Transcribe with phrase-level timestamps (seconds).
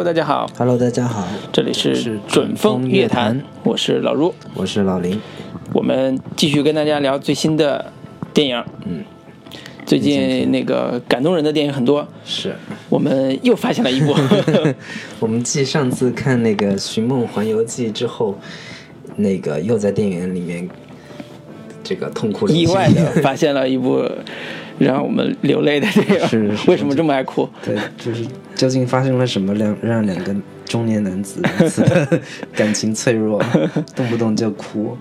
[0.00, 5.20] Hello，大家好，Hello，大家好，这里是是准风乐坛，我是老卢，我是老林。
[5.74, 7.92] 我们继续跟大家聊最新的
[8.32, 8.64] 电影。
[8.86, 9.04] 嗯，
[9.84, 12.54] 最近那个感动人的电影很多，是。
[12.88, 14.14] 我们又发现了一部，
[15.20, 18.38] 我们继上次看那个《寻梦环游记》之后，
[19.16, 20.66] 那个又在电影院里面
[21.84, 22.62] 这个痛哭流涕。
[22.62, 24.10] 意外的发现了一部
[24.78, 26.26] 让我们流泪的电影。
[26.26, 26.70] 是是。
[26.70, 27.46] 为什么这么爱哭？
[27.62, 28.24] 对，就是
[28.60, 32.20] 究竟发生了什么让让两个中年男子如此的
[32.54, 33.42] 感情脆弱，
[33.96, 34.94] 动不动就哭？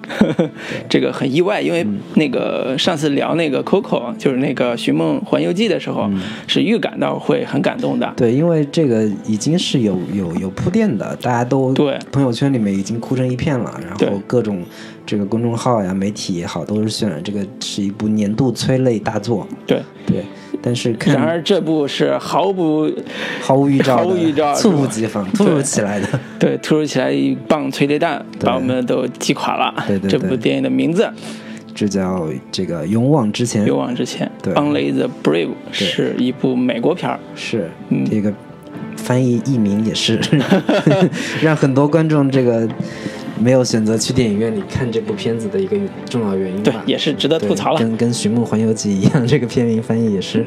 [0.87, 1.85] 这个很意外，因为
[2.15, 6.21] 那个上次聊那个 Coco，就是那个《寻梦环游记》的时候，嗯。
[6.47, 8.11] 是预感到会很感动的。
[8.15, 11.99] 对，因为这个已经是有有有铺垫的，大家都对。
[12.13, 14.63] 朋友圈里面已经哭成一片了，然后各种
[15.05, 19.45] 这个公众号呀、媒体也好，都是渲染这个是一部年度催泪大作。
[19.67, 20.23] 对，对，
[20.61, 22.91] 但是然而这部是毫不
[23.41, 26.07] 毫无预兆，毫无预兆猝不及防，突如其来的。
[26.37, 29.73] 对，突如其来一棒催泪弹，把我们都击垮了。
[29.87, 30.19] 对对对。
[30.19, 31.03] 这部电影的名字
[31.73, 37.19] 《这叫这个勇往直前，勇往直前》对 （Only the Brave） 是一部美国片儿。
[37.35, 38.05] 是、嗯。
[38.09, 38.33] 这个
[38.97, 40.19] 翻译译名也是
[41.41, 42.67] 让很多观众这个
[43.39, 45.77] 没有选择去电影院里看这部片子的一个
[46.09, 46.71] 重要原因吧。
[46.71, 50.45] 对也是值得吐槽了跟跟《寻梦环游记》一样，这个片名翻译也是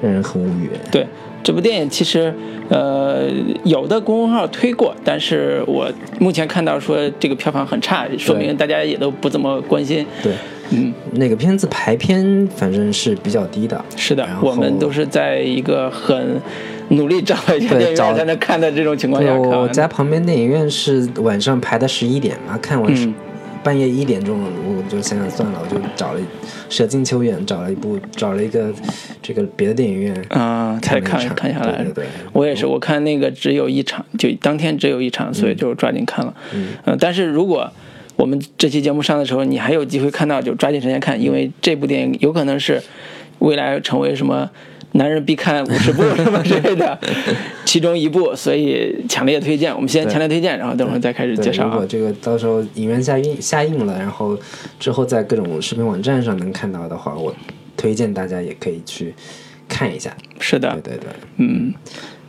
[0.00, 0.70] 让人很无语。
[0.90, 1.06] 对
[1.42, 2.32] 这部电影，其实
[2.68, 3.28] 呃
[3.64, 10.06] 有的公众号推过，但是我目前看到说这个票房很差，说明大家也都不怎么关心。
[10.22, 10.34] 对，
[10.70, 13.82] 嗯，那个片子排片反正是比较低的。
[13.96, 16.38] 是的我们都是在一个很
[16.90, 19.68] 努力找了一家对找电影院才能看的这种情况，下看我。
[19.68, 23.14] 家旁边电影院是晚上排的十一点嘛，看完
[23.62, 26.20] 半夜一点钟，我就想想算了，我就找了
[26.70, 28.72] 舍近求远，找了一部找了一个
[29.20, 31.76] 这个别的电影院啊、才看看下来。
[31.76, 36.34] 对对对我也是，我看那个只有一场，就当天只有一场，所以就抓紧看了。
[36.54, 37.70] 嗯呃但是如果
[38.16, 42.82] 我们这期节目上的时候，你还有机会看到，就抓紧时间看，因为这部电影有可能是
[43.40, 44.48] 未来成为什么
[44.92, 46.98] 男人必看五十部什么之类的
[47.64, 49.72] 其中一部，所以强烈推荐。
[49.74, 51.86] 我们先强烈推荐，然后等会儿再开始，介绍啊如果。
[51.86, 54.36] 这个到时候影院下映下映了，然后
[54.78, 57.34] 之后在各种视频网站上能看到的话，我
[57.76, 59.14] 推荐大家也可以去
[59.68, 60.14] 看一下。
[60.40, 61.72] 是的对，对对，嗯，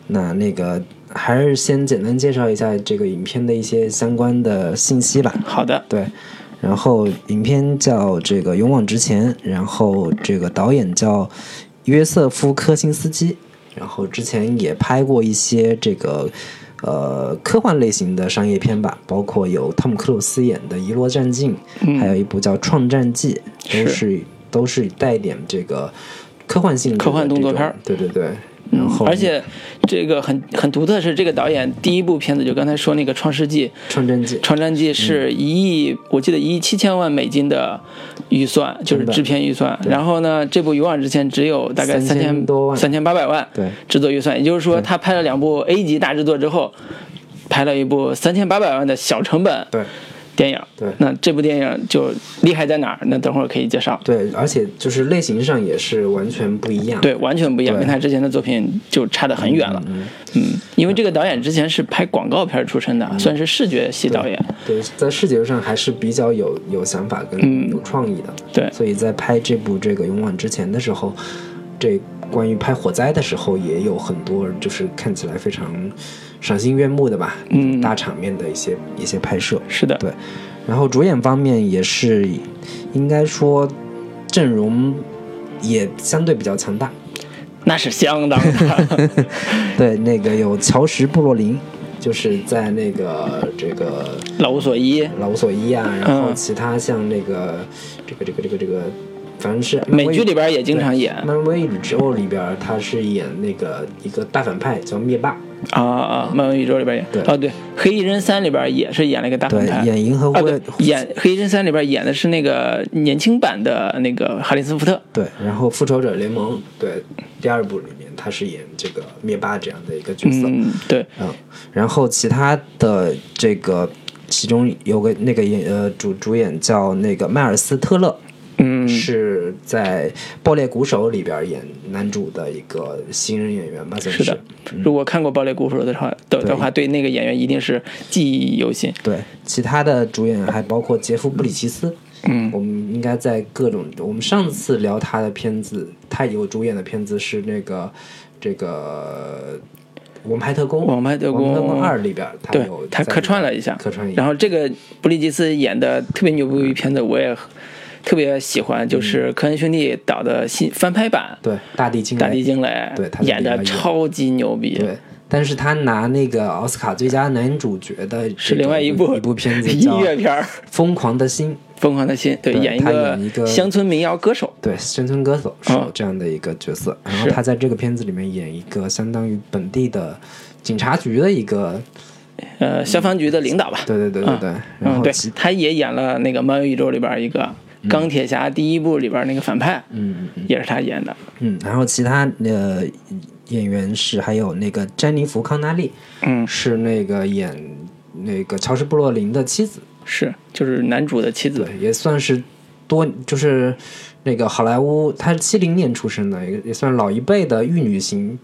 [0.08, 5.34] 那那个还是先简单介绍一下这个影片的一些相关的信息吧。
[5.46, 6.06] 好的，对，
[6.62, 11.28] 然后影片叫这个《勇往直前》，然后这个导演叫
[11.86, 13.38] 约瑟夫·科辛斯基，
[13.76, 16.30] 然后之前也拍过一些这个
[16.82, 21.56] 呃科幻类型的商业片吧，包括有汤姆·克鲁斯演的《遗落战境》，
[22.00, 23.42] 还有一部叫《创战记》，
[23.84, 25.92] 都是都是带点这个
[26.46, 28.32] 科幻性的科幻动作片对对对，
[28.72, 29.44] 然后而且
[29.88, 37.80] 这个很很独特的是，这个导演第一部片子就刚才说那个《创世纪》，《创战记》《创战记》是一亿，我记得一亿七千万美金的
[38.30, 39.78] 预算，就是制片预算。
[39.88, 46.74] 然后呢，这部《勇往直前》只有大概三3000多万三千八百万对制作预算，也就是说，他拍了两部 A 级大制作之后，
[47.50, 49.82] 拍了一部三千八百万的小成本对。
[50.42, 50.60] 电影。
[50.76, 53.00] 对那这部电影就厉害在哪儿？
[53.04, 54.00] 那等会儿可以介绍。
[54.04, 57.00] 对，而且就是类型上也是完全不一样。
[57.02, 59.84] 对，完全不一样，跟他之前的作品就差得很远了。
[60.34, 64.44] 嗯，因为这个导演之前是拍广告片出身的，算是视觉系导演。
[64.66, 68.30] 对，在视觉上还是比较有有想法跟有创意的。
[68.30, 71.14] 嗯对所以在拍这部这个《勇往直前》的时候，
[71.80, 75.72] 这关于拍火灾的时候，也有很多就是看起来非常
[76.42, 79.62] 赏心悦目的吧，嗯大场面的一些一些拍摄。
[79.70, 80.12] 是的，对，
[80.68, 82.28] 然后主演方面也是
[82.92, 83.66] 应该说
[84.28, 84.94] 阵容
[85.62, 86.92] 也相对比较强大。
[87.64, 89.08] 那是相当的。
[89.78, 91.56] 对，那个有乔什·布洛林，
[92.00, 97.60] 就是在那个这个老无所依，老无所依啊，然后嗯其他像那个
[98.08, 98.82] 这个这个这个这个，
[99.38, 105.38] 反正是美剧里边也经常演漫威宇宙里边，他是演那个一个大反派叫灭霸，
[105.70, 106.32] 啊啊！
[106.34, 109.86] 漫威宇宙里边演，对哦对，《黑衣人三》里边也是演了一个大反对，派。
[109.86, 115.00] 演银河护啊，卫对，演《黑衣人三》里边演的是那个年轻版的那个哈里森福特。
[115.14, 117.04] 对，然后复仇者联盟对
[117.40, 121.28] 第二部里面他是演这个灭霸这样的一个角色，嗯，对，嗯，
[121.72, 123.90] 然后其他的这个
[124.28, 128.16] 其中有个那个演呃主主演叫那个迈尔斯特勒，
[128.64, 130.10] 嗯，是在
[130.44, 134.24] 《爆裂鼓手》里边演男主的一个新人演员吧，算是。
[134.24, 134.40] 的。
[134.84, 138.94] 如果看过《爆裂鼓手》的话的的话，对那个演员一定是记忆犹新。
[139.02, 141.96] 对，其他的主演还包括杰夫·布里奇斯。
[142.30, 142.52] 嗯。
[142.54, 147.92] 我们应该在各种，我们上次聊他的片子，他有主演的片子是那个
[148.40, 149.60] 这个
[150.26, 154.22] 王牌特工》《王牌特工特工二》里边，他对有他客串了一下，客串一下。
[154.22, 154.72] 然后这个
[155.02, 157.36] 布里吉斯演的特别牛逼一片子，我也
[158.04, 164.76] 特别喜欢，就是科恩兄弟导的新翻拍版对《大地惊《雷》，大地惊雷对他》，演的超级牛逼。
[164.76, 172.80] 对，但是他拿那个奥斯卡最佳男主角的是另外一部一部片子 音《乐片儿《疯狂的心》，疯狂的心》，对，演一
[173.30, 174.52] 个乡村民谣歌手。
[174.62, 176.98] 对，乡村歌手是这样的一个角色。
[177.04, 180.20] 然后他在这个片子里面演一个相当于本地的
[180.62, 181.82] 警察局的一个，
[182.60, 183.80] 呃，消防局的领导吧。
[183.86, 184.50] 对对对对对。
[184.50, 187.50] 然嗯，对后，他也演了那个《漫游宇宙》里边一个
[187.90, 191.16] 钢铁侠第一部里边那个反派，嗯嗯嗯也是他演的。
[191.40, 192.84] 嗯，然后其他呃
[193.50, 195.92] 演员是还有那个詹妮弗康纳利，
[196.22, 197.54] 嗯，是那个演
[198.24, 201.64] 那个乔什布洛林的妻子，是，就是男主的妻子。
[201.66, 202.42] 对，也算是
[202.88, 203.76] 多就是
[204.24, 208.38] 那个好莱坞，她是七零年出生的，也也算老一辈的玉女型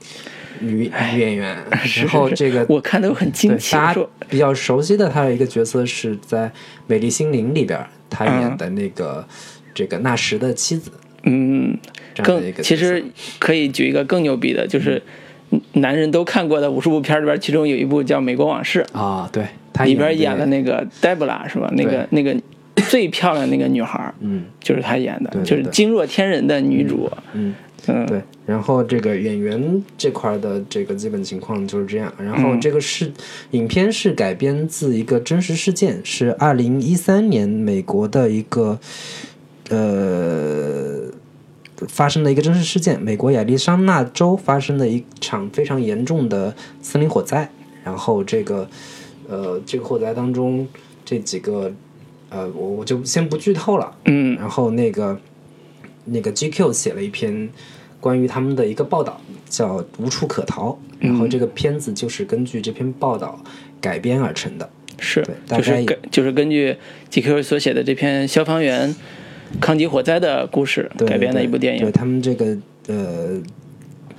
[0.60, 1.56] 女女演员。
[1.98, 6.48] 然后这个我看的很惊奇，大家比较熟悉的她的一个角色是在
[6.88, 7.80] 《美丽心灵》里边，
[8.10, 9.26] 她嗯演的那个、
[9.74, 10.92] 这个纳什的妻子。
[11.24, 11.78] 嗯，
[12.24, 13.04] 更其实
[13.40, 15.02] 可以举一个更牛逼的，就是
[15.74, 21.70] 男人都看过的武术部片里边，其中有一部叫《美国往事》，啊，对，她里边演了那个黛布拉是吧？
[21.76, 22.36] 那个那个
[22.90, 27.12] 最漂亮那个女孩，嗯就是她演的，对对就是惊若天人的女主。
[27.34, 27.50] 嗯。
[27.50, 32.12] 嗯，对，然后这个演员这块的这个基本情况就是这样。
[32.18, 32.60] 然后嗯。
[32.60, 33.12] 这个是、
[33.52, 38.78] 影片是改编自一个真实事件，是二零一三年美国的一个
[39.70, 41.04] 呃
[41.88, 47.50] 发生的一个真实事件，美国亚利桑那州发生的一场非常严重的森林火灾。
[47.84, 48.68] 然后这个
[49.30, 50.68] 呃这个火灾当中
[51.06, 51.72] 这几个
[52.30, 54.36] 呃我我就先不剧透了，嗯。
[54.36, 55.18] 然后那个
[56.08, 57.50] 那个 GQ 写了一篇
[58.00, 63.42] 关于他们的一个报道，叫《无处可逃》，然后这个片子就是根据这篇报道
[63.80, 64.70] 改编而成的。
[65.00, 66.76] 是就是根就是根据
[67.12, 68.96] GQ 所写的这篇消防员
[69.62, 71.82] 抗击火灾的故事对改编的一部电影。
[71.82, 72.58] 对他们这个
[72.88, 73.40] 呃，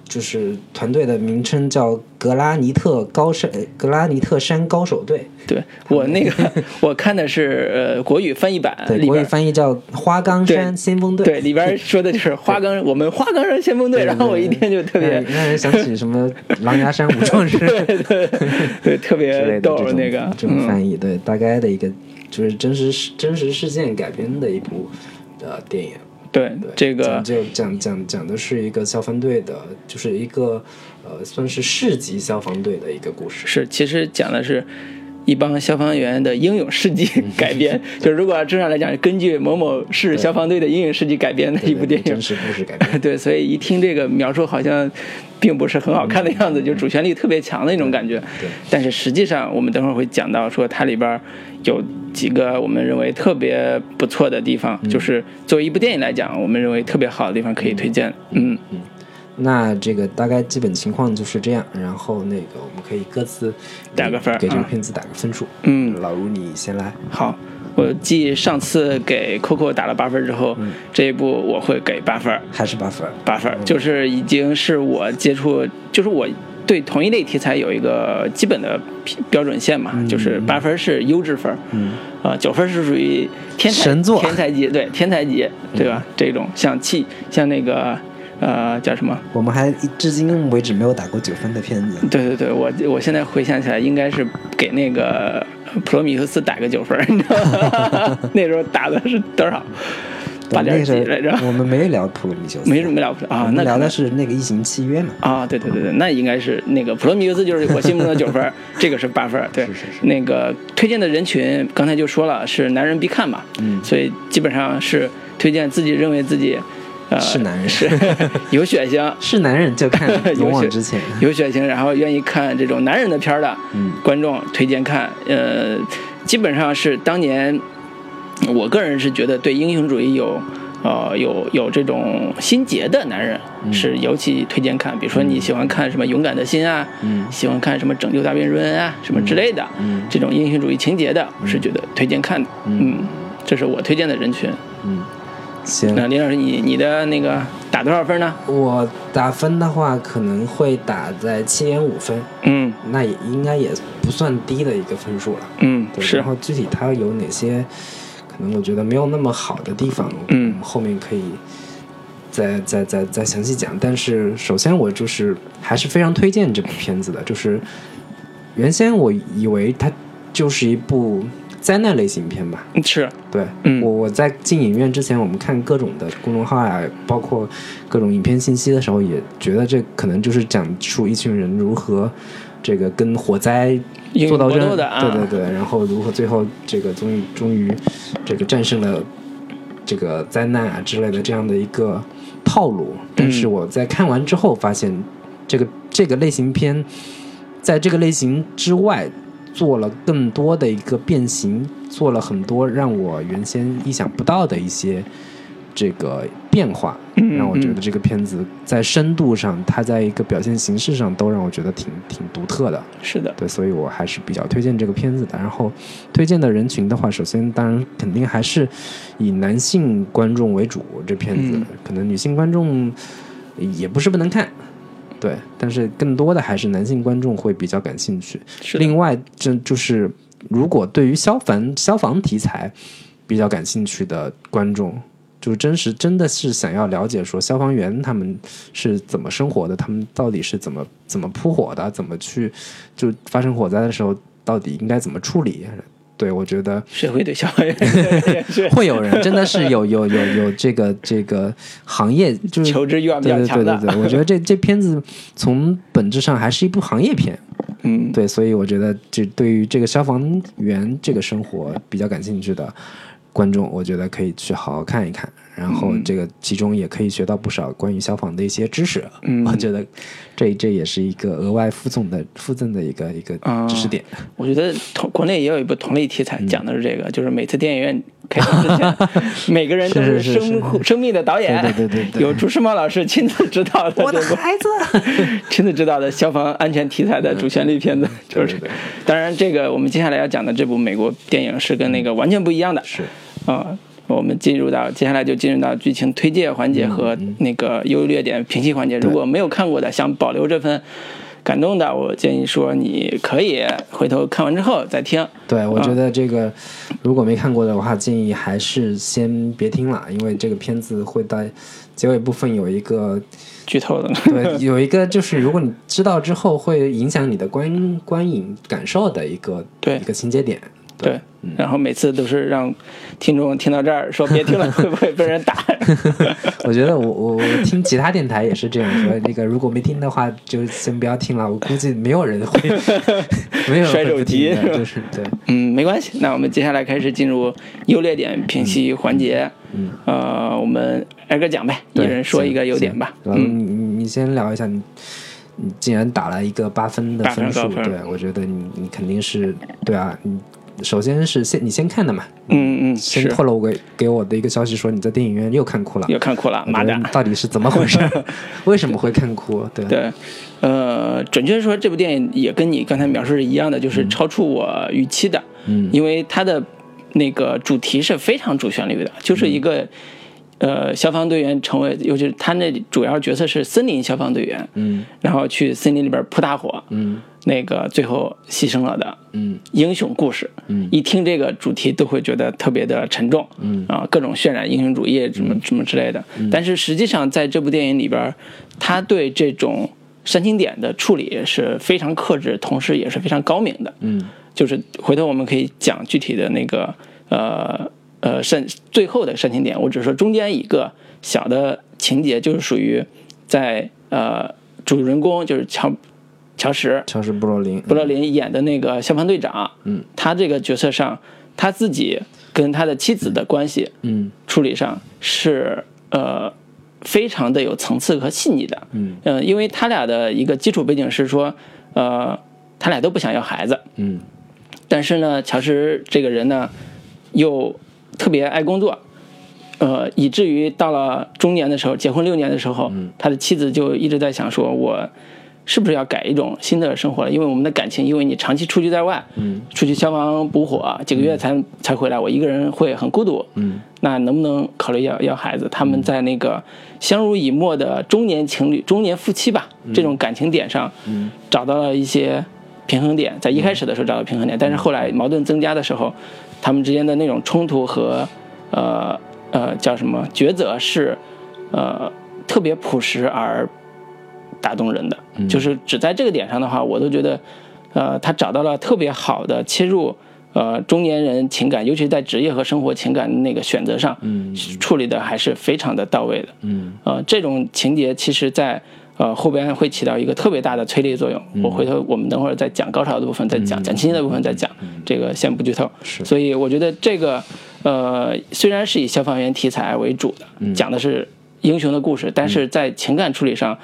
[0.09, 6.33] 就是团队的名称叫格拉尼特高山呃格拉尼特山高手队，对我那个
[6.81, 9.23] 我看的是呃国语翻译版对，国语。
[9.23, 11.27] 翻译叫花岗山先锋队。
[11.27, 16.31] 对，里边 说的就是花岗，我们花岗山先锋队，然后我一听就特别 让人想起什么
[16.63, 17.59] 狼牙山五壮士
[18.83, 21.87] 对，特别逗那个，这种嗯，翻译，对，大概的一个
[22.31, 24.89] 就是真实真实事件改编的一部
[25.43, 25.93] 呃电影。
[26.31, 30.63] 对这个讲就讲讲讲的是一个消防队的，就是一个
[31.05, 33.47] 呃算是市级消防队的一个故事。
[33.47, 34.65] 是其实讲的是
[35.29, 37.25] 一帮消防员的英勇事迹嗯。
[37.37, 42.05] 改编，就是如果正常来讲，根据某某市消防队的英勇事迹改编的一部电影。
[42.05, 42.23] 真。
[42.23, 42.89] 实故事改编。
[42.99, 44.91] 对，所以一听这个描述，好像
[45.39, 48.19] 并不是很好看的样子，就主旋律特别强的那种感觉。
[48.41, 48.49] 对。
[48.71, 51.21] 但是实际上，我们等会儿会讲到说它里边
[51.65, 51.83] 有
[52.15, 54.89] 几个我们认为特别不错的地方，嗯。
[54.89, 58.11] 就是作为一部电影来讲，我们认为特别好的地方可以推荐。
[58.31, 58.57] 嗯，
[59.39, 63.53] 那这个大概基本情况就是这样，然后那个我们可以各自
[63.95, 65.47] 打个分给这个片子打个分数。
[65.63, 66.93] 嗯老卢你先来。
[67.11, 67.37] 好。
[67.75, 72.37] 我继上次给 Coco 打了八分之后，嗯这一部我会给八分。
[72.51, 73.13] 还是八分儿。
[73.25, 76.27] 八分儿，就是已经是我接触，就是我
[76.67, 86.03] 对同一类题材有一个基本的标标准线嘛，就是八分是优质分，嗯，啊九分是属于天才神作天才级，对天才级，对吧？
[86.17, 87.97] 这种像气像那个
[88.41, 89.19] 呃叫什么？
[89.33, 92.07] 我们还至今为止没有打过九分的片子。
[92.09, 94.27] 对对对，我我现在回想起来，应该是
[94.57, 95.45] 给那个
[95.85, 98.19] 普罗米修斯打个九分，你知道吗？
[98.33, 99.63] 那时候打的是多少？
[100.51, 101.31] 八点几来着？
[101.47, 105.11] 我们没聊普罗米修斯，没什么聊啊那，聊的是那个异形契约嘛。
[105.21, 109.39] 啊，对对对对，那应该是那个普罗米修斯，就是我心目中的九分， 这个是八分。
[109.53, 115.07] 对，是是是那个推荐的人群刚才就说了，是男人必看嘛，嗯所以基本上是
[115.39, 116.59] 推荐自己认为自己，
[117.11, 117.89] 呃，是男人是
[118.51, 121.01] 有血型，是男人就看 《勇往直前》。
[121.21, 123.93] 有血型，然后愿意看这种男人的片儿的嗯。
[124.03, 125.11] 观众推荐看。
[125.27, 125.79] 呃，
[126.25, 127.59] 基本上是当年，
[128.55, 130.41] 我个人是觉得对英雄主义有。
[130.85, 133.39] 呃，有有这种心结的男人
[133.73, 137.27] 是尤其推荐看，比如说你喜欢看什么《勇敢的心》啊，嗯。
[137.33, 140.03] 喜欢看什么《拯救大兵瑞恩》啊，什么之类的，嗯。
[140.09, 142.49] 这种英雄主义情节的，我是觉得推荐看的。
[142.67, 142.93] 嗯。
[142.93, 142.99] 嗯，
[143.45, 144.49] 这是我推荐的人群。
[144.85, 145.03] 嗯，
[145.69, 145.95] 行。
[145.95, 148.35] 那林老师，你你的那个打多少分呢？
[148.47, 153.71] 我打分的话，可能会打在七点五分，嗯那也应该也
[154.01, 155.41] 不算低的一个分数了。
[155.59, 157.65] 嗯，对，是然后具体它有哪些
[158.27, 161.23] 可能我觉得没有那么好的地方，嗯后面可以
[162.31, 163.77] 再再再再详细讲。
[163.79, 167.61] 但是首先我就是还是非常推荐这部片子的，就是
[168.57, 169.91] 原先我以为它
[170.33, 171.25] 就是一部
[171.69, 173.83] 灾难类型片吧，是，对，嗯。
[173.83, 177.47] 我我在进影院之前，我们看各种的公众号啊、包括
[177.91, 182.11] 各种影片信息的时候，也觉得这可能就是讲述一群人如何
[182.63, 183.79] 这个跟火灾
[184.27, 187.71] 做到对对对，然后如何最后这个终于终于
[188.25, 189.03] 这个战胜了
[189.85, 192.03] 这个灾难啊之类的这样的一个
[192.47, 192.97] 套路。
[193.15, 195.05] 但是我在看完之后发现，
[195.47, 196.83] 这个这个类型片
[197.61, 199.11] 在这个类型之外
[199.59, 205.03] 做了更多的一个变形，做了很多让我原先意想不到的一些
[205.75, 212.81] 这个变化，嗯让我觉得这个片子在深度上，它在一个表现形式上都让我觉得挺挺独特的。
[213.03, 215.37] 是的，对，所以我还是比较推荐这个片子的。
[215.37, 215.73] 然后
[216.13, 218.69] 推荐的人群的话，首先当然肯定还是
[219.19, 222.93] 以男性观众为主，这片子、嗯可能女性观众
[223.59, 224.49] 也不是不能看。
[225.21, 228.41] 对，但是更多的还是男性观众会比较感兴趣。
[228.61, 230.11] 是另外，这就是
[230.49, 232.73] 如果对于消防消防题材
[233.27, 234.97] 比较感兴趣的观众，
[235.41, 238.39] 就真实真的是想要了解说消防员他们
[238.73, 242.53] 是怎么生活的，他们到底是怎么怎么扑火的，怎么去
[242.97, 245.67] 就发生火灾的时候到底应该怎么处理。
[246.19, 247.75] 对，我觉得社会对消防员
[248.73, 255.01] 会有人真的是有有有有这个这个行业就是求知欲望比较强的，对对对，我觉得这这片子
[255.37, 257.39] 从本质上还是一部行业片。
[257.83, 262.75] 嗯，对，所以我觉得这对于这个消防员这个生活比较感兴趣的
[263.33, 265.33] 观众，我觉得可以去好好看一看。
[265.59, 266.03] 然后嗯。
[266.05, 269.05] 这个其中也可以学到不少关于消防的一些知识。
[269.23, 269.45] 嗯。
[269.45, 269.85] 我觉得
[270.37, 273.67] 这这也是一个额外附送的附赠的一个一个啊。
[273.67, 274.03] 知识点。
[274.37, 276.25] 我觉得同国内也有一部同类题嗯。
[276.25, 278.97] 材，讲的是这个，就是每次电影院开场之前，
[279.53, 282.23] 每个人都是是是生生命的导演，对对对对对。
[282.23, 288.71] 有朱时茂老师亲自指导的这部孩子， 亲自指导的消防安全题材的主旋律片子，就是对对对。
[289.07, 293.03] 当然，这个我们接下来要讲的这部美国电影是跟那个完全不一样的，是。
[293.47, 298.99] 啊、我们进入到接下来就进入到剧情推介环节和那个优劣点评析环节。
[298.99, 300.83] 如果没有看过的，想保留这份
[301.45, 305.27] 感动的，我建议说你可以回头看完之后再听。
[305.47, 306.53] 对，我觉得这个
[307.03, 311.51] 如果没看过的话，建议还是先别听了，因为这个片子会在
[311.95, 313.21] 结尾部分有一个
[313.67, 320.61] 剧透的， 对，有一个就是如果你知道之后会影响你的观观影感受的一个对一个情节点。
[321.01, 321.21] 对，
[321.57, 322.75] 然后每次都是让
[323.21, 325.55] 听众听到这儿说别听了， 会不会被人打？
[326.65, 332.69] 我觉得我我我听其他电台也是这样说，那个如果没听的话就先不要听了，我估计没有人会
[333.71, 336.19] 没有人摔手机就是对，嗯，没关系。
[336.21, 337.55] 那我们接下来开始进入
[337.87, 339.49] 优劣点评析环节。
[339.73, 343.15] 嗯，呃，我们挨个讲呗，一人说一个优点吧。
[343.25, 344.83] 嗯，你你你先聊一下你。
[345.61, 349.53] 你竟然打了一个八分的分分数，对我觉得你你肯定是
[349.85, 350.39] 对啊，你
[350.83, 357.11] 首先是先你先看的嘛，嗯嗯，是先透露给给我的一个消息说你在电影院又看哭了，又看哭了，我觉得妈的。
[357.13, 357.99] 到底是怎么回事？
[358.65, 359.69] 为什么会看哭？
[359.75, 360.13] 对，对，
[360.61, 365.43] 呃，准确说，这部电影也跟你刚才描述是一样的，就是超出我预期的。
[365.67, 365.89] 嗯。
[365.93, 366.63] 因为它的
[367.15, 369.87] 那个主题是非常主旋律的，就是一个、
[370.59, 375.05] 呃消防队员成为，尤其是他那主要角色是森林消防队员，嗯。
[375.21, 380.51] 然后去森林里边扑大火，嗯那个最后牺牲了的嗯英雄故事。
[380.67, 386.23] 嗯一听这个主题都会觉得特别的沉重，嗯啊，各种渲染英雄主义什么什么之类的。
[386.51, 388.35] 但是实际上在这部电影里边，
[388.79, 389.89] 他对这种
[390.25, 393.95] 煽情点的处理是非常克制，同时也是非常高明的。
[394.01, 394.23] 嗯
[394.55, 396.93] 就是回头我们可以讲具体的那个
[397.29, 397.89] 呃
[398.21, 400.91] 呃煽最后的煽情点，我只是说中间一个
[401.23, 403.05] 小的情节，就是属于
[403.47, 404.53] 在呃
[404.85, 405.93] 主人公就是乔
[406.59, 411.19] 乔什乔什·布洛林，布洛林演的那个消防队长，嗯，他这个角色上
[411.57, 412.21] 他自己
[412.53, 414.31] 跟他的妻子的关系嗯。
[414.47, 416.53] 处理上是呃
[417.01, 419.17] 非常的有层次和细腻的，嗯。
[419.23, 421.55] 呃，因为他俩的一个基础背景是说，
[421.95, 422.39] 呃，
[422.79, 424.19] 他俩都不想要孩子，嗯。
[424.89, 426.69] 但是呢，乔什这个人呢，
[427.33, 427.79] 又
[428.19, 428.99] 特别爱工作，
[429.79, 435.09] 呃，以至于到了中年的时候，结婚六年的时候，他的妻子就一直在想说，我
[435.69, 437.31] 是不是要改一种新的生活了？
[437.31, 443.45] 因为我们的感情，因为你长期出去在外，嗯出去消防补火，几个月才、才回来，我一个人会很孤独。
[443.55, 445.69] 嗯那能不能考虑要要孩子？
[445.71, 446.63] 他们在那个
[447.01, 452.43] 相濡以沫的中年情侣、中年夫妻吧，这种感情点上，嗯找到了一些
[452.87, 456.11] 平衡点，在一开始的时候找到平衡点，但是后来矛盾增加的时候，
[456.63, 458.27] 他们之间的那种冲突和
[458.71, 459.21] 呃
[459.51, 461.19] 呃叫什么抉择是
[461.73, 462.11] 呃
[462.47, 463.69] 特别朴实而
[464.61, 465.17] 打动人的，
[465.49, 467.41] 就是只在这个点上的话，我都觉得，
[467.93, 470.15] 呃，他找到了特别好的切入，
[470.53, 474.55] 呃，中年人情感，尤其是在职业和生活情感那个选择上，嗯。
[474.81, 476.49] 处理的还是非常的到位的。
[476.63, 476.93] 嗯。
[477.05, 478.81] 呃，这种情节其实在
[479.17, 481.41] 呃后边会起到一个特别大的催泪作用。
[481.63, 484.69] 我回头我们等会儿再讲高潮的部分再讲，讲亲情的部分再讲，
[485.05, 485.89] 这个先不剧透。
[486.03, 486.25] 是。
[486.25, 487.43] 所以我觉得这个
[487.85, 491.29] 呃虽然是以消防员题材为主的，讲的是
[491.61, 493.79] 英雄的故事，但是在情感处理上。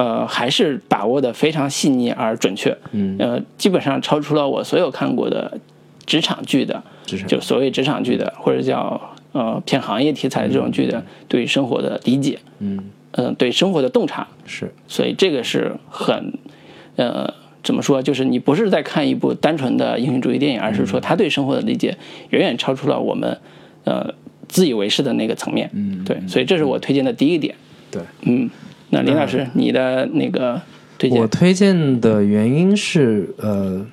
[0.00, 3.16] 呃，还是把握的非常细腻而准确，嗯。
[3.18, 5.58] 呃，基本上超出了我所有看过的
[6.06, 6.82] 职场剧的，
[7.28, 8.98] 就所谓职场剧的，或者叫
[9.32, 12.78] 呃偏行业题材的这种剧的，对生活的理解，嗯。
[13.12, 14.72] 嗯、对生活的洞察，是。
[14.86, 16.32] 所以这个是很，
[16.94, 17.28] 呃，
[17.62, 18.00] 怎么说？
[18.00, 21.98] 就是你不是在看一部单纯的英雄主义电影，而是说他对生活的理解
[22.30, 23.36] 远远超出了我们，
[23.84, 24.14] 呃，
[24.48, 25.68] 自以为是的那个层面。
[25.74, 27.52] 嗯对，所以这是我推荐的第一点。
[27.90, 28.00] 对。
[28.22, 28.48] 嗯，
[28.90, 30.60] 那林老师，你的那个
[30.98, 33.86] 推荐我，推荐的原因是，呃，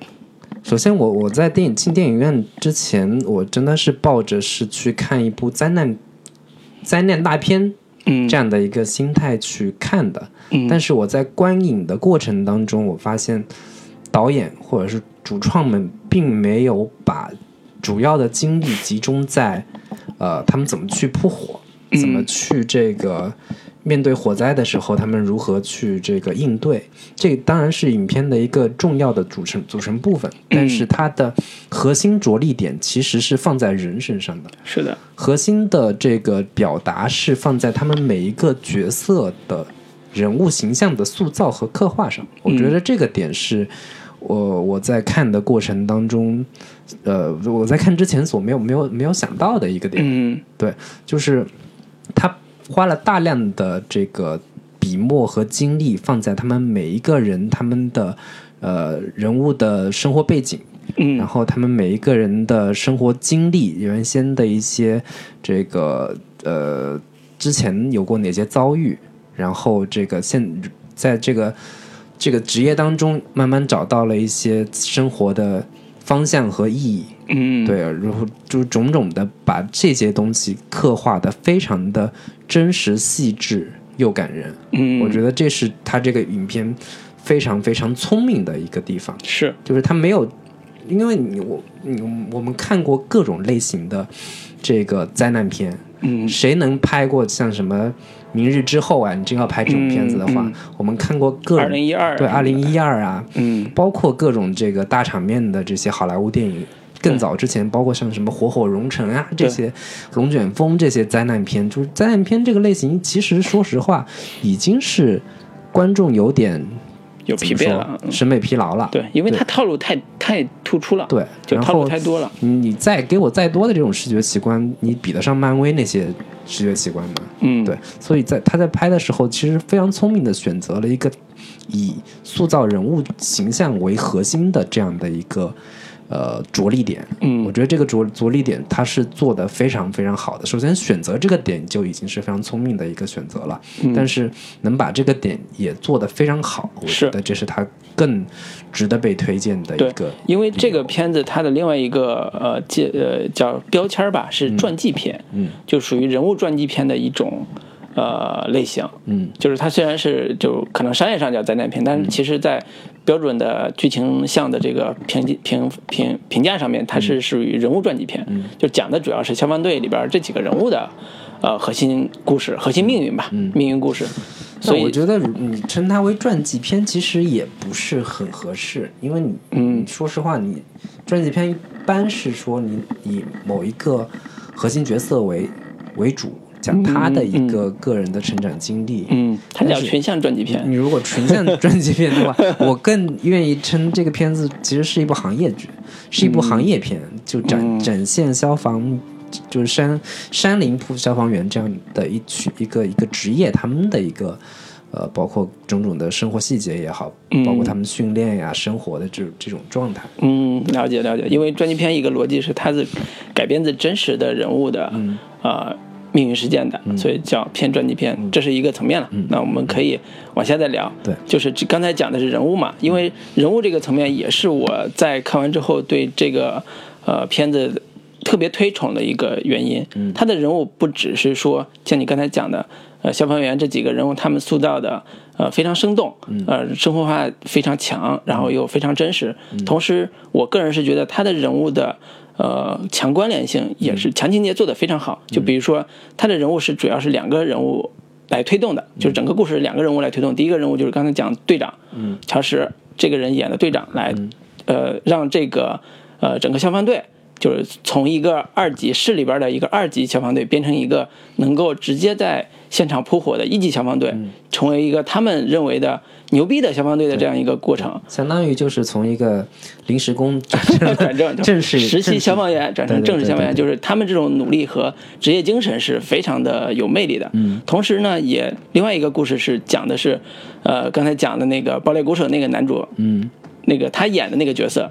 [0.62, 5.96] 首先我我在电影进电影院之前，我真的是抱着是去看一部灾难
[6.82, 7.72] 灾难大片
[8.06, 8.28] 嗯。
[8.28, 10.28] 这样的一个心态去看的。
[10.50, 10.66] 嗯。
[10.68, 13.44] 但是我在观影的过程当中，我发现
[14.10, 17.30] 导演或者是主创们并没有把
[17.80, 19.64] 主要的精力集中在
[20.18, 21.60] 呃他们怎么去扑火，
[21.92, 22.00] 嗯。
[22.00, 23.32] 怎么去这个
[23.82, 26.86] 面对火灾的时候，他们如何去这个应对。
[27.14, 31.32] 这当然是影片的一个重要的组成组成部分，但是它的
[31.68, 34.50] 核心着力点其实是放在人身上的。
[34.64, 39.66] 是的，核心的这个表达是放在他们每一个角色的
[40.12, 42.26] 人物形象的塑造和刻画上。
[42.42, 43.66] 我觉得这个点是
[44.20, 46.44] 我我在看的过程当中，
[47.04, 50.74] 呃，我在看之前所没有没有没有想到的一个点，嗯对，
[51.06, 51.46] 就是
[52.14, 52.36] 他
[52.68, 54.40] 花了大量的这个
[54.78, 58.16] 笔墨和精力放在他们每一个人他们的
[58.60, 60.60] 呃人物的生活背景。
[60.96, 65.02] 然嗯后他们每一个人的生活经历，原先的一些
[65.42, 66.98] 这个呃
[67.38, 68.98] 之前有过哪些遭遇，
[69.36, 70.62] 然后这个现
[70.94, 71.54] 在这个
[72.18, 75.64] 这个职业当中慢慢找到了一些生活的
[76.00, 82.10] 方向和意义，嗯，对，然后就种种的把这些东西刻画的非常的
[82.46, 86.74] 真实细致又感人，嗯，我觉得这是他这个影片
[87.16, 89.16] 非常非常聪明的一个地方。
[89.22, 90.26] 是，就是他没有，
[90.88, 92.00] 因为你我你
[92.32, 94.06] 我们看过各种类型的
[94.62, 97.86] 这个灾难片，嗯谁能拍过像什么
[98.32, 99.14] 《明日之后》啊？
[99.14, 106.64] 你真要拍这种片子的话，嗯嗯我们看过各二零一二，对二零一二啊，嗯包括各种这个大场面的这些好莱坞电影。
[107.00, 109.68] 更早之前，包括像什么《火火熔城》啊，这些
[110.14, 114.04] 《龙卷风》这些灾难片，就是灾难片这个类型，其实说实话，
[114.42, 115.20] 已经是
[115.72, 116.66] 观众有点
[117.26, 118.10] 有疲惫了，嗯。
[118.10, 118.88] 审美疲劳了。
[118.90, 126.06] 对，因为它套路太太突出了，对，就套路太多了，你再给我再多的这种视觉奇观，你比得上漫威那些
[126.46, 127.14] 视觉奇观吗？
[127.40, 131.10] 嗯，对，所以在他在拍的时候，其实非常聪明的选择了一个
[131.68, 135.54] 以塑造人物形象为核心的这样的一个
[136.08, 137.06] 呃着力点。
[137.20, 140.46] 嗯我觉得这个着着力点它是做的非常非常好的。
[140.46, 144.30] 首先选择这个点就已经是非常聪明的一个选择了，嗯但是
[144.62, 148.24] 能把这个点也做得非常好，我觉得这是它更
[148.72, 150.12] 值得被推荐的一个。
[150.26, 157.46] 因为这个片子它的另外一个呃介呃叫标签吧，是传记片，嗯就属于人物传记片的一种
[157.94, 158.86] 呃类型。
[159.06, 162.62] 嗯就是它虽然是就可能商业上叫灾难片，但是其实在
[163.08, 168.22] 标准的剧情向的这个评评评评价上面，它是属于人物传记片，
[168.58, 170.86] 就讲的主要是消防队里边这几个人物的
[171.40, 174.04] 呃核心故事、核心命运吧，命运故事。
[174.60, 179.80] 所以我觉得你称它为传记片，其实也不是很合适，因为你，嗯。
[179.80, 180.62] 你说实话，你
[181.06, 184.06] 传记片一般是说你以某一个
[184.54, 185.48] 核心角色为
[185.96, 186.36] 为主，
[186.68, 189.06] 讲他的一个个人的成长经历。
[189.08, 190.62] 嗯，他叫群像传记片。
[190.70, 195.68] 你如果群像传记片的话， 我更愿意称这个片子其实是一部行业剧，
[196.10, 198.98] 是一部行业片，就展、嗯展现消防，
[199.48, 200.00] 就是山
[200.30, 204.38] 山林铺消防员这样的一群一个一个职业，他们的一个
[204.90, 210.02] 呃，包括种种的生活细节也好，嗯包括他们训练呀、生活的这这种状态。
[210.20, 212.86] 嗯，了解了解，因为传记片一个逻辑是它是
[213.34, 215.76] 改编自真实的人物的、嗯呃
[216.18, 219.08] 命运事件的，所以叫偏传记片，这是一个层面了。
[219.28, 219.98] 那我们可以
[220.34, 220.90] 往下再聊。
[221.04, 226.62] 对就是刚才讲的是人物嘛，因为人物这个层面也是我在看完之后对这个
[227.04, 227.82] 呃片子。
[228.24, 232.66] 特别推崇的一个原因，他的人物不只是说像你刚才讲的，
[233.00, 235.02] 呃消防员这几个人物他们塑造的
[235.38, 236.14] 呃非常生动，
[236.46, 239.34] 呃生活化非常强，然后又非常真实。
[239.64, 241.96] 同时，我个人是觉得他的人物的
[242.36, 245.22] 呃强关联性也是强情节做得非常好。
[245.28, 247.90] 就比如说他的人物是主要是两个人物
[248.28, 250.36] 来推动的，就是整个故事两个人物来推动。
[250.36, 254.14] 第一个人物就是刚才讲队长，嗯，乔什这个人演的队长来，
[254.66, 255.80] 呃让这个
[256.20, 257.04] 呃整个消防队。
[257.40, 264.14] 就是从一个二级市里边的一个二级消防队变成一个能够直接在现场扑火的一级消防队，
[264.50, 266.00] 成为一个他们认为的
[266.30, 268.00] 牛逼的消防队的这样一个过程。
[268.08, 269.46] 相当于就是从一个
[269.86, 277.30] 临时工转 转正正式实习消防员转成正式消防员，就是他们这种努力和职业精神是非常的有魅力的。
[277.32, 280.20] 嗯，同时呢，也另外一个故事是讲的是，
[280.62, 283.30] 呃，刚才讲的那个爆裂鼓手那个男主，嗯，
[283.68, 284.90] 那个他演的那个角色。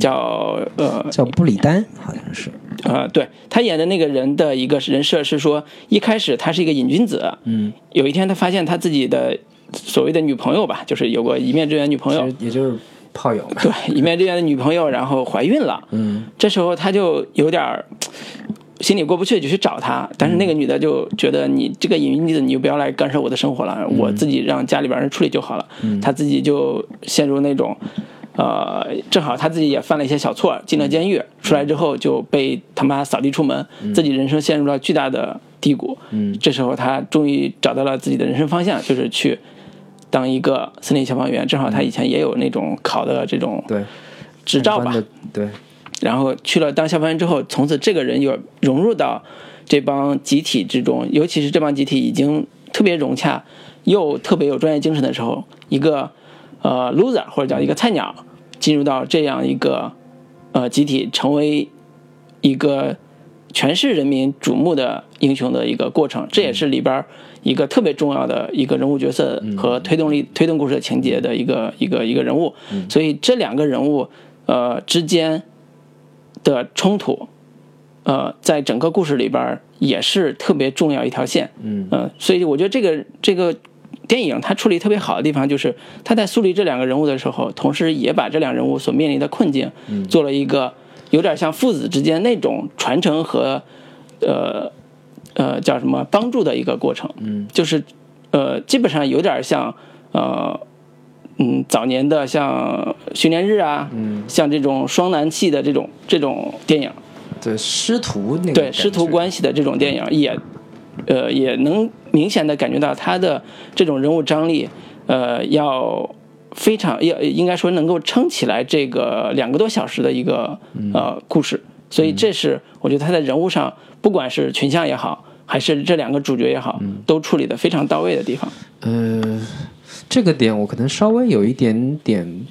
[0.00, 2.50] 叫呃叫布里丹，好像是。
[2.82, 9.38] 啊，对他演的那个人的一个人设是说，一开始他是一个瘾君子，嗯，有一天他发现他自己的
[9.72, 12.76] 所谓的女朋友吧，就是有过一面之缘女朋友，也就是
[13.14, 17.62] 炮友，对一面之缘的女朋友，然后怀孕了，嗯，这时候他就有点
[18.80, 26.00] 心里过不去，就去找她，但是那个女的就觉得你这个瘾君子，你就不要来干涉我的生活了，我自己让家里边人处理就好了，嗯。
[26.00, 27.76] 他自己就陷入那种。
[28.38, 35.98] 呃，正好他自己也犯了一些小错，进了监狱，出来之后就被他妈扫地出门，自己人生陷入了巨大的低谷。
[36.10, 39.40] 嗯，这时候他终于找到了自己的人生方向，就是去
[40.08, 41.44] 当一个森林消防员。
[41.48, 43.82] 正好他以前也有那种考的这种对
[44.44, 44.94] 执照吧，
[45.32, 45.48] 对。
[46.00, 49.20] 然后去了当消防员之后，从此这个人又融入到
[49.64, 53.42] 这帮集体之中，尤其是这帮集体已经特别融洽，
[53.82, 56.12] 又特别有专业精神的时候，一个
[56.62, 58.14] 呃 loser 或者叫一个菜鸟。
[58.58, 59.92] 进入到这样一个，
[60.52, 61.68] 呃，集体成为
[62.40, 62.96] 一个
[63.52, 67.04] 全市人民瞩目的英雄的一个过程，这也是里边
[67.42, 72.54] 一个特别重要的一个人物角色和推动力、推动故事情节的一个一个一个人物。
[72.88, 74.08] 所以这两个人物
[74.46, 75.42] 呃之间
[76.44, 77.28] 的冲突，
[78.04, 81.50] 呃，在整个故事里边也是特别重要一条线。
[81.62, 83.54] 嗯，所以我觉得这个这个。
[84.08, 89.70] 电影它处理特别好的地方，就是他在树立这两个人物的时候，同时也把这两人物所面临的困境，
[90.08, 90.72] 做了一个
[91.10, 93.62] 有点像父子之间那种传承和，
[94.20, 94.72] 呃，
[95.34, 97.10] 呃叫什么帮助的一个过程。
[97.18, 97.84] 嗯，就是
[98.30, 99.74] 呃基本上有点像
[100.12, 100.58] 呃
[101.36, 106.90] 嗯早年的像训练日啊，嗯，像这种双男气的这种这种电影，
[107.42, 110.34] 对师徒那对师徒关系的这种电影也。
[111.06, 113.42] 呃，也能明显的感觉到他的
[113.74, 114.68] 这种人物张力，
[115.06, 116.14] 呃，要
[116.52, 120.58] 非常要应该说能够撑起来这个两个多小时的一个
[120.92, 128.50] 呃故事，所以这是我觉得他在人物上，不管是群像也好，还是这两个主角也好，都处理的非常到位的地方。
[128.80, 129.46] 呃，
[130.08, 132.46] 这个点我可能稍微有一点点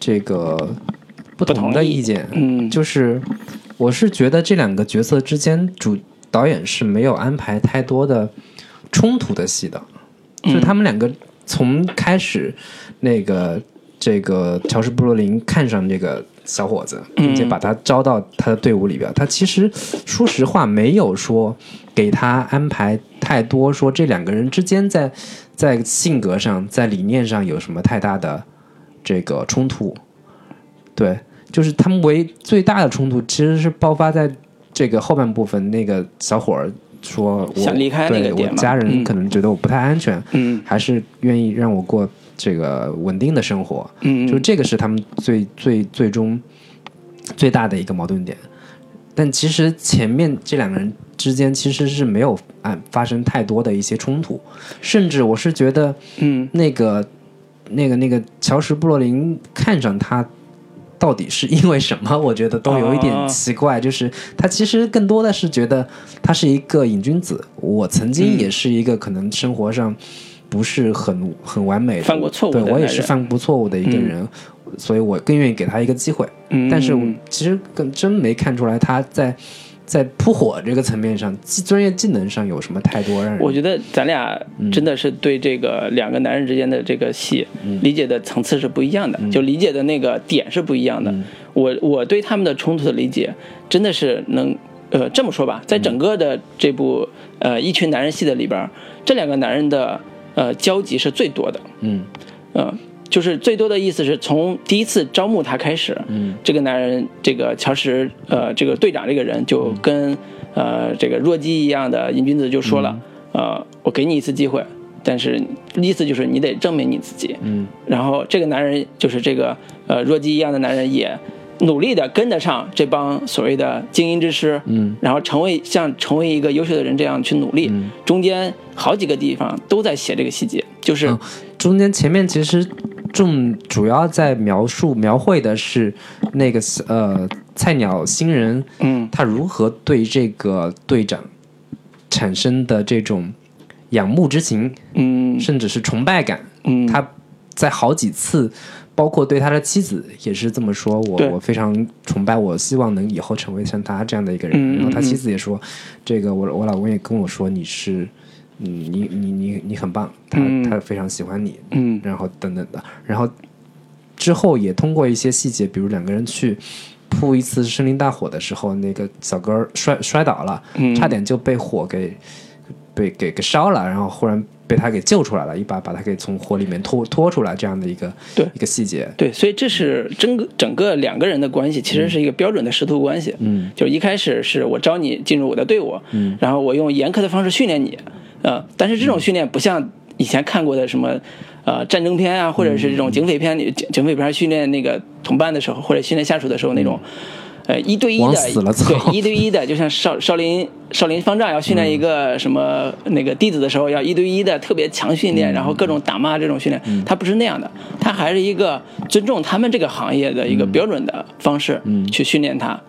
[0.00, 0.74] 这个
[1.36, 3.22] 不同的意见，嗯，就是
[3.76, 5.96] 我是觉得这两个角色之间主。
[6.30, 8.28] 导演是没有安排太多的
[8.92, 9.80] 冲突的戏的，
[10.42, 11.10] 就他们两个
[11.44, 12.54] 从开始
[13.00, 13.60] 那个
[13.98, 19.70] 这个乔什·布罗林看上这个小伙子，并且把他招到他的队伍里边，他其实
[20.04, 21.56] 说实话没有说
[21.94, 25.10] 给他安排太多说这两个人之间在
[25.54, 28.44] 在性格上、在理念上有什么太大的
[29.02, 29.96] 这个冲突。
[30.94, 31.18] 对，
[31.50, 34.30] 就是他们唯最大的冲突其实是爆发在。
[34.76, 46.38] 这个后半部分，那个小伙儿说：“我想离开那个点我家人可能觉得我不太安全，嗯，还是愿意让我过这个稳定的生活，嗯，就这个是他们最最最终
[47.38, 48.36] 最大的一个矛盾点。
[49.14, 54.38] 但其实前面这两个人之间其实是没有啊发生太多的一些冲突，
[54.82, 57.02] 甚至我是觉得，嗯，那个
[57.70, 60.28] 那个那个乔什·布洛林看上他。”
[60.98, 62.16] 到底是因为什么？
[62.18, 63.80] 我觉得都有一点奇怪。
[63.80, 65.86] 就是他其实更多的是觉得
[66.22, 67.42] 他是一个瘾君子。
[67.56, 69.94] 我曾经也是一个可能生活上
[70.48, 72.52] 不是很很完美的，犯过错误。
[72.52, 74.26] 对我也是犯过错误的一个人，
[74.78, 76.26] 所以我更愿意给他一个机会。
[76.70, 76.96] 但是
[77.28, 79.36] 其实更真没看出来他在。
[79.86, 83.40] 在扑火这个层面上，专业技能上有什么太多让人？
[83.40, 84.38] 我觉得咱俩
[84.72, 87.46] 真的是对这个两个男人之间的这个戏
[87.82, 91.14] 理解的层次是不一样的，就理解的那个点是不一样的。
[91.54, 93.32] 我我对他们的冲突的理解，
[93.68, 94.54] 真的是能
[94.90, 98.68] 呃这么说吧，在整个的这部呃一群男人戏的里边，
[99.04, 100.00] 这两个男人的
[100.34, 101.60] 呃交集是最多的。
[101.80, 102.02] 嗯
[102.54, 102.78] 嗯。
[103.08, 110.16] 就是最多的意思是从第一次招募他开始，嗯，这个男人，这个乔什，呃，这个队长这个人就跟
[110.54, 112.98] 呃这个弱鸡一样的瘾君子就说了，
[113.32, 114.64] 呃，我给你一次机会，
[115.04, 115.40] 但是
[115.76, 117.36] 意思就是你得证明你自己。
[117.42, 117.66] 嗯。
[117.86, 121.16] 然后这个男人就是这个呃弱鸡一样的男人，也
[121.60, 124.96] 努力的跟得上这帮所谓的精英之师，嗯。
[125.00, 127.68] 然后成为像成为一个优秀的人这样去努力。
[127.70, 127.90] 嗯。
[128.04, 131.18] 中间好几个地方都在写这个细节，就是、嗯。
[131.56, 132.66] 中间前面其实
[133.12, 135.92] 重主要在描述描绘的是
[136.32, 139.08] 那个呃菜鸟新人嗯。
[139.10, 141.24] 他如何对这个队长
[142.10, 143.32] 产生的这种
[143.90, 145.38] 仰慕之情，嗯。
[145.40, 146.40] 甚至是崇拜感。
[146.64, 147.06] 嗯，他
[147.54, 148.50] 在好几次，
[148.94, 154.76] 包括对他的妻子也是这么说，我我非常崇拜，我希望能以后成为像他这样的一个人。
[154.76, 155.60] 然后他妻嗯子也说，
[156.04, 158.08] 这个我我老公也跟我说你是，
[158.58, 163.28] 嗯，你你你你很棒，他、嗯他非常喜欢你，嗯然后等等的，然后
[164.16, 166.56] 之后也通过一些细节，比如两个人去。
[167.08, 172.14] 扑一次森林大火的时候，那个小哥儿摔摔倒了，嗯差点就被火给
[172.94, 179.08] 被给给烧了，然后忽然被他给救出来了，一把把他给从火里面拖拖出来，这样的一个对一个细节。
[179.16, 183.34] 对，所以这是整个整个两个人的关系，其实是一个标准的师徒关系。
[183.38, 187.96] 嗯就一开始是我招你进入我的队伍，嗯然后我用严苛的方式训练你，
[188.42, 191.18] 呃，但是这种训练不像以前看过的什么。
[191.66, 197.00] 呃，战争片啊，或者是这种警匪片，里警警匪片训练那个同伴的时候，或者训练下属的时候那种，
[197.66, 207.68] 呃，一对一的，对，一对一的，就像少少林少林方丈要训练一个什么那个弟子的时候，要一对一的特别强训练，然后各种打骂这种训练，他不是那样的，
[207.98, 212.80] 他还是一个尊重他们这个行业的一个标准的方式去训练他。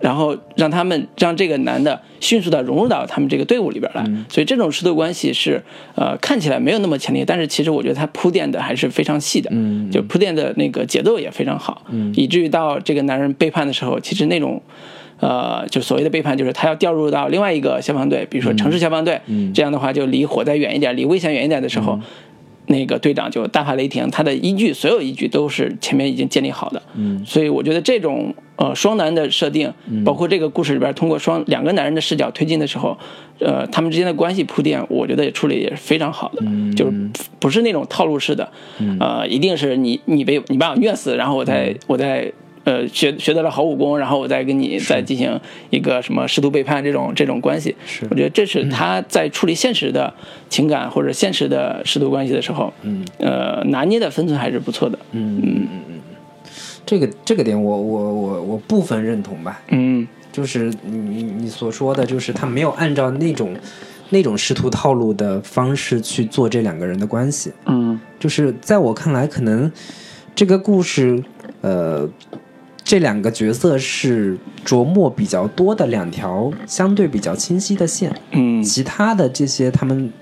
[0.00, 5.62] 然后让他们让这个男的迅速的融入到他们这个队伍里边来，所以这种师徒关系是
[5.94, 9.90] 呃看起来没有那么强烈，但是其实我觉得他铺垫的还是非常细的，嗯。
[9.90, 12.12] 就铺垫的那个节奏也非常好，嗯。
[12.16, 14.62] 以至于到这个男人背叛的时候，其实那种。
[15.18, 19.18] 呃，就所谓的背叛，就是他要调入到另外一个消防队，比如说城市消防队，
[19.54, 21.98] 这样的话就离火灾远一点，离危险远一点的时候，
[22.66, 27.24] 那个队长就大发雷霆，他的依据所有依据都是前面已经建立好的，嗯。
[27.24, 29.72] 所以我觉得这种呃双男的设定，
[30.04, 32.96] 包括这个故事里边通过双两个男人的视角推进的时候，
[33.38, 36.42] 呃，他们之间的关系铺垫，我觉得也处理也是非常好的，
[36.74, 38.50] 就是不是那种套路式的，
[38.98, 42.32] 呃，一定是你你被你把我虐死，然后我再、我再。
[42.66, 48.04] 呃，学学得了好武功，然后我再跟你再进行一个什么师徒背叛这种这种关系，是。
[48.10, 50.12] 我觉得这是他在处理现实的
[50.48, 56.00] 情感或者现实的师徒关系的时候，嗯，呃，拿捏的分寸还是不错的，嗯嗯嗯。
[56.84, 60.06] 这个这个点我我我我部分认同吧，嗯。
[60.32, 63.56] 就是你你你所说的，就是他没有按照那种
[64.10, 67.98] 那种师徒套路的方式去做这两个人的关系，嗯。
[68.18, 69.70] 就是在我看来，可能
[70.34, 71.22] 这个故事，
[71.62, 72.06] 呃，
[72.86, 78.62] 这两个角色是琢磨比较多的两条相对比较清晰的线，嗯。
[78.62, 80.12] 其他的这些他们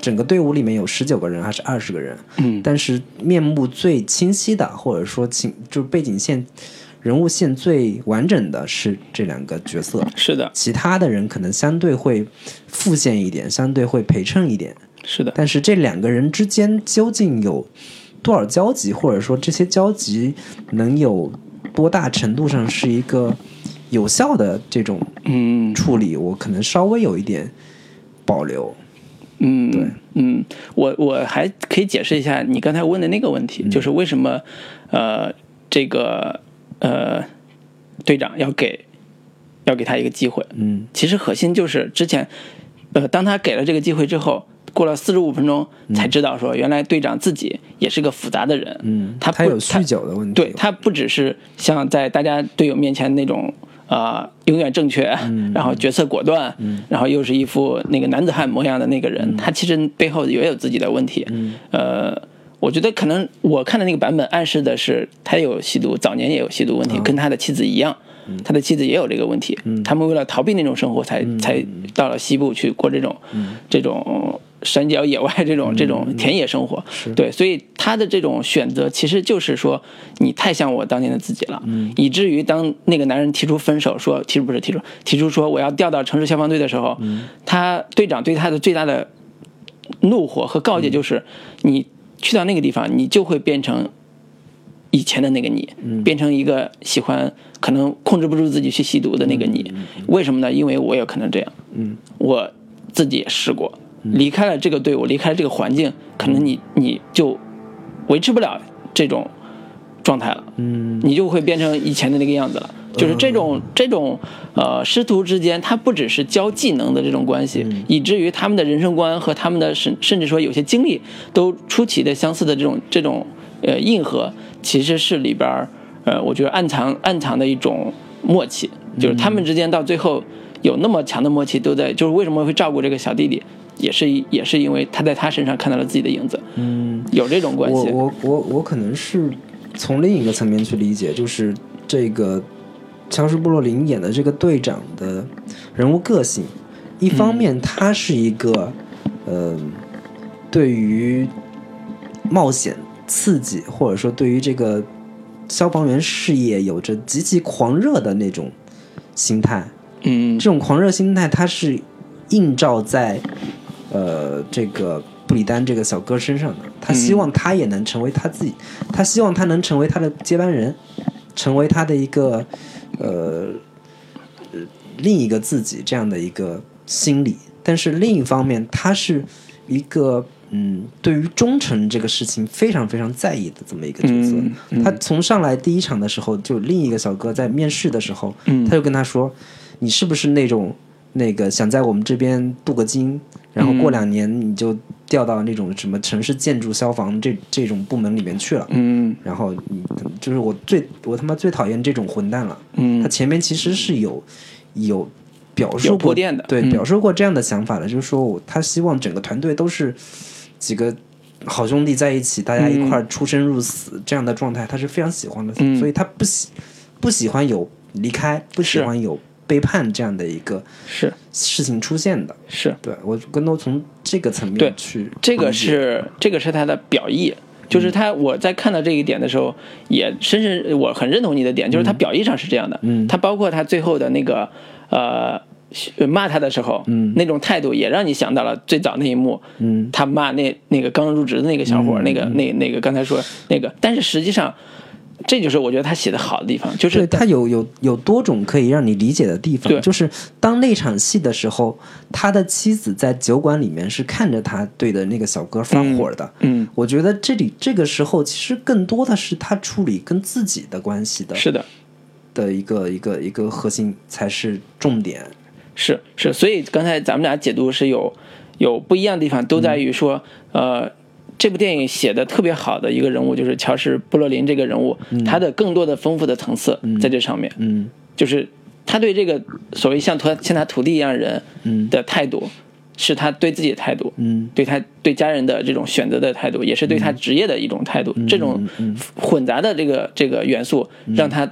[0.00, 2.62] 整个队伍里面有十九个人还是二十个人，嗯。
[2.64, 6.46] 但是面目最清晰的，或者说情就是背景线、
[7.02, 12.26] 人物线最完整的是这两个角色，是的，其他的人可能相对会
[12.66, 14.74] 复线一点，相对会陪衬一点。
[15.04, 17.68] 是的，但是这两个人之间究竟有
[18.22, 20.34] 多少交集，或者说这些交集
[20.70, 21.30] 能有
[21.74, 23.36] 多大程度上是一个
[23.90, 25.74] 有效的这种嗯。
[25.74, 27.50] 处理，我可能稍微有一点
[28.24, 28.74] 保留。
[29.38, 30.44] 嗯，对，嗯，
[30.76, 33.46] 我我还可以解释一下你刚才问的那个问嗯。
[33.46, 34.40] 题，就是为什么
[34.90, 35.32] 呃
[35.68, 36.40] 这个
[36.78, 37.24] 呃
[38.04, 38.84] 队长要给
[39.64, 40.86] 要给他一个机会，嗯。
[40.94, 42.28] 其实核心就是之前，
[42.92, 48.76] 呃，当他给了这个机会之后，过了四十五分钟才知道说，原来队长自己也是个复杂的人。
[48.82, 50.34] 嗯，他不他有酗酒的问题。
[50.34, 53.52] 对他不只是像在大家队友面前那种
[53.86, 55.04] 啊、呃永远正确，
[55.54, 56.54] 然后决策果断，
[56.88, 61.26] 然后又是一副那个男子汉模样的那个人，他其实背后也有自己的问题。
[61.70, 62.20] 呃，
[62.60, 67.96] 我觉得可能我看的那个版本暗示的是他有吸毒，早年也有吸毒问题，跟他的妻子一样。
[68.42, 69.82] 他的妻子也有这个问题，嗯。
[69.82, 71.62] 他们为了逃避那种生活才，才
[71.94, 73.14] 到了西部去过这种、
[73.68, 76.82] 这种山脚野外这种这种田野生活。
[77.14, 79.80] 对，所以他的这种选择其实就是说，
[80.18, 81.62] 你太像我当年的自己了，
[81.96, 86.98] 以至于当那个男人提出分手，说提出不是提出提出说我要调到城市消防队的时候，
[87.46, 89.08] 他队长对他的最大的
[90.00, 91.22] 怒火和告诫就是，
[91.62, 91.86] 你
[92.18, 93.90] 去到那个地方，你就会变成
[94.90, 95.68] 以前的那个你，
[96.02, 99.74] 变成一个喜欢可能控制不住自己去吸毒的那个你。
[100.06, 100.50] 为什么呢？
[100.50, 102.50] 因为我也可能这样，嗯，我
[102.92, 107.36] 自己也试过，离开了这个队伍，离开了这个环境，可能你你就
[108.06, 108.60] 维持不了
[108.92, 109.28] 这种
[110.02, 111.00] 状态了，嗯。
[111.02, 112.70] 你就会变成以前的那个样子了。
[112.96, 114.16] 就是这种这种
[114.54, 121.00] 呃师徒之间，他不只是教技能的这种关系，以至于他们的人生观和他们的甚甚至说有些经历
[121.32, 123.26] 都出奇的相似的这种这种
[123.62, 125.68] 呃硬核，其实是里边儿
[126.04, 130.22] 呃我觉得暗藏暗藏的一种默契，就是他们之间到最后
[130.62, 133.42] 有那么强的默契，都在就是为什么会照顾这个小弟弟。
[133.78, 137.88] 也是也是因为他在他身上看到了自己的影子，嗯，有这种关系。
[137.90, 139.30] 我我我我可能是
[139.74, 141.52] 从另一个层面去理解，就是
[141.86, 142.42] 这个
[143.10, 145.26] 乔什·布洛林演的这个队长的
[145.74, 146.44] 人物个性，
[147.00, 148.72] 一方面他是一个，
[149.26, 149.56] 呃，
[150.50, 151.26] 对于
[152.30, 154.82] 冒险、刺激，或者说对于这个
[155.48, 158.50] 消防员事业有着极其狂热的那种
[159.14, 159.66] 心态。
[160.06, 161.80] 嗯这种狂热心态，它是
[162.30, 163.20] 映照在
[163.94, 166.56] 呃这个布里丹这个小哥身上的。
[166.80, 168.52] 他希望他也能成为他自己，
[168.92, 170.74] 他希望他能成为他的接班人，
[171.34, 172.44] 成为他的一个
[172.98, 173.46] 呃
[174.52, 174.60] 呃
[174.98, 177.36] 另一个自己这样的一个心理。
[177.62, 179.24] 但是另一方面，他是
[179.66, 184.32] 一个嗯，对于忠诚这个事情非常非常在意的这么一个角色。
[184.36, 189.34] 嗯嗯他从上来第一场的时候，就另一个小哥在面试的时候，嗯他就跟他说
[189.80, 190.76] ：“你是不是那种
[191.14, 193.20] 那个想在我们这边镀个金，
[193.52, 198.66] 然后过两年你就调到那种什么城市建筑消防这这种部门里面去了？
[198.70, 199.14] 嗯。
[199.22, 199.82] 然后你
[200.20, 202.58] 就是我最我他妈最讨厌这种混蛋了。
[202.74, 203.00] 嗯。
[203.00, 204.22] 他嗯前面其实是有
[204.74, 205.08] 有
[205.54, 206.70] 表述过的对，嗯。
[206.70, 209.94] 表述过这样的想法的，就是说我他希望整个团队都是
[210.58, 210.94] 几个
[211.44, 215.78] 好兄弟在一起，大家一块儿出生入死、这样的状态，他是非常喜欢的，嗯。
[215.78, 216.48] 所以他不喜
[217.00, 221.12] 不喜欢有离开，不喜欢有背叛这样的一个是。
[221.32, 222.34] 事情出现的。
[222.48, 227.34] 是，对我更多从这个层对面去这个是这个是他的表意。
[227.66, 229.52] 就是他，我在看到这一点的时候，
[229.88, 232.78] 也深深我很认同你的点，就是他表意上是这样的。
[232.82, 233.08] 嗯。
[233.08, 234.48] 他包括他最后的那个
[234.90, 235.40] 呃
[236.06, 237.14] 骂他的时候，嗯。
[237.16, 239.88] 那种态度也让你想到了最早那一幕，嗯。
[239.90, 244.54] 他骂那那个刚入职的那个小伙儿，那个那那个刚才说那个，但是实际上，
[245.26, 249.72] 这就是我觉得他写的好的地方，就是对他有有有多种可以让你理解的地方。
[249.72, 251.78] 对，就是当那场戏的时候，
[252.12, 256.30] 他的妻子在酒馆里面是看着他对的那个小哥发火的。
[256.40, 261.64] 嗯，我觉得这里这个时候其实更多的是他处理跟自己的关系的是的，
[262.34, 265.24] 的一个一个一个核心才是重点。
[265.76, 268.12] 是是，所以刚才咱们俩解读是有
[268.58, 270.22] 有不一样的地方，都在于说，
[270.52, 270.90] 呃，
[271.38, 277.90] 这部电影写的特别好的一个人物就是乔什·布洛林这个人物，他的更多的丰富的层次在这上面，嗯。
[278.16, 278.48] 就是
[278.86, 279.42] 他对这个
[279.72, 281.88] 所谓像他像他徒弟一样人嗯。
[281.90, 282.48] 的态度，
[282.96, 284.48] 是他对自己的态度，嗯。
[284.54, 288.14] 对他对家人的这种选择的态度，也是对他职业的一种态度。
[288.28, 288.66] 这种
[289.16, 291.50] 混杂的这个这个元素，让他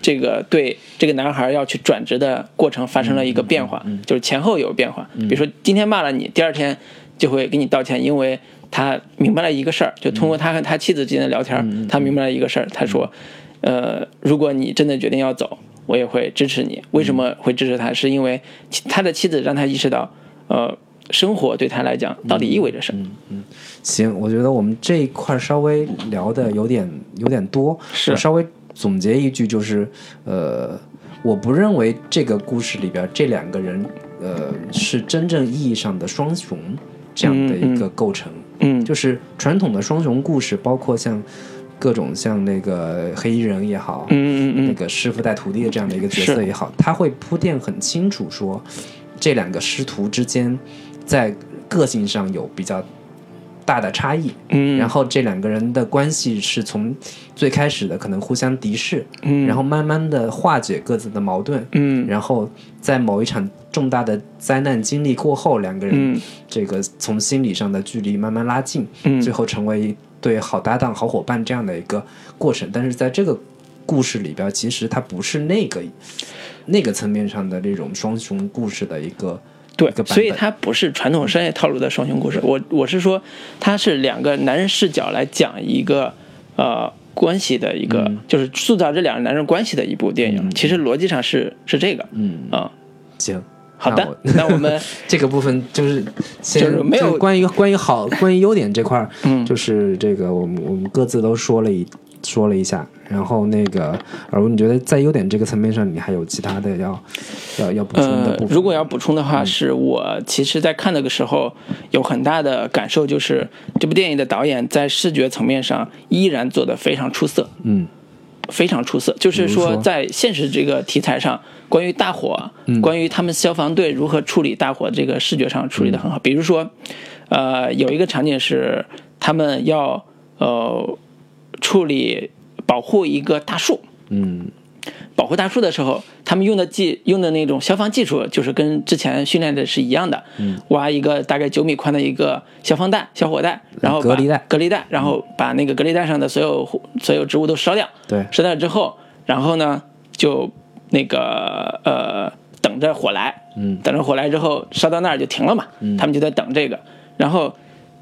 [0.00, 5.10] 这个对这个男孩要去转职的过程发生了一个变化，就是前后有变化。
[5.18, 6.76] 比如说今天骂了你，第二天
[7.18, 8.38] 就会给你道歉，因为
[8.76, 13.08] 他明白了一个事儿，就通过他和他妻子之间的聊天，他明白了一个事儿，他说，
[13.60, 16.82] 呃，如果你真的决定要走，我也会支持你。
[16.90, 17.92] 为什么会支持他？
[17.92, 18.42] 是因为
[18.88, 20.12] 他的妻子让他意识到，
[20.48, 20.76] 呃，
[21.10, 23.06] 生活对他来讲到底意味着什么。
[23.28, 23.44] 嗯
[23.84, 29.88] 行，我觉得我们这一块儿稍微聊的有点有点多，是我稍微总结一句，就是
[30.24, 30.76] 呃，
[31.22, 33.86] 我不认为这个故事里边这两个人
[34.20, 36.58] 呃是真正意义上的双雄
[37.14, 38.84] 这样的一个构成，嗯。
[38.84, 41.22] 就是传统的双雄故事，包括像
[41.78, 44.66] 各种像那个黑衣人也好，嗯嗯嗯。
[44.66, 48.62] 那个师傅带徒弟的这样的一个角色也好，他会铺垫很清楚说，
[49.18, 50.58] 这两个师徒之间
[51.04, 51.34] 在
[51.68, 52.84] 个性上有比较
[53.64, 56.94] 大的差异，嗯，然后这两个人的关系是从
[57.34, 59.46] 最开始的可能互相敌视，嗯。
[59.46, 62.06] 然后慢慢的化解各自的矛盾，嗯。
[62.06, 62.48] 然后
[62.80, 72.06] 在某一场重大的灾难经历过后，两个人嗯这个从心理上的距离慢慢拉近，嗯最后成为一对好搭档、好伙伴这样的一个
[72.38, 72.70] 过程。
[72.72, 73.36] 但是在这个
[73.84, 75.82] 故事里边，其实它不是那个
[76.66, 79.42] 那个层面上的这种双雄故事的一个
[79.76, 82.38] 对所以它不是传统商业套路的双雄故事。
[82.44, 83.20] 我我是说，
[83.58, 86.14] 它是两个男人视角来讲一个
[86.54, 90.48] 呃关系的一个，就是塑造这两个男人关系的一部电影。
[90.54, 92.70] 其实逻辑上是是这个，嗯啊、
[93.18, 93.42] 行。
[93.90, 96.04] 好的那我，们 这个部分就是
[96.40, 101.86] 先就是没有关于关于好关于优点这块儿，嗯就是这个我们我们各自都说了一
[102.22, 103.98] 说了一下，然后那个
[104.30, 106.98] 耳文你觉得在优点这个层面上，你还有其他的要
[107.58, 108.48] 要要补充的部，分？
[108.48, 111.52] 呃如果要补充的话，是我其实在看那个时候
[111.90, 113.46] 有很大的感受，就是
[113.78, 117.50] 这部电影的导演在视觉层面上依然做得非常出色。
[117.62, 117.86] 嗯
[118.48, 119.14] 非常出色。
[119.18, 126.18] 就是说说在现实这个题材上，关于大火，关于他们消防队如何处理大火，这个视觉上处理的很好。
[126.18, 126.70] 比如说，
[127.28, 128.84] 呃，有一个场景是
[129.18, 130.04] 他们要
[130.38, 130.98] 呃
[131.60, 132.30] 处理
[132.66, 133.80] 保护一个大树，
[134.10, 134.50] 嗯
[135.16, 140.22] 保护大树的时候，他们用的技用的那种消防技术，就是跟之前训练的是一样的。
[140.38, 140.60] 嗯。
[140.68, 144.44] 挖一个大概九米宽的一个消防带、小火带，然后隔离带。
[144.48, 146.68] 隔离带，然后把那个隔离带上的所有
[147.00, 147.88] 所有植物都烧掉。
[148.08, 148.26] 对。
[148.32, 149.82] 烧掉之后，然后呢
[150.16, 150.50] 就
[150.90, 153.76] 那个呃等着火来，嗯。
[153.84, 155.96] 等着火来之后烧到那儿就停了嘛，嗯。
[155.96, 156.80] 他们就在等这个，
[157.16, 157.54] 然后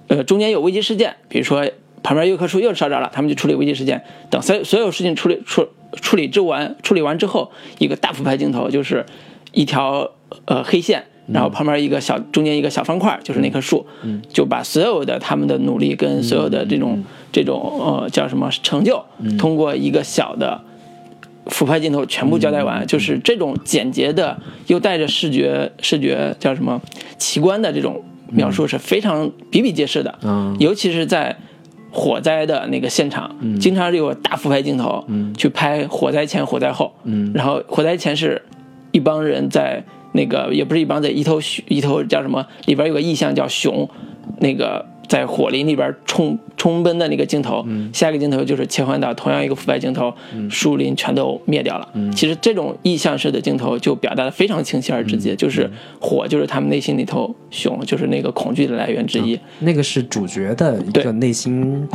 [0.08, 1.68] 呃中间有危机事件，比如说
[2.02, 5.66] 旁边一棵树又烧着了，他们就处理危机事件，等所有所有事情处理处
[6.00, 9.04] 处理之完处理完之后，一个大俯拍镜头就是
[9.52, 10.10] 一条
[10.44, 11.04] 呃黑线。
[11.28, 13.86] 然后旁边一个小，中间一个小方块，就是那棵树，
[14.28, 19.02] 就把所有的他们的努力跟所有的这种、这种呃叫什么成就，
[19.38, 20.60] 通过一个小的
[21.46, 24.36] 俯拍镜头全部交代完，就是这种简洁的
[24.66, 26.82] 又带着视觉视觉叫什么
[27.18, 30.56] 奇观的这种描述是非常比比皆是的，嗯。
[30.58, 31.38] 尤其是在
[31.92, 35.04] 火灾的那个现场，经常有大俯拍镜头
[35.36, 36.92] 去拍火灾前、火灾后，
[37.34, 38.40] 然后火灾前是
[38.90, 43.88] 一帮人在那个也不是一帮在一头熊一头叫什么里边有个意象叫熊，
[44.40, 50.12] 那个在火林里边冲冲奔的那个镜头，下一个镜头就是切换到同样一个俯拍镜头，
[50.48, 51.88] 树林全都灭掉了。
[52.14, 59.38] 其实这种意象式的镜头就表达的非常清晰而直接，就是火就是他们内心里头熊，就是那个恐惧的来源之一。
[59.60, 61.86] 那个是主角的一对个内心，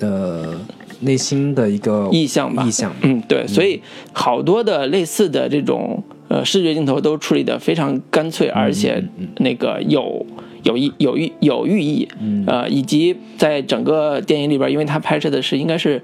[0.00, 0.54] 呃，
[1.00, 2.94] 内心的一个意象吧意象。
[3.02, 3.80] 嗯，对，所以
[4.12, 9.02] 好多的类似的这种呃视觉镜头都处理的非常干脆，而且
[9.38, 10.24] 那个有
[10.64, 12.08] 有意有意有寓意，
[12.46, 16.02] 呃，以及在整个电影里边，因为它拍摄的是应该是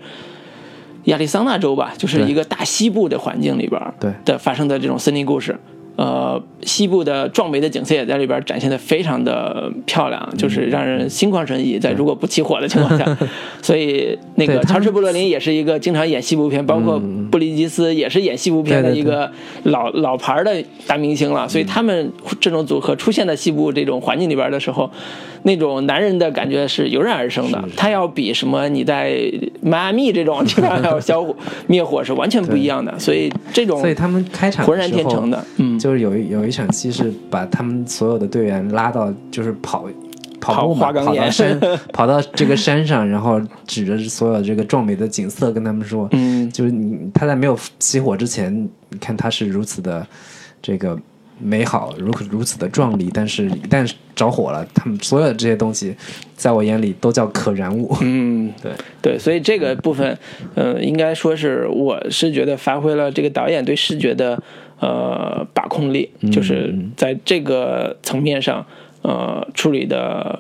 [1.05, 4.13] 亚利桑那州吧，就是一个大西部的环境里边对。
[4.25, 5.59] 的发生的这种森林故事。
[6.01, 11.79] 呃，西部的壮美的景色也在里边展现的非常的漂亮，就是让人心旷神怡。
[11.79, 13.19] 在如果不起火的情况下，
[13.61, 16.99] 所以那个乔治·布洛林也是一个经常演西部片，包括
[17.31, 19.31] 布林吉斯也是演西部片的一个
[19.65, 21.47] 老老牌的大明星了。
[21.47, 24.91] 所以他们这种组合出现在西部这种环境里边的时候，
[25.43, 27.63] 那种男人的感觉是油然而生的。
[27.77, 29.21] 他要比什么你在
[29.63, 31.35] 迈阿密这种地方要消火
[31.67, 32.99] 灭火是完全不一样的。
[32.99, 39.87] 所以这种所以他们开场浑然天成的，嗯，就是有一有一场戏是把他们所有的队员拉到就是跑
[40.41, 41.61] 跑步嘛，跑到山
[41.93, 50.07] 跑到这个山上，然后指着所有这个壮美的景色跟他们说，嗯就是你他在没有熄火之前，你看他是如此的
[50.63, 50.99] 这个
[51.41, 55.95] 美好，如如此的壮丽，但是一旦着火了，他们所有的这些东西，
[56.35, 57.97] 在我眼里都叫可燃物。
[58.01, 60.17] 嗯， 对对，所以这个部分，
[60.55, 64.41] 呃，应该说是我是觉得发挥了这个导演对视觉的
[64.79, 68.65] 呃把控力，就是在这个层面上，
[69.03, 70.39] 呃，处理的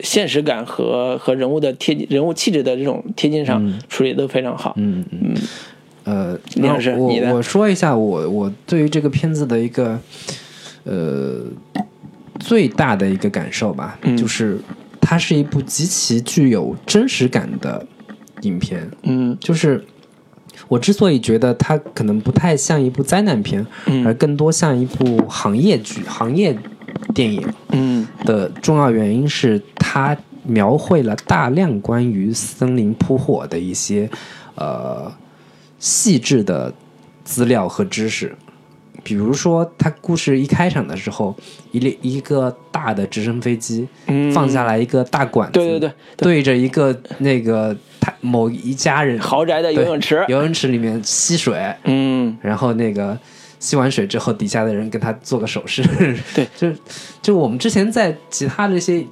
[0.00, 4.74] 现实感和和人物的贴近人物气质的这种贴近上处理得都非常好。
[4.76, 5.34] 嗯嗯。
[6.08, 9.98] 呃，李老师然后我我说一下我我对于这个片子的一个
[10.84, 11.44] 呃
[12.40, 14.16] 最大的一个感受吧，嗯。
[14.16, 14.58] 就是
[15.02, 17.86] 它是一部极其具有真实感的
[18.40, 18.90] 影片。
[19.02, 19.36] 嗯。
[19.38, 19.84] 就是
[20.68, 24.06] 我之所以觉得它可能不太像一部灾难片，嗯。
[24.06, 26.56] 而更多像一部行业剧、行业
[27.14, 28.06] 电影嗯。
[28.24, 34.08] 的重要原因是它描绘了大量关于森林扑火的一些
[34.54, 35.12] 呃
[35.78, 36.72] 细致的
[37.24, 38.34] 资料和知识。
[39.04, 41.34] 比如说，他故事一开场的时候，
[41.70, 46.42] 一列一个大的直升飞机嗯，放下来一个大管子，对对对，对。
[46.42, 52.36] 着一个那个他某一家人豪宅的游泳池，游泳池里面吸水，嗯。
[52.42, 53.18] 然后那个
[53.60, 55.82] 吸完水之后，底下的人跟他做个手势。
[56.34, 56.70] 对， 就
[57.22, 59.02] 就我们之前在其他这些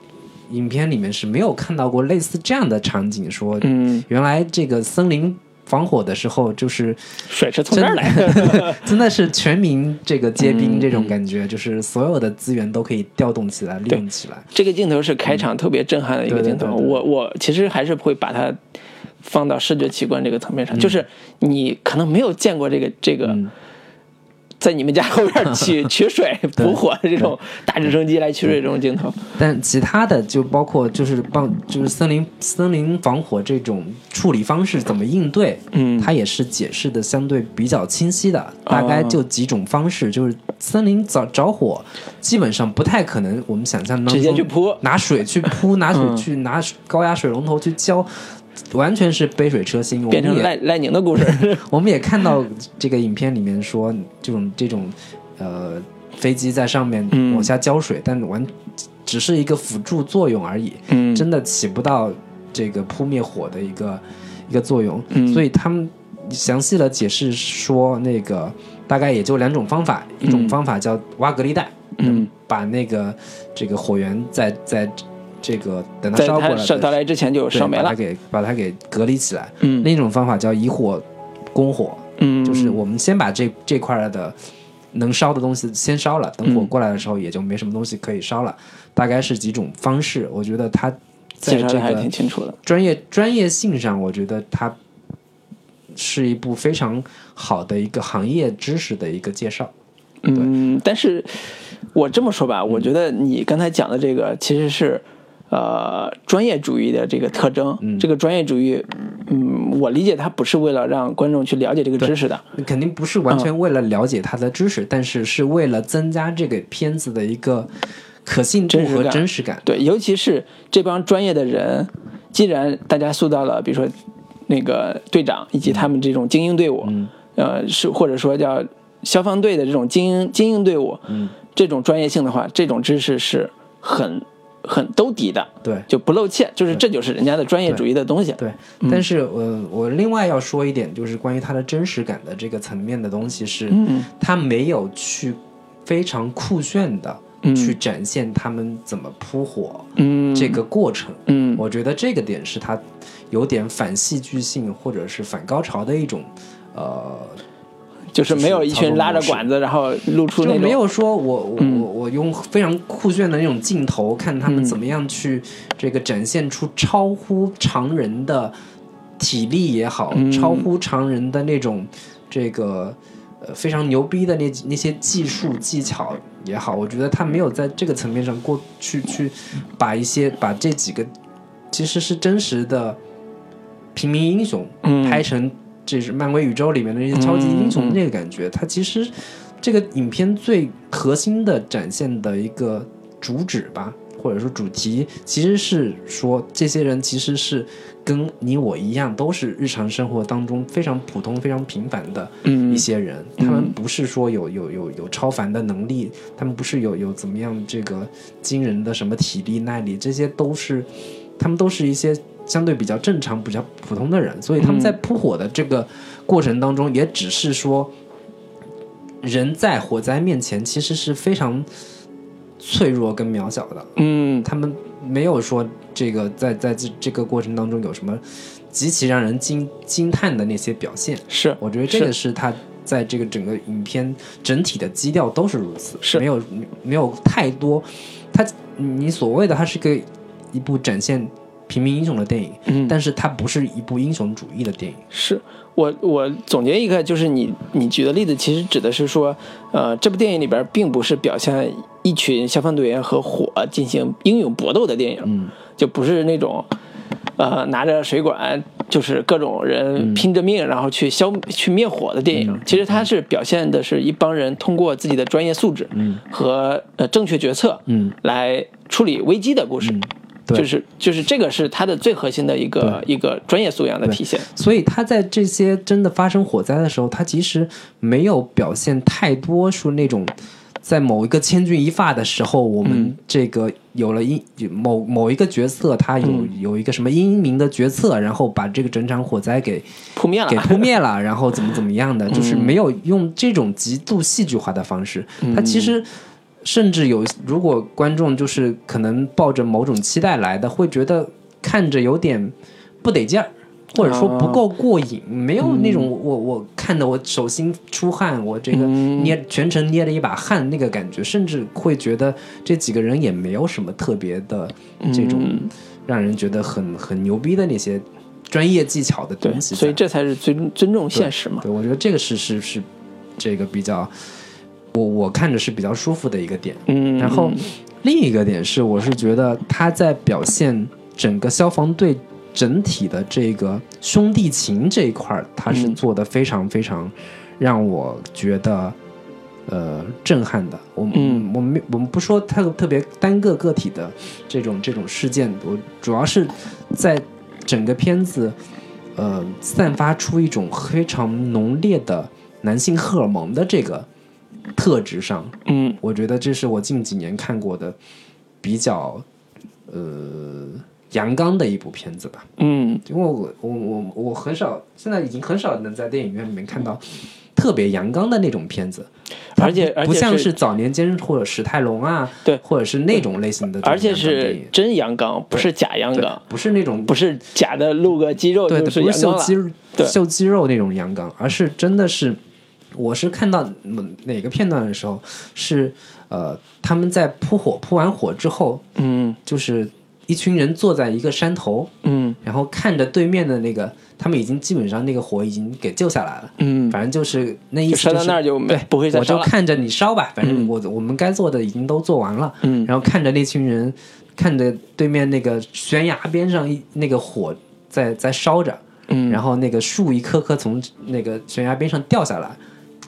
[0.51, 5.35] 影片里面是没有看到过类似这样的场景，说嗯，原来这个森林
[5.67, 6.97] 防火的时候，就是
[7.29, 8.75] 水是从这儿来的。
[8.85, 14.37] 真的 是全民这个皆兵嗯这种感觉，就是所有的资源都可以调动起来、利用起来。
[14.49, 18.55] 这个镜头是开场特别震撼的一个镜头，对对对对我我其实还是会把它
[19.21, 21.05] 放到视觉奇观这个层面上，就是
[21.41, 23.27] 你可能没有见过这个这个。
[23.27, 23.51] 嗯
[24.67, 41.81] 在你们家后边取 取水补火的这种大直升机来取水这种镜头，但其他的就包括就是帮就是森林森林防火这种处理方式怎么应对，嗯它也是解释的相对比较清晰的，大概就几种方式，就是森林着着火，
[42.21, 48.05] 基本上不太可能我们想象当中直接去扑拿水去扑，拿水嗯去拿高压水龙头去浇。
[48.72, 50.09] 完全是杯水车薪。
[50.09, 51.24] 变成赖赖宁的故事。
[51.70, 52.44] 我们也看到
[52.78, 54.86] 这个影片里面说，这种这种
[55.38, 55.80] 呃
[56.16, 58.44] 飞机在上面嗯往下浇水，但完
[59.04, 62.11] 只是一个辅助作用而已，嗯真的起不到
[62.52, 64.00] 这个扑灭火的一个
[64.48, 65.02] 一个作用。
[65.11, 65.88] 嗯所以他们
[66.30, 68.52] 详细的解释说，那个
[68.88, 73.14] 大概也就两种方法，一种嗯方法叫挖隔离带，嗯，把那个
[73.54, 74.90] 这个火源在在
[75.47, 77.84] 这个等它烧过来的它烧到来之前就烧没了。
[77.84, 79.49] 把它给把它给隔离起来。
[79.61, 81.01] 嗯另一种方法叫以火
[81.53, 84.34] 攻火，嗯，就是我们先把这这块的
[84.94, 88.57] 能烧的东西先烧了，等火嗯过来的时候也就没什么东西可以烧了。
[88.92, 90.90] 大概是几种方式，我觉得它
[91.38, 92.53] 在这还个挺清楚的。
[92.64, 94.74] 专业专业性上，我觉得它
[95.94, 97.01] 是一部非常
[97.34, 99.70] 好的一个行业知识的一个介绍。
[100.22, 101.24] 嗯，但是
[101.92, 105.01] 我这么说吧，我觉得你刚才讲的这个其实是
[105.57, 107.78] 呃专业主义的这个特征。
[107.98, 108.84] 这个专业主义，
[109.28, 112.38] 嗯，我理解它不是为了让观众去了解这个知识的。
[112.66, 117.66] 肯定不是完全为了了解它的知识，但是是为了增加这个片子的一个
[118.24, 119.62] 可信度和真实感。
[119.64, 121.88] 对，尤其是这帮专业的人，
[122.30, 123.88] 既然大家塑造了，比如说
[124.48, 128.62] 那个队长以及他们这种精英队伍，嗯呃，是或者说叫
[129.02, 133.48] 消防队的这种精英精英队伍，嗯，这种专业性的话，这种知识是
[133.80, 134.20] 很
[134.67, 135.83] 很兜底的，对。
[135.87, 138.33] 就不露怯，就是这就是人家的专业主义的东西。
[138.33, 138.53] 对，
[138.91, 144.05] 但是呃，我另外要说一点，就是关于它的真实感的这个层面的东西是，嗯。
[144.21, 145.35] 它没有去
[145.85, 147.55] 非常酷炫的嗯。
[147.55, 151.14] 去展现他们怎么扑火嗯，这个过程。
[151.27, 151.57] 嗯。
[151.59, 152.79] 我觉得这个点是它
[153.31, 156.25] 有点反戏剧性或者是反高潮的一种，
[156.75, 157.19] 呃，
[158.17, 161.81] 就是没有一群拉着管子，然后露出那种就没有说我我嗯。
[161.81, 164.64] 我我用非常酷炫的那种镜头看他们嗯。
[164.64, 165.43] 怎么样去
[165.77, 168.51] 这个展现出超乎常人的
[169.19, 170.33] 体力也好，嗯。
[170.33, 171.87] 超乎常人的那种
[172.31, 172.95] 这个
[173.47, 179.31] 呃非常牛逼的那那些技术技巧也好，我觉得他没有在这个层面上过去去
[179.77, 181.05] 把一些把这几个
[181.71, 182.97] 其实是真实的
[183.93, 185.05] 平民英雄嗯。
[185.11, 185.51] 拍成
[185.87, 189.09] 这是漫威宇宙里面的那些超级英雄那个感觉，它其实
[189.61, 192.84] 这个影片最核心的展现的一个
[193.20, 197.64] 主旨吧，或者说主题，其实是说这些人其实是
[198.05, 208.07] 跟你我一样，都是日常生活当中非常普通、非常平凡的嗯一些人，他们不是说有有有有超凡的能力，他们不是有有怎么样这个
[208.43, 210.84] 惊人的什么体力耐力，这些都是
[211.39, 212.16] 他们都是一些
[212.47, 215.86] 相对比较正常、比较普通的人，所以他们在扑火的这个
[216.24, 217.90] 过程当中，也只是说
[219.22, 221.64] 人在火灾面前其实是非常
[222.59, 224.72] 脆弱跟渺小的，嗯他们
[225.07, 228.18] 没有说这个在在这这个过程当中有什么
[228.70, 231.18] 极其让人惊惊叹的那些表现。
[231.28, 232.53] 是，我觉得这个是他
[232.84, 236.42] 在这个整个影片整体的基调都是如此，是没有
[236.82, 237.82] 没有太多。
[238.32, 238.44] 他
[238.76, 239.99] 你所谓的它是个
[240.53, 241.26] 一部展现
[241.69, 244.97] 平民英雄的电影，嗯但是它不是一部英雄主义的电影。
[245.09, 245.41] 是
[245.75, 249.37] 我我总结一个，就是你你举的例子，其实指的是说，
[249.73, 251.71] 呃，这部电影里边并不是表现
[252.03, 256.64] 一群消防队员和火进行英勇搏斗的电影，嗯就不是那种，
[257.37, 262.59] 呃，拿着水管就是各种人拼着命，然后去消去灭火的电影。
[262.64, 269.93] 其实它是表现的是一帮人通过自己的专业素质嗯和呃正确决策，嗯来处理危机的故事。
[270.47, 270.59] 对。
[270.59, 274.40] 就是就是这个是他的最核心的一个一个专业素养的体现。
[274.55, 277.68] 所以他在这些真的发生火灾的时候，他其实
[278.01, 280.24] 没有表现太多说那种。
[280.82, 284.40] 在某一个千钧一发的时候，我们这个有了一
[284.70, 286.28] 某某一个角色，他有、
[286.61, 289.82] 有一个什么英明的决策，然后把这个整场火灾给
[290.14, 290.49] 扑灭了。
[290.49, 295.26] 给扑灭了， 然后怎么怎么样的，就是没有用这种极度戏剧化的方式。
[295.57, 296.01] 他其实
[296.67, 301.27] 甚至有，如果观众就是可能抱着某种期待来的，会觉得
[301.62, 302.53] 看着有点
[303.03, 303.49] 不得劲儿。
[303.95, 314.69] 或者说不够过瘾，没有那种我我看的我手心出汗，我这个捏全程捏了一把汗那个感觉，甚至会觉得这几个人也没有什么特别的
[315.14, 315.41] 这种
[316.07, 317.99] 让人觉得很很牛逼的那些
[318.51, 319.75] 专业技巧的，东西。
[319.75, 321.62] 所以这才是尊尊重现实嘛。
[321.62, 322.83] 对，我觉得这个是是是
[323.39, 324.07] 这个比较，
[324.97, 326.74] 我我看着是比较舒服的一个点。
[326.86, 327.53] 嗯，然后
[328.03, 332.16] 另一个点是，我是觉得他在表现整个消防队
[332.55, 337.11] 整体的这个兄弟情这一块儿，他是嗯做的非常非常
[337.59, 338.92] 让我觉得。
[339.68, 344.09] 呃，震撼的，我们、嗯我们我们不说特特别单个个体的
[344.47, 346.47] 这种这种事件，我主要是
[346.94, 347.20] 在
[347.64, 348.53] 整个片子，
[349.16, 352.24] 呃，散发出一种非常浓烈的
[352.61, 354.07] 男性荷尔蒙的这个
[354.75, 355.97] 特质上，嗯。
[356.01, 357.95] 我觉得这是我近几年看过的
[358.61, 359.23] 比较
[359.93, 360.69] 呃
[361.12, 362.45] 阳刚的一部片子吧。
[362.59, 362.99] 嗯。
[363.09, 366.99] 因为我我我我很少，现在已经很少能在电影院里面看到
[367.55, 369.07] 特别阳刚的那种片子，
[369.57, 372.59] 而且不像是是早年间或者史泰龙啊，对。
[372.62, 379.11] 或者是那种类型的而且是真阳刚，不是假阳刚，不是那种不是假的露个肌肉对不是。
[379.11, 379.57] 秀肌
[380.05, 382.35] 秀肌肉那种阳刚，而是真的是，
[382.97, 385.20] 我是看到嗯哪个片段的时候
[385.55, 385.92] 是
[386.28, 389.34] 呃他们在扑火扑完火之后，嗯。
[389.44, 389.88] 就是
[390.26, 392.34] 一群人坐在一个山头，嗯。
[392.42, 396.53] 然后看着对面的那个，他们已经基本上那个火已经给救下来了。
[396.59, 399.44] 嗯，反正就是那意就思就是烧到那儿就没不会再我烧了。
[399.44, 402.53] 就看着你烧吧，反正我、我们该做的已经都做完了。
[402.62, 402.84] 嗯。
[402.86, 403.92] 然后看着那群人，
[404.34, 407.55] 看着对面那个悬崖边上一那个火
[407.88, 408.76] 在在烧着，
[409.09, 412.51] 嗯，然后那个树一棵棵从那个悬崖边上掉下来，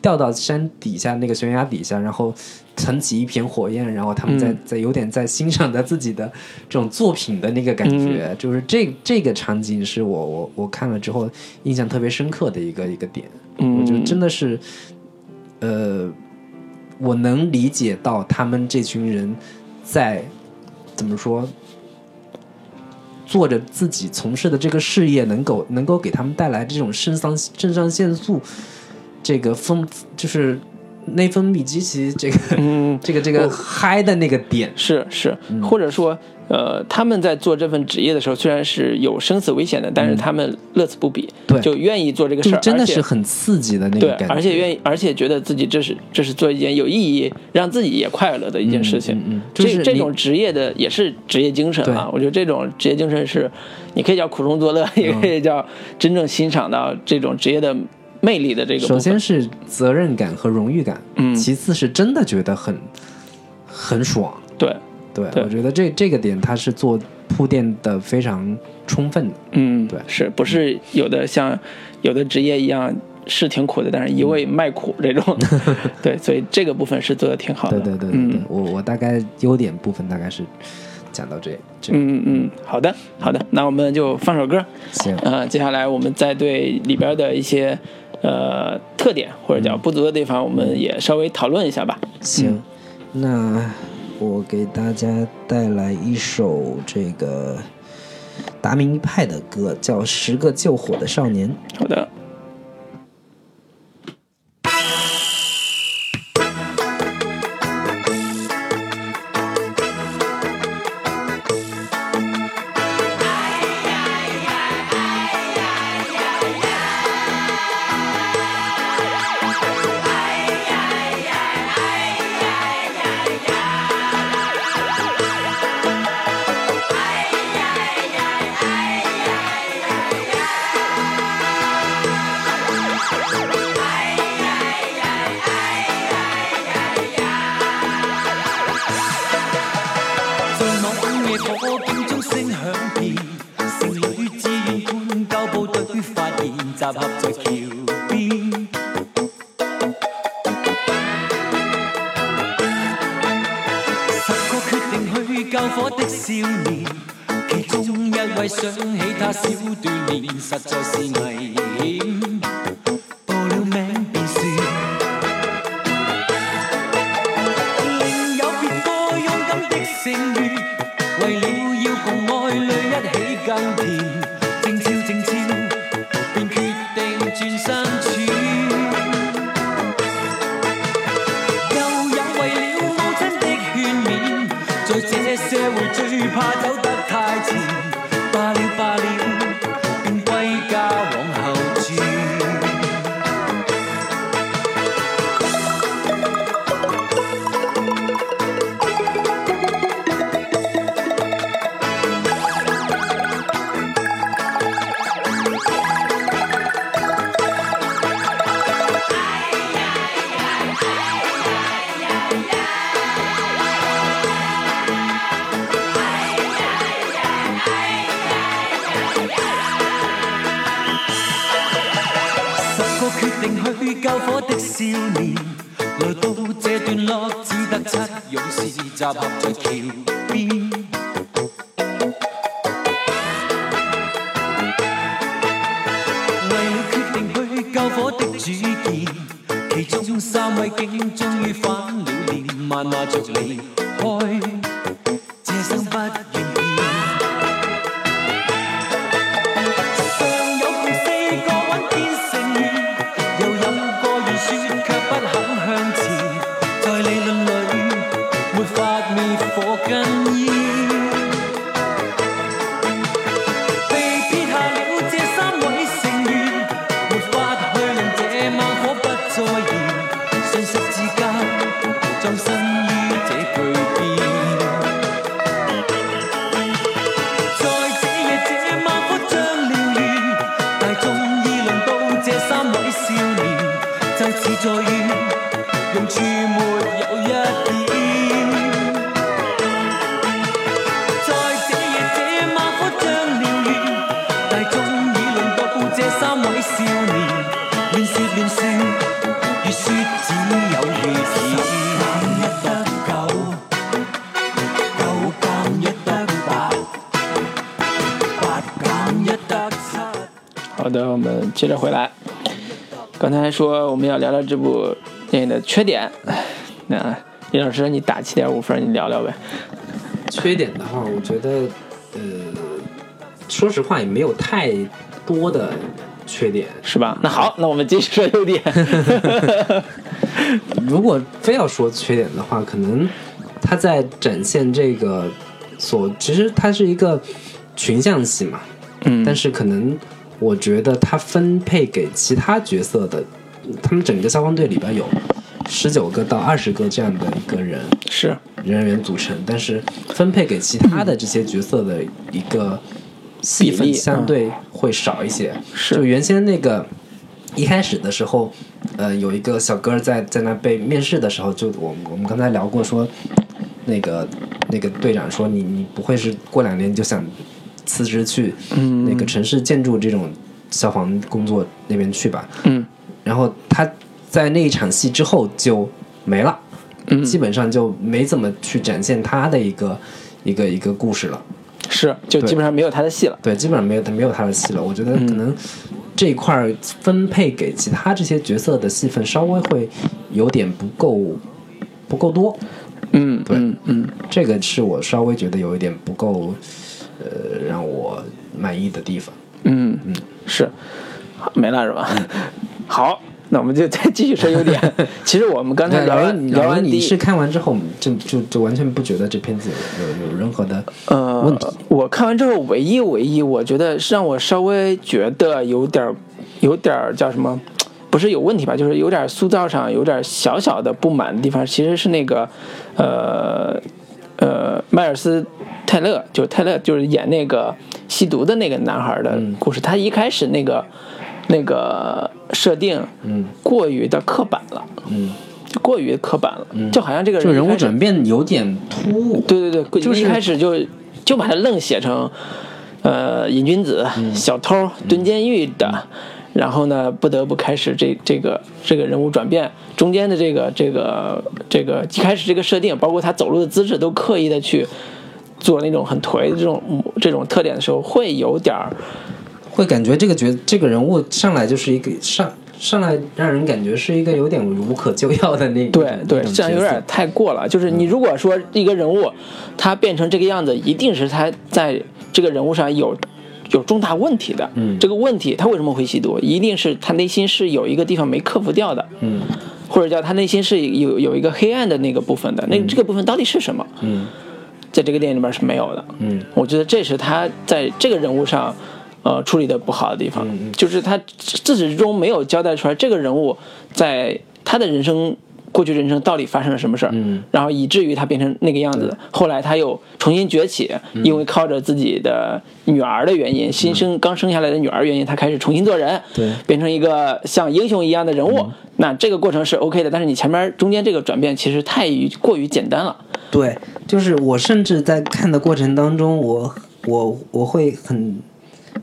[0.01, 2.34] 掉到山底下那个悬崖底下，然后
[2.76, 6.26] 腾起一片火焰，然后他们在、嗯在有点在欣赏着自己的
[6.68, 11.28] 这种作品的那个感觉，就是这这个场景是我我我看了之后
[11.64, 13.26] 印象特别深刻的一个一个点，
[13.59, 14.59] 嗯我觉得真的是，
[15.61, 16.11] 呃，
[16.99, 19.34] 我能理解到他们这群人
[19.82, 20.22] 在
[20.94, 21.49] 怎么说。
[23.26, 28.40] 做着自己从事的这个事业，能够能够给他们带来这种肾上肾上腺素，
[29.23, 30.59] 这个分就是
[31.07, 35.62] 内分泌极其这个、嗯 这个这个嗨的那个点，是是，嗯。
[35.62, 41.61] 或者说，呃，他们在做这份职业的时候，虽然是有生死危险的，但是他们乐此不疲，嗯对。
[41.61, 49.14] 就愿意做这个事儿，真的是很刺激的那对个，感觉，而且愿意，而且觉得自己这是这是做一件有意义、让自己也快乐的一件事情。
[49.16, 53.51] 嗯嗯就是这这种职业的也是职业精神啊，我觉得这种职业精神是，
[53.95, 55.64] 你可以叫苦中作乐，也可以叫
[55.99, 57.75] 真正欣赏到这种职业的
[58.21, 58.81] 魅力的这个。
[58.81, 62.77] 首先是责任感和荣誉感，嗯其次是真的觉得很
[63.66, 64.33] 很爽。
[64.57, 64.75] 对，
[65.14, 66.99] 对，对我觉得这这个点他是做
[67.29, 68.57] 铺垫的非常
[68.87, 69.35] 充分的。
[69.53, 71.59] 嗯，对是不是有的像
[72.03, 72.95] 有的职业一样
[73.27, 75.39] 是挺苦的，但是一味卖苦这种，
[76.03, 77.79] 对，所以这个部分是做的挺好的。
[77.81, 80.43] 对对对对对，嗯我我大概优点部分大概是
[81.12, 81.93] 讲到这这。
[81.93, 87.79] 嗯嗯嗯，好的好的，那我们就放首歌，行，呃，接下来我们再对里边的一些
[88.23, 91.99] 呃特点或者叫不足的地方，我们也稍微讨论一下吧。
[92.21, 92.62] 行，
[93.12, 93.71] 那
[94.19, 97.57] 我给大家带来一首这个
[98.61, 101.49] 达明一派的歌，叫《十个救火的少年》。
[101.79, 102.09] 好的，
[146.91, 147.41] 集合在橋
[148.09, 148.66] 邊。
[154.24, 155.18] 十个决定去
[155.51, 156.86] 救火的少年，
[157.51, 157.53] 其
[157.84, 159.43] 中一位想起他小
[159.82, 162.18] 断面，实在是危险，
[240.57, 243.61] 万景终于反了脸，慢慢着离
[243.99, 244.40] 开，
[245.42, 246.58] 这生不愿。
[311.59, 312.09] 接着回来，
[313.19, 314.95] 刚才说我们要聊聊这部
[315.29, 316.09] 电影的缺点，
[316.87, 317.19] 那
[317.51, 319.35] 李老师你打七点五分，你聊聊呗。
[320.31, 321.51] 缺点的话，我觉得，
[322.15, 322.21] 呃，
[323.49, 324.73] 说实话也没有太
[325.27, 325.73] 多的
[326.29, 326.69] 缺点。
[326.81, 327.19] 是吧？
[327.25, 328.63] 那好，那我们继续说优点。
[330.87, 333.09] 如果非要说缺点的话，可能
[333.61, 335.29] 他在展现这个
[335.77, 337.21] 所，其实它是一个
[337.75, 338.61] 群像戏嘛，
[339.07, 339.99] 嗯，但是可能
[340.39, 343.22] 我觉得他分配给其他角色的，
[343.82, 345.05] 他们整个消防队里边有
[345.68, 352.80] 十九个到二十个这样的一个人是，人员组成，但是分配给其他的这些角色的一个
[353.43, 355.53] 戏份相对会少一些。
[355.74, 356.86] 是就原先那个
[357.55, 358.53] 一开始的时候，
[358.97, 363.07] 呃，有一个小哥在在那被面试的时候，就我們我们刚才聊过说，
[363.86, 364.26] 那个
[364.70, 367.24] 那个队长说你你不会是过两年就想
[367.89, 368.55] 辭職去
[369.07, 370.30] 那个城市建筑这种
[370.70, 372.49] 消防工作那边去吧？
[372.64, 372.86] 嗯
[373.24, 373.91] 然后他
[374.30, 375.89] 在那一场戏之后就
[376.24, 376.57] 没了。
[377.09, 379.99] 嗯，基本上就没怎么去展现他的一个
[380.45, 381.43] 一个一个故事了。
[381.89, 383.39] 是，就基本上没有他的戏了。
[383.43, 384.82] 对，基本上没有他没有他的戏了。
[384.82, 385.55] 我觉得可能
[386.14, 389.89] 这一塊兒分配给其他这些角色的戏份稍微会
[390.32, 391.18] 有点不够
[392.07, 392.59] 不够多，
[393.12, 396.51] 嗯，对嗯嗯，這個是我稍微觉得有一点不夠，
[397.21, 398.23] 呃，让我
[398.57, 399.35] 满意的地方。
[399.64, 400.14] 嗯嗯，
[400.47, 400.69] 是，
[401.55, 402.09] 没了是吧？
[402.87, 404.81] 好，那我们就再继续说优点。
[405.25, 409.69] 其实我们刚才聊完聊完你是看完之后就就就完全不觉得这片子
[410.01, 416.14] 有有有任何的問題呃，我看完之后，唯一唯一，我觉得是让我稍微觉得有點兒
[416.61, 417.61] 有點兒叫什么，
[418.11, 422.49] 不是有问题吧，就是有点塑造上有点小小的不满的地方，其实是那个，
[422.97, 423.81] 呃
[424.39, 425.45] 呃，迈尔斯
[425.86, 427.74] 泰勒，就是泰勒，就是演那个
[428.07, 430.84] 吸毒的那个男孩的故事，他一开始那个
[431.49, 435.32] 那个设定，嗯过于的刻板了，嗯，
[435.82, 439.41] 过于刻板了，就好像這個就人物人一開始轉變有点突兀。
[439.49, 440.78] 对对对，就是一开始就
[441.24, 442.30] 就把他愣写成，
[443.03, 446.07] 呃，瘾君子、小偷、蹲监狱的，
[446.59, 454.85] 然后呢，不得不开始这这个这个人物转变，中间的这个这个这个一开始这个设定，包括他走路的姿势，都刻意的去
[455.61, 456.83] 做那种很颓的这种
[457.21, 458.91] 这种特点的时候，会有点儿，
[459.71, 467.69] 会感觉这个角这个人物上来就是一个上上来让人感觉是一个有点无可救药的那對對，那種這樣有点太过了。
[467.69, 469.31] 就是你如果说一个人物
[469.77, 472.03] 他变成这个样子，一定是他在
[472.33, 473.17] 这个人物上有
[473.71, 474.69] 有重大问题的。
[474.75, 476.39] 嗯这个问题他为什么会吸毒？
[476.41, 479.41] 一定是他内心是有一个地方没克服掉的，嗯
[479.89, 482.66] 或者叫他内心是有有一个黑暗的那个部分的。
[482.69, 483.87] 那这个部分到底是什么？
[484.03, 484.27] 嗯
[484.91, 486.05] 在这个电影里面是没有的。
[486.19, 488.75] 嗯我觉得这是他在这个人物上，
[489.23, 493.57] 呃，处理的不好的地方，嗯就是他自始至终没有交代出来这个人物
[493.93, 495.37] 在他的人生
[495.73, 499.16] 過去人生到底发生了什么事儿，嗯然后以至于他变成那个样子。
[499.31, 508.66] 后来他又重新崛起，嗯因为靠着自己的女儿的原因，新生刚生下来的女儿原因，他开始重新做人，对，变成一个像英雄一样的人物。
[508.97, 513.16] 那这个过程是 OK 的，但是你前面中间这个转变其实太於過於簡單了。
[513.51, 516.75] 对，就是我甚至在看的过程当中，我
[517.07, 518.41] 我我会很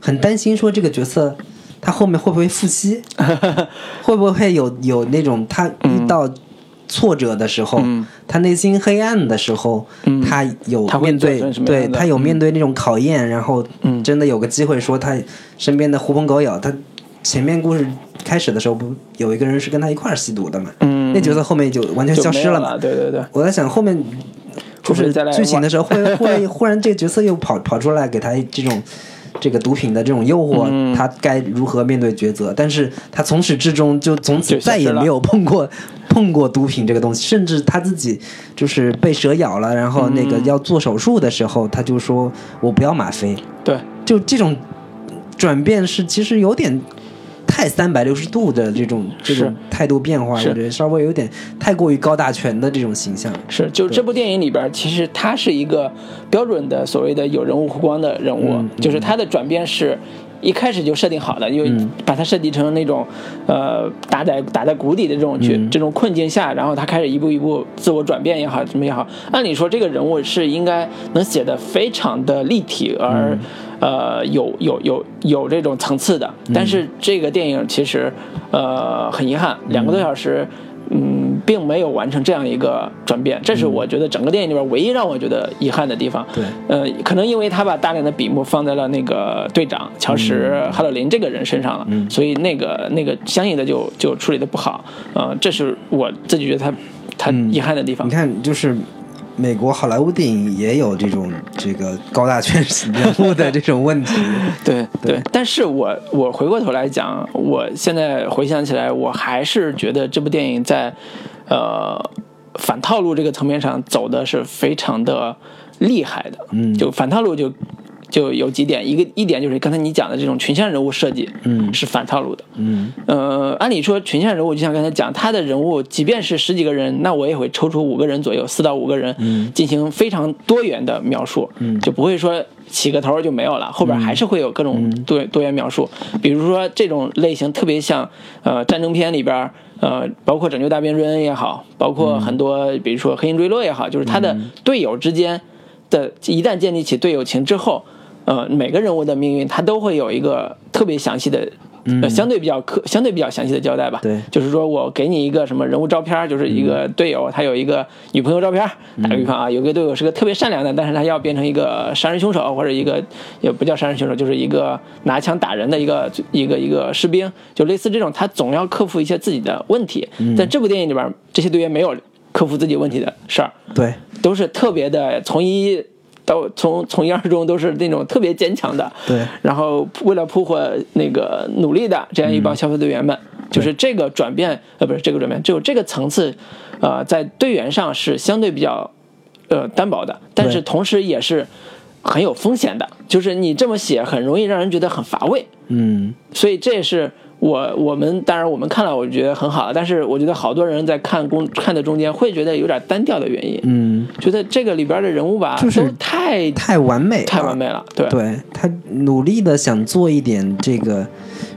[0.00, 1.34] 很担心说这个角色
[1.80, 3.00] 他后面会不会复吸，
[4.02, 6.28] 会不会有有那种他遇到
[6.88, 8.06] 挫折的时候，嗯。
[8.28, 10.20] 他内心黑暗的时候，嗯。
[10.22, 11.98] 他有他面對做成什麼樣對的？
[11.98, 14.02] 他有面对那种考验，然后嗯。
[14.02, 15.16] 真的有个机会说他
[15.58, 16.72] 身边的狐朋狗友，他
[17.22, 17.86] 前面故事
[18.24, 20.70] 开始的时候不有一个人是跟他一块儿吸毒的嘛？
[20.80, 21.12] 嗯。
[21.12, 22.72] 那角色后面就完全消失了嘛。
[22.74, 23.96] 了，对对对，我在想后面
[24.82, 28.82] 就是剧情的时候，会会忽然这个角色又跑跑出来给他这种
[29.40, 32.52] 这个毒品的这种诱惑，嗯他该如何面对抉择？
[32.54, 35.68] 但是他从始至终就从此再也没有碰过
[36.08, 38.20] 碰过毒品这个东西，甚至他自己
[38.54, 44.56] 就是被蛇咬了，然后那个嗯要做手术的时候，他就说我不要吗啡，对，就这种
[45.36, 46.80] 转变是其实有点。
[47.56, 51.26] 太三百六十度的这种这种态度变化，我是觉得稍微有点
[51.58, 53.32] 太过于高大全的这种形象。
[53.48, 55.90] 是，就这部电影里边，其实他是一个
[56.30, 59.98] 标准的所谓的有人物弧光的人物，嗯就是他的转变是。
[60.42, 61.88] 一开始就设定好的，因为嗯。
[62.04, 63.04] 把它设计成那种，
[63.46, 73.38] 呃，打在打在谷底的这种局、嗯这种困境下，然后他开始一步一步自我转变也好，什么也好，按理说这个人物是应该能写的非常的立体，而、嗯
[73.80, 76.32] 呃有有有有这种层次的。
[76.54, 78.12] 但是这个电影其实
[78.50, 80.46] 呃很遗憾，两个多小时。
[80.88, 86.24] 嗯，并没有完成这样一个转变，这是我觉得整个电影里边唯一让我觉得遗憾的地方。
[86.32, 90.32] 对呃，可能因为他把大量的笔墨放在了那个队长乔什·
[90.70, 94.84] 哈洛林这个人身上了，嗯所以那个那个相应的就就处理的不好。
[95.12, 96.72] 呃，这是我自己觉得他
[97.18, 98.06] 他遗憾的地方。
[98.06, 98.76] 你看，就是
[99.36, 102.62] 美国好莱坞电影也有这种这个高大全
[102.92, 104.14] 人物的这种问题。
[104.64, 110.94] 对对但是我我回过头来讲，我现在回想起来，我还是觉得这部电影在
[111.48, 111.98] 呃
[112.54, 115.36] 反套路这个层面上走的是非常的
[115.78, 116.38] 厉害的。
[116.52, 117.52] 嗯就反套路就
[118.16, 121.74] 就有几点，一个一点就是刚才你讲的这种群像人物设计，嗯。
[121.74, 122.42] 是反套路的。
[122.54, 122.90] 嗯。
[123.04, 129.52] 呃，按理说群像人物就像刚才讲，他的人物即便是十几个人，那我也会抽出五个人左右，四到五个人，嗯。
[129.52, 131.78] 进行非常多元的描述，嗯。
[131.80, 135.86] 就不会说起个头就没有了，后边还是会有各种多多元描述。
[136.22, 138.08] 比如说这种类型特别像
[138.44, 139.50] 呃战争片里边。
[139.78, 145.38] 呃，包括《拯救大兵瑞恩》也好，包括很多，比如说《黑鹰坠落》也好，就是他的队友之间
[145.90, 147.84] 的，一旦建立起队友情之后，
[148.26, 151.48] 呃，每个人物的命运他都会有一个特别详细的，
[152.02, 154.00] 呃，相对比较可相对比较详细的交代吧。
[154.02, 158.68] 对就是说我给你一个什么人物照片，就是一个队友，他有一个女朋友照片。
[159.02, 163.02] 打个比方啊，有个队友是个特别善良的，但是他要变成一个杀人凶手，或者一个
[163.40, 170.08] 也不叫杀人凶手，就是一个拿枪打人的一个一个一个士兵，就类似这种，他总要克服一些自己的问题。
[170.36, 171.94] 在这部电影里边，这些队员没有
[172.32, 175.80] 克服自己问题的事儿，对，都是特别的从一
[176.26, 179.24] 到从从一而终都是那种特别坚强的，对。
[179.40, 183.16] 然后为了扑火那个努力的这样一帮消费队员们，
[183.50, 186.34] 就是这个转变，呃，不是这个转变，只有这个层次，
[186.80, 188.90] 呃，在队员上是相对比较
[189.48, 191.46] 呃单薄的，但是同时也是
[192.02, 196.12] 很有风险的，就是你这么写很容易让人觉得很乏味，嗯。
[196.32, 197.12] 所以这也是
[197.46, 208.08] 我我们当然我们看了我觉得很好，但是我觉得好多人在看公看的中间会觉得有点单调的原因，嗯，觉得这个里边的人物吧，就是太太完美，太完美了，对。
[208.08, 211.06] 对他努力的想做一点这个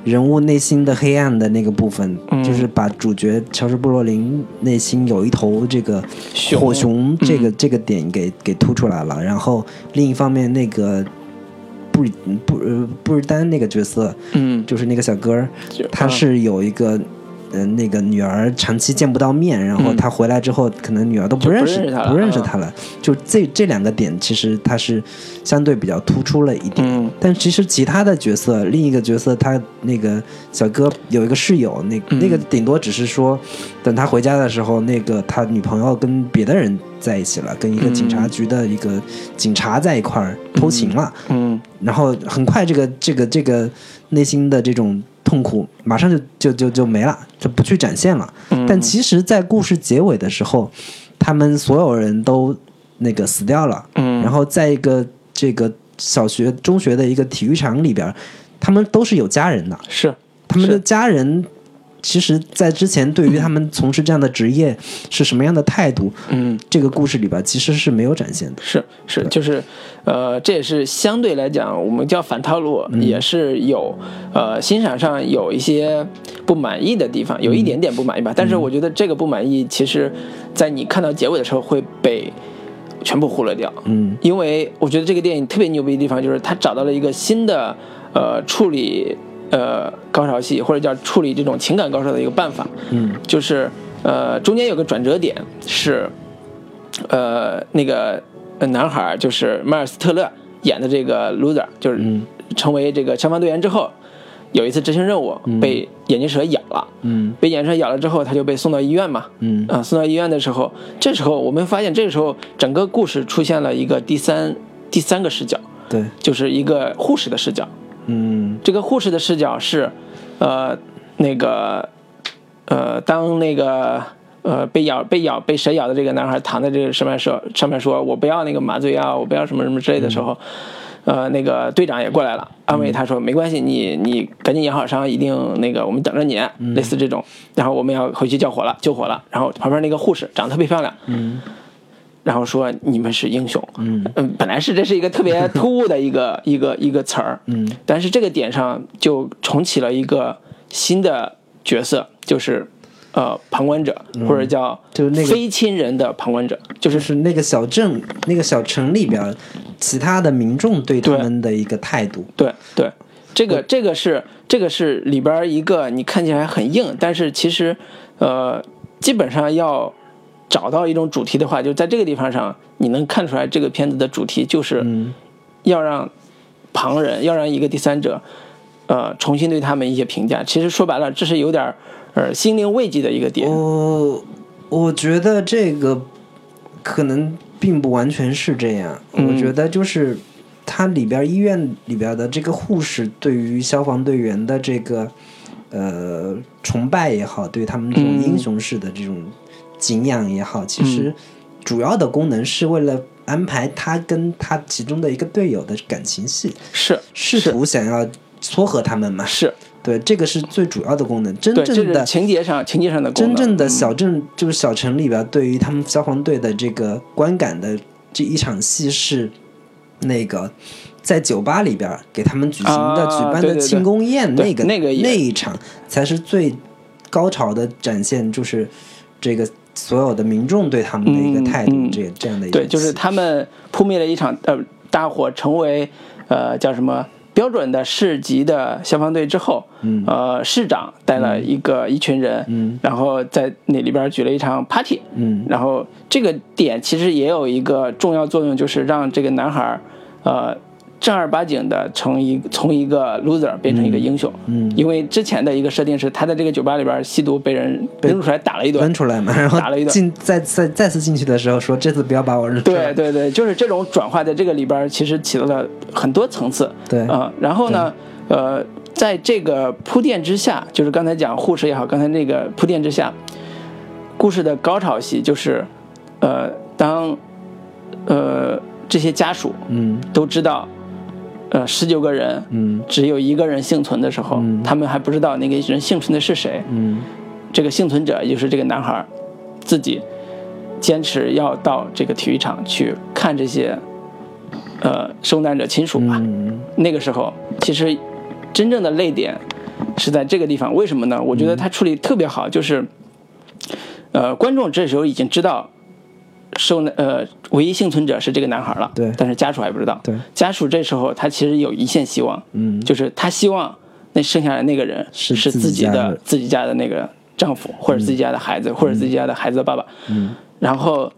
[0.03, 2.43] 人物内心的黑暗的那个部分，嗯。
[2.43, 6.59] 就是把主角乔治·布洛林内心有一头这个熊。
[6.59, 7.43] 火熊这嗯。
[7.43, 9.23] 个、这个点给给突出来了。
[9.23, 11.03] 然后另一方面，那个
[11.99, 12.13] 布里
[12.45, 15.45] 布呃布尔丹那个角色，嗯，就是那个小哥，
[15.91, 16.09] 他嗯。
[16.09, 16.97] 是有一个。
[17.51, 19.97] 嗯，那个女儿长期见不到面，然后嗯。
[19.97, 22.43] 他回来之后，可能女儿都不认识，他了不认识嗯。
[22.43, 22.71] 他了。
[23.01, 25.03] 就这这两个点，其实他是
[25.43, 26.87] 相对比较突出了一点。
[26.87, 27.09] 嗯。
[27.19, 30.21] 但其实其他的角色，另一个角色他那个
[30.51, 32.19] 小哥有一个室友，那、嗯。
[32.19, 33.39] 那个顶多只是说，
[33.81, 39.01] 等他回家的时候，那个他女朋友跟别的人在一起了，跟一个警察局的一个
[39.35, 41.48] 警察在一块儿偷情了，嗯
[41.81, 43.69] 然后很快这个这个这个
[44.09, 48.33] 内心的这种痛苦马上就就就就没了，就不去展现了。
[48.49, 50.69] 嗯，但其实，在故事结尾的时候，
[51.17, 52.55] 他们所有人都
[52.97, 58.13] 那个死掉了，嗯，然后在一个这个小学、中学的一个体育场里边，
[58.59, 59.79] 他们都是有家人的。
[59.87, 60.13] 是
[60.47, 61.45] 他们的家人，
[62.01, 64.75] 其实，在之前对于他们从事这样的职业
[65.09, 68.61] 是什么样的态度，嗯这个故事里边其实是没有展现的。
[68.61, 69.61] 是是就是
[70.05, 73.93] 呃，这也是相对来讲，我们叫反套路，嗯也是有
[74.33, 76.05] 呃欣赏上有一些
[76.45, 78.33] 不满意的地方，有一点点不满意吧。
[78.35, 80.11] 但是我觉得这个不满意，其实
[80.53, 82.31] 在你看到结尾的时候会被
[83.03, 83.71] 全部忽略掉。
[83.85, 87.75] 嗯因为我觉得这个电影特别牛逼的地方，就是他找到了一个新的
[88.13, 89.17] 呃处理
[89.51, 93.69] 呃高潮戏或者叫处理这种情感高潮的一个办法，嗯就是
[94.03, 95.35] 呃中间有个转折点
[95.65, 96.09] 是，
[97.09, 98.21] 呃那个
[98.59, 100.29] 呃男孩儿就是迈尔斯特勒
[100.63, 102.25] 演的这个 loser，就是嗯
[102.55, 103.89] 成为这个消防队员之后，
[104.51, 109.25] 有一次执行任务被眼镜蛇咬了，嗯被眼镜蛇咬了之后，他就被送到医院嘛。
[109.39, 114.55] 嗯啊，送到医院的时候，这时候我们发现，这个时候整个故事出现了一个第三
[114.89, 117.67] 第三个视角，对，就是一个护士的视角。
[118.09, 118.59] 嗯。
[118.63, 119.89] 这个护士的视角是，
[120.39, 120.77] 呃，
[121.17, 121.87] 那个，
[122.65, 124.03] 呃，当那个
[124.41, 130.37] 呃被咬被咬被蛇咬的这个男孩躺在这个上面说上面说我不要那个麻醉药，我不要什么什么之类的时候，
[131.05, 136.39] 呃，那个队长也过来了，安慰他说没关系，你你赶紧养好伤，一定那个我们等着你，
[136.75, 137.23] 类似这种。
[137.55, 139.23] 然后我们要回去叫火了，救火了。
[139.29, 141.41] 然后旁边那个护士长得特别漂亮，嗯
[142.29, 144.05] 然后说你们是英雄，嗯。
[144.37, 147.67] 本来是这是一个特别 突兀的一个一个一个词儿，嗯。
[147.87, 150.37] 但是这个点上就重启了一个
[150.69, 152.69] 新的角色，就是
[153.13, 159.35] 呃旁观者，或者叫嗯就是那个非亲人的旁观者，就就是是那个小镇、那个小城里边，
[159.79, 162.23] 其他的民众对他们的一个态度。
[162.35, 162.91] 对对，
[163.33, 167.75] 这个这个是这个是里边一个你看起来很硬，但是其实
[168.19, 168.63] 呃
[168.99, 169.91] 基本上要
[170.49, 175.13] 找到一种主题的话，就在这个地方上，你能看出来这个片子的主题就是嗯
[175.63, 176.09] 要让
[176.73, 178.21] 旁人，要让一个第三者，
[178.87, 180.43] 呃，重新对他们一些评价。
[180.43, 181.75] 其实说白了，这是有点儿
[182.15, 183.49] 呃心灵慰藉的一个点。
[183.49, 184.23] 我
[184.69, 186.01] 我觉得这个
[186.81, 188.99] 可能并不完全是这样。
[189.13, 190.17] 嗯我觉得就是
[190.65, 195.11] 它里边医院里边的这个护士对于消防队员的这个
[195.71, 199.23] 呃崇拜也好，对他们这种嗯英雄式的这种
[199.79, 201.13] 敬仰也好，其实
[201.63, 208.07] 主要的功能是为了安排他跟他其中的一个队友的感情戏，是试图想要
[208.41, 209.25] 撮合他们嘛。
[209.25, 211.35] 是，对，这个是最主要的功能。
[211.39, 213.69] 真正的情节上情节上的真正的嗯。
[213.69, 217.77] 小镇就是小城里边，对于他们消防队的这个观感的
[218.11, 219.29] 这一场戏是
[220.01, 220.51] 那个
[221.01, 225.57] 在酒吧里边给他们举行的、啊举办的庆功宴，那个那个那一场
[225.87, 226.55] 才是最
[227.09, 228.67] 高潮的展现，就是
[229.19, 229.47] 这个
[229.79, 231.91] 所有的民众对他们的一个嗯态度，嗯。
[231.91, 234.57] 这这样的一个对，就是他们扑灭了一场呃
[234.89, 235.89] 大火，成为
[236.27, 240.03] 呃叫什么标准的市级的消防队之后，嗯。
[240.05, 242.77] 呃市长带了一个、一群人，嗯。
[242.81, 245.45] 然后在那里边举了一场 party，嗯。
[245.47, 249.81] 然后这个点其实也有一个重要作用，就是让这个男孩儿，
[250.23, 250.57] 呃，
[250.99, 254.31] 正儿八经的从一从一个 loser 变成一个英雄。
[254.47, 262.93] 嗯因为之前的一个设定是他在这个酒吧里边吸毒被人扔出来打了一顿扔，出来嘛，然后打了一顿进再再再次进去的时候说这次不要把我扔出来。
[262.93, 266.69] 对对对，就是这种转化在这个里边其实起到了很多层次。
[266.87, 267.93] 对啊、然后呢，
[268.27, 273.13] 呃，在这个铺垫之下，就是刚才讲护士也好，刚才那个铺垫之下，
[274.17, 275.65] 故事的高潮戏就是，
[276.19, 277.17] 呃，当
[278.05, 280.67] 呃这些家属嗯都知道，
[281.51, 286.61] 呃，十九个人嗯只有一个人幸存的时候，嗯他们还不知道那个人幸存的是谁。
[286.69, 287.01] 嗯
[287.51, 289.03] 这个幸存者，也就是这个男孩，
[289.61, 289.99] 自己
[290.79, 293.77] 坚持要到这个体育场去看这些
[294.81, 296.17] 呃受难者亲属吧。
[296.19, 297.97] 嗯那个时候，其实
[298.53, 299.35] 真正的泪点
[299.97, 300.73] 是在这个地方。
[300.75, 301.19] 为什么呢？
[301.19, 302.85] 我觉得他处理特别好，就是
[304.11, 305.71] 呃，观众这时候已经知道
[306.59, 309.97] 受难呃唯一幸存者是这个男孩了，对但是家属还不知道。
[310.03, 313.73] 对，家属这时候他其实有一线希望，嗯就是他希望
[314.11, 319.85] 那剩下的那个人是是自己的自己家的那个丈夫，或者自己家的孩子，或者自己家的孩子的爸爸。
[320.09, 321.09] 嗯然后，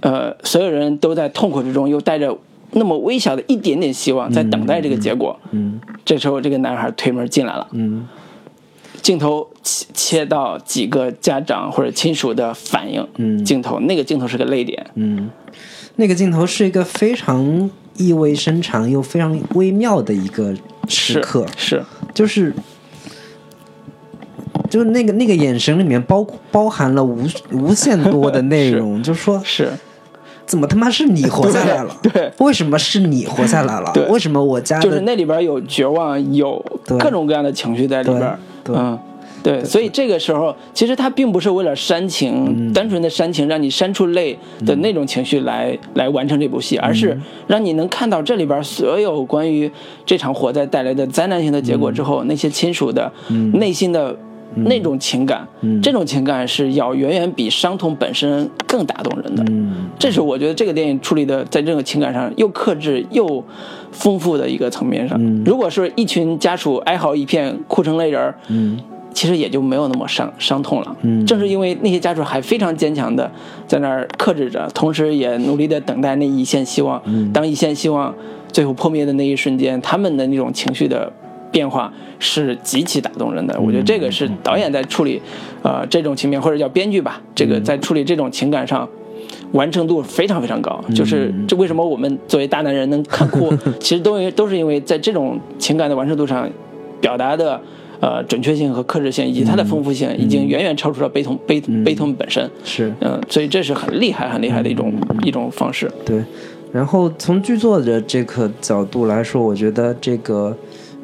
[0.00, 2.34] 呃，所有人都在痛苦之中，又带着
[2.70, 5.38] 那么微小的一点点希望，在等待这个结果。
[5.50, 8.08] 嗯这时候，这个男孩推门进来了，嗯
[9.02, 13.44] 镜头切切到几个家长或者亲属的反应，嗯。
[13.44, 15.30] 镜头那个镜头是个泪点，嗯，
[15.96, 20.54] 那个镜头是一个非常意味深长又非常微妙的一个
[20.88, 21.84] 时刻，是，
[22.14, 22.52] 就是
[24.68, 27.18] 就是那个那个眼神里面包包含了无
[27.52, 29.70] 无限多的内容， 就说是。
[30.44, 31.92] 怎么他妈是你活下来了？
[32.00, 33.90] 对 为什么是你活下来了？
[33.92, 34.06] 对。
[34.06, 36.96] 为什么我家就是那里边有绝望，有对。
[36.98, 38.38] 各种各样的情绪在里边，
[38.74, 38.98] 嗯。
[39.42, 42.72] 对，所以这个时候，其实他并不是为了煽情，嗯。
[42.72, 49.70] 单纯的煽情，让你煽出泪的那种情绪来、来完成这部戏，而嗯是让你能看到这里边所有关于
[50.04, 53.12] 这场火灾带来的灾难性的结果之后，那些亲属的
[53.52, 54.16] 内心的
[54.64, 59.44] 那种情感，嗯这种情感是要远远比伤痛本身更打动人的。
[59.48, 63.42] 嗯这是我觉得这个电影处理的在这个情感上又克制又
[63.92, 65.16] 丰富的一个层面上。
[65.20, 68.78] 嗯如果是一群家属哀嚎一片，哭成泪人儿，嗯
[69.12, 70.96] 其实也就没有那么伤伤痛了。
[71.02, 73.30] 嗯正是因为那些家属还非常坚强的
[73.66, 77.00] 在那儿克制着，同时也努力的等待那一线希望。
[77.06, 78.14] 嗯当一线希望
[78.52, 81.10] 最后破灭的那一瞬间，他们的那种情绪的
[81.56, 83.58] 变化是极其打动人的。
[83.58, 85.22] 我觉得这个是导演在处理，
[85.62, 88.86] 呃，这种情面或者叫编剧吧，这个在处理这种情感上。
[89.52, 96.48] 完成度非常非常高，就是这为什么我们作为大男人能看哭， 其实都因都是因为在这种情感的完成度上，
[97.00, 97.58] 表达的
[98.00, 102.48] 呃准确性和克制性以及它的丰富性，已经远远超出了悲痛悲悲痛本身。
[102.64, 104.92] 是，嗯，所以这是很厉害很厉害的一种
[105.22, 105.90] 一种方式。
[106.04, 106.22] 对。
[106.72, 110.54] 然后从剧作的这个角度来说，我觉得这个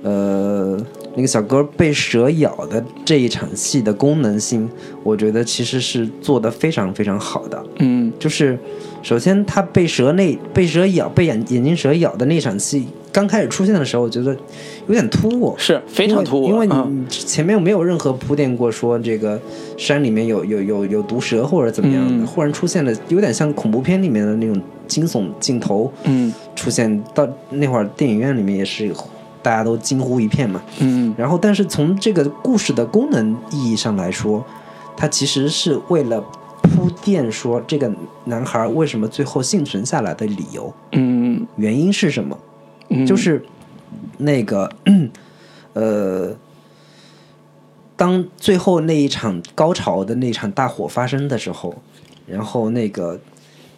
[0.02, 0.76] 呃
[1.14, 4.68] 那个小哥被蛇咬的这一场戏的功能性，
[5.02, 7.62] 我觉得其实是做的非常非常好的。
[7.78, 8.58] 嗯，就是
[9.02, 14.34] 首先他被蛇那被蛇咬被眼眼镜蛇咬的那场戏刚开始出现的时候，我觉得
[14.86, 17.06] 有点突兀，是非常突兀，因为你嗯。
[17.08, 19.38] 前面没有任何铺垫过说这个
[19.76, 22.26] 山里面有有有有毒蛇或者怎么样的，嗯。
[22.26, 26.32] 忽然出现了有点像恐怖片里面的那种惊悚镜头嗯。
[26.56, 28.90] 出现，到那会儿电影院里面也是
[29.42, 30.62] 大家都惊呼一片嘛。
[30.80, 34.44] 嗯然后，但是从这个故事的功能意义上来说，
[34.96, 36.20] 它其实是为了
[36.62, 37.90] 铺垫说这个
[38.26, 42.38] 男孩为什么最后幸存下来的理由，嗯原因是什么。
[42.88, 43.44] 嗯，就是
[44.18, 44.70] 那个
[45.74, 46.34] 呃，
[47.96, 51.74] 当最后那一场高潮的那场大火发生的时候，
[52.26, 53.18] 然后那个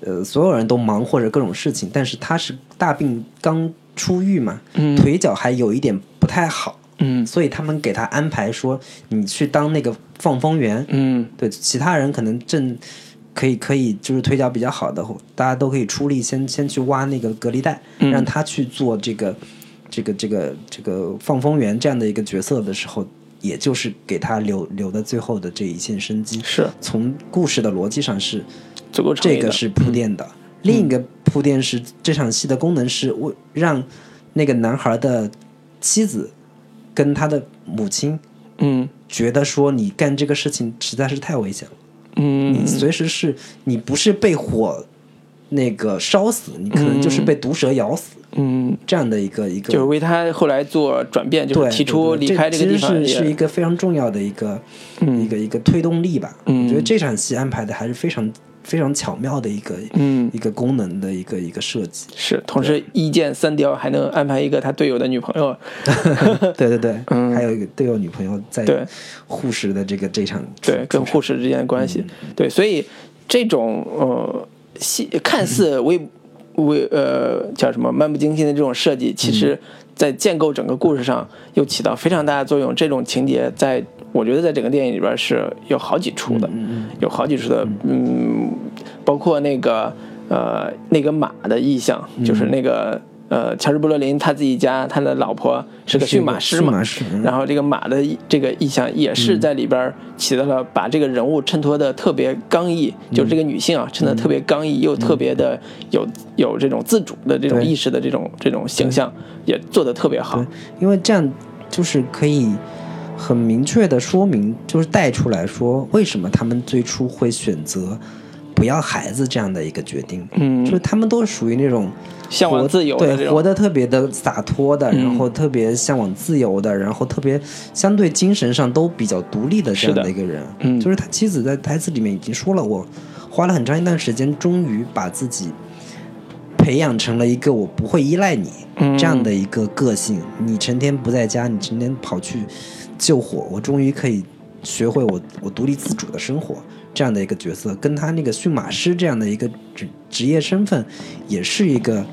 [0.00, 4.96] 呃，所有人都忙或者各种事情，但是他是大病刚出狱嘛，嗯。
[4.96, 7.26] 腿脚还有一点不太好，嗯。
[7.26, 8.78] 所以他们给他安排说，
[9.08, 11.26] 你去当那个放风员，嗯。
[11.36, 12.76] 对，其他人可能正
[13.32, 18.10] 可以可以就是腿脚比较好的，大家都可以出力先先去挖那个隔离带，嗯。
[18.10, 19.34] 让他去做这个
[19.90, 23.06] 这个这个这个放风员这样的一个角色的时候，
[23.40, 26.40] 也就是给他留留的最后的这一线生机。
[26.44, 26.68] 是。
[26.80, 28.44] 从故事的逻辑上是
[28.92, 30.28] 这个是铺垫的，
[30.64, 33.82] 另一个铺垫是这场戏的功能是为让
[34.32, 35.30] 那个男孩的
[35.80, 36.30] 妻子
[36.92, 38.18] 跟他的母亲
[38.58, 41.74] 嗯觉得说你干这个事情实在是太危险了。
[42.16, 43.34] 嗯你随时是
[43.64, 44.84] 你不是被火
[45.50, 49.72] 那个烧死，你可能就是被毒蛇咬死、嗯，这样的一个一个。
[49.72, 54.60] 就是为他后来做转变，就对，是提出离开这个地方其实是是一，个非常重要的一个、
[55.00, 56.36] 嗯一个一个推动力吧。
[56.46, 58.28] 嗯我觉得这场戏安排的还是非常
[58.64, 60.28] 非常巧妙的一个、嗯。
[60.32, 62.06] 一个功能的一个一个设计。
[62.16, 65.56] 是，同时一箭三雕，还能安排一个他队友的女朋友，
[66.56, 67.32] 对对对，嗯。
[67.32, 68.84] 还有一个队友女朋友在对。
[69.26, 72.04] 护士的这个这场对，跟护士之间的关系，
[72.36, 72.84] 对，所以
[73.28, 74.48] 这种呃
[74.78, 76.00] 细看似微
[76.56, 79.58] 微呃叫什么漫不经心的这种设计，其实
[79.94, 82.74] 在建构整个故事上又起到非常大的作用。
[82.74, 83.82] 这种情节在
[84.14, 86.48] 我觉得在整个电影里边是有好几处的，
[87.00, 88.48] 有好几处的，嗯，
[89.04, 89.92] 包括那个
[90.28, 93.00] 呃那个马的意象，就是那个。
[93.30, 96.80] 呃，乔治·布洛林他自己家，他的老婆是个驯马师嘛，
[97.22, 97.96] 然后这个马的
[98.28, 103.16] 这个意象也是在里边起到了把这个人物衬托的特别刚毅，嗯。
[103.16, 105.58] 就是这个女性啊，衬得特别刚毅，又特别的
[105.90, 106.06] 有
[106.36, 109.10] 有这种自主的这种意识的这种这种形象，
[109.46, 110.44] 也做得特别好。，
[110.78, 111.32] 因为这样
[111.70, 112.52] 就是可以
[113.16, 117.98] 很明确的说明，就是带出来说为什么他们最初会选择
[118.54, 120.26] 不要孩子这样的一个决定。
[120.34, 121.90] 嗯就是他们都是属于那种活
[122.30, 127.40] 向往自由的对，活得特别的洒脱的，嗯然后特别向往自由的，然后特别
[127.72, 130.42] 相对精神上都比较独立的这样的的一个人。
[130.60, 132.84] 嗯就是他妻子在台词里面已经说了，我
[133.30, 135.50] 花了很长一段时间，终于把自己
[136.56, 140.20] 培养成了一个我不会依赖你嗯这样的一个个性。
[140.38, 142.38] 你成天不在家，你成天跑去
[142.98, 144.24] 救火，我终于可以
[144.62, 146.56] 学会我我独立自主的生活。
[146.92, 150.84] 这样的一个角色，跟他那个驯马师这样的一个职职业身份，
[151.26, 152.06] 也是一个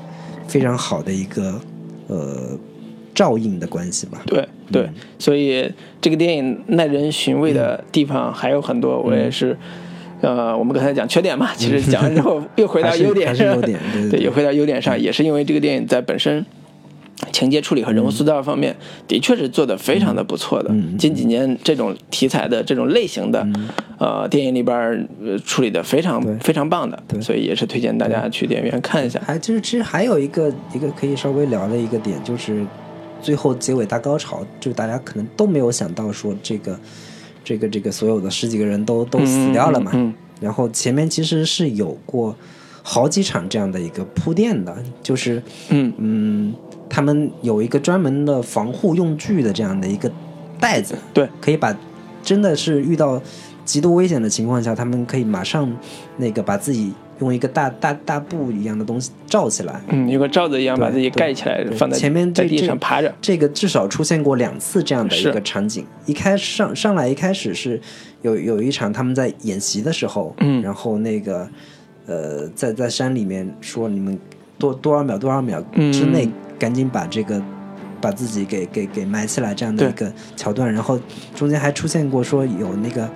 [0.48, 1.60] 非常好的一个
[2.08, 2.58] 呃
[3.14, 4.20] 照应的关系吧。
[4.26, 4.90] 对对，
[5.20, 9.56] 所以这个电影耐人寻味的地方还有很多，我也是。
[10.20, 16.44] 呃，我们刚才讲缺点嘛， 其实讲完之后 又回到优点上，对又回到优点上，也是因为这个电影在本身
[17.30, 18.74] 情节处理和人物塑造方面，
[19.06, 20.70] 的确是做的非常的不错的。
[20.72, 23.46] 嗯近几年这种题材的这种类型的，
[23.98, 29.20] 呃，电影里边呃处理的非常非常棒的，对所以也是推荐大家去电影院看一下。
[29.24, 32.64] 还就是其实还有一个一个可以稍微聊的一个点，就是
[33.20, 36.78] 最后结尾大高潮，就大家可能都没有想到说这个
[37.44, 39.92] 这个这个所有的十几个人都都死掉了嘛。
[40.40, 42.34] 然后前面其实是有过
[42.82, 46.54] 好几场这样的一个铺垫的，就是嗯嗯，
[46.94, 50.12] 他们有一个专门的防护用具的这样的一个
[50.60, 51.74] 袋子，对，可以把
[52.22, 53.20] 真的是遇到
[53.64, 55.74] 极度危险的情况下，他们可以马上
[56.18, 59.80] 那个把自己用一个大大大布一样的东西罩起来。
[59.88, 63.10] 嗯，有个罩子一样把自己盖起来，放在前面在地上爬着。
[63.22, 65.86] 这个至少出现过两次这样的一个场景。
[66.04, 67.80] 一开始上上来一开始是
[68.20, 71.48] 有有一场他们在演习的时候，嗯然后那个
[72.04, 74.18] 呃在在山里面说你们
[74.58, 76.32] 多多少秒多少秒之内嗯
[76.62, 77.42] 赶紧把这个。
[78.02, 80.98] 把自己给给给埋起来这样的一个桥段，然后
[81.36, 83.08] 中间还出现过说有那个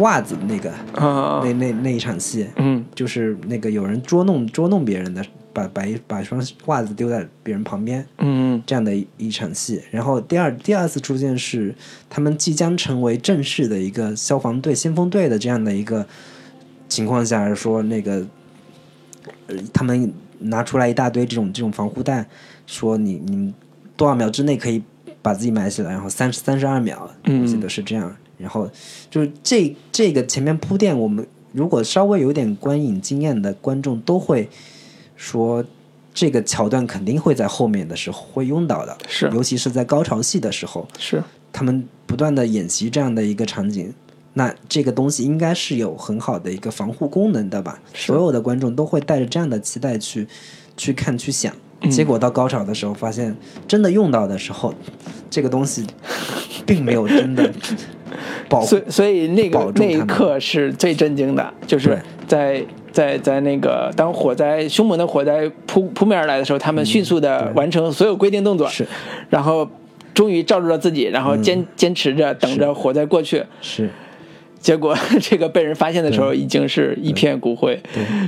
[0.00, 9.80] 袜子那个、啊那，那那一场戏，嗯就是那个有人捉弄捉弄别人的，把把一把一双袜子丢在别人旁边，嗯这样的一一场戏。
[9.92, 11.72] 然后第二第二次出现是
[12.10, 16.04] 他们即将成为正式的一个消防队、先锋队的这样的一个
[16.88, 18.26] 情况下，说那个
[19.46, 22.26] 呃他们拿出来一大堆这种这种防护带，
[22.68, 23.52] 说你你
[23.96, 24.82] 多少秒之内可以
[25.22, 28.14] 把自己埋起来，然后三十三十二秒，嗯我记得是这样。
[28.36, 28.70] 然后
[29.10, 34.48] 就是这这个前面铺垫，我们如果稍微有点观影经验的观众都会
[35.16, 35.64] 说，
[36.14, 41.22] 这个桥段肯定会在后面的时候会用到的，是尤其是在高潮戏的时候，是
[41.52, 43.92] 他们不断的演习这样的一个场景，
[44.34, 47.80] 那这个东西应该是有很好的一个防护功能的吧？
[47.92, 50.28] 是所有的观众都会带着这样的期待去
[50.76, 51.58] 去看去想，嗯
[51.90, 53.34] 结果到高潮的时候，发现
[53.66, 54.74] 真的用到的时候，
[55.30, 55.86] 这个东西
[56.66, 57.50] 并没有真的
[58.48, 68.86] 保护所以所以那个那一刻是最震惊的，就是在在在那个当火灾凶猛的火灾扑扑面而来的时候，他们迅速的完成所有规定动作，嗯是。
[69.30, 69.68] 然后
[70.12, 71.42] 终于罩住了自己，然后嗯。
[71.42, 73.44] 坚、坚持着等着火灾过去。
[73.60, 73.88] 是
[74.68, 77.80] 结果这个被人发现的时候，已经是一片骨灰。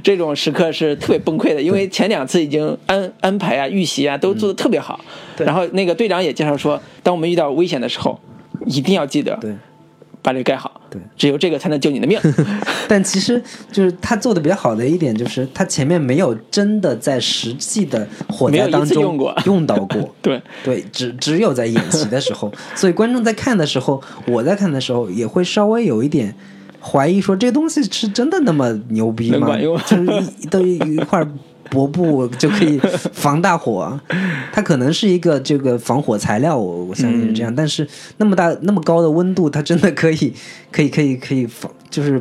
[0.02, 4.98] 这种时刻是特别崩溃的，因为前两次已经安安排啊、预习啊都做的特别好。
[5.36, 8.18] 然后那个队长也介绍说，当我们遇到危险的时候，
[8.64, 9.52] 一定要记得对。
[10.22, 10.80] 把这个盖好。
[10.90, 12.18] 对，只有这个才能救你的命。
[12.88, 13.40] 但其实
[13.70, 20.14] 就是他做的比较好的一点，就是他前面没有真的在实际的火灾当中用过用到过。
[20.20, 26.34] 对，对，只只有在演习的时候，所以观众在看的时候，我在看的时候也会稍微有一点
[26.80, 29.56] 怀疑，说这东西是真的那么牛逼吗？
[29.86, 30.04] 就是
[30.40, 31.24] 一都一一块
[31.70, 32.78] 薄布就可以
[33.12, 33.98] 防大火，
[34.52, 37.54] 它可能是一个这个防火材料，我我相信是这嗯样。
[37.54, 37.86] 但是
[38.16, 40.32] 那么大那么高的温度，它真的可以
[40.70, 42.20] 可以可以可以防，就是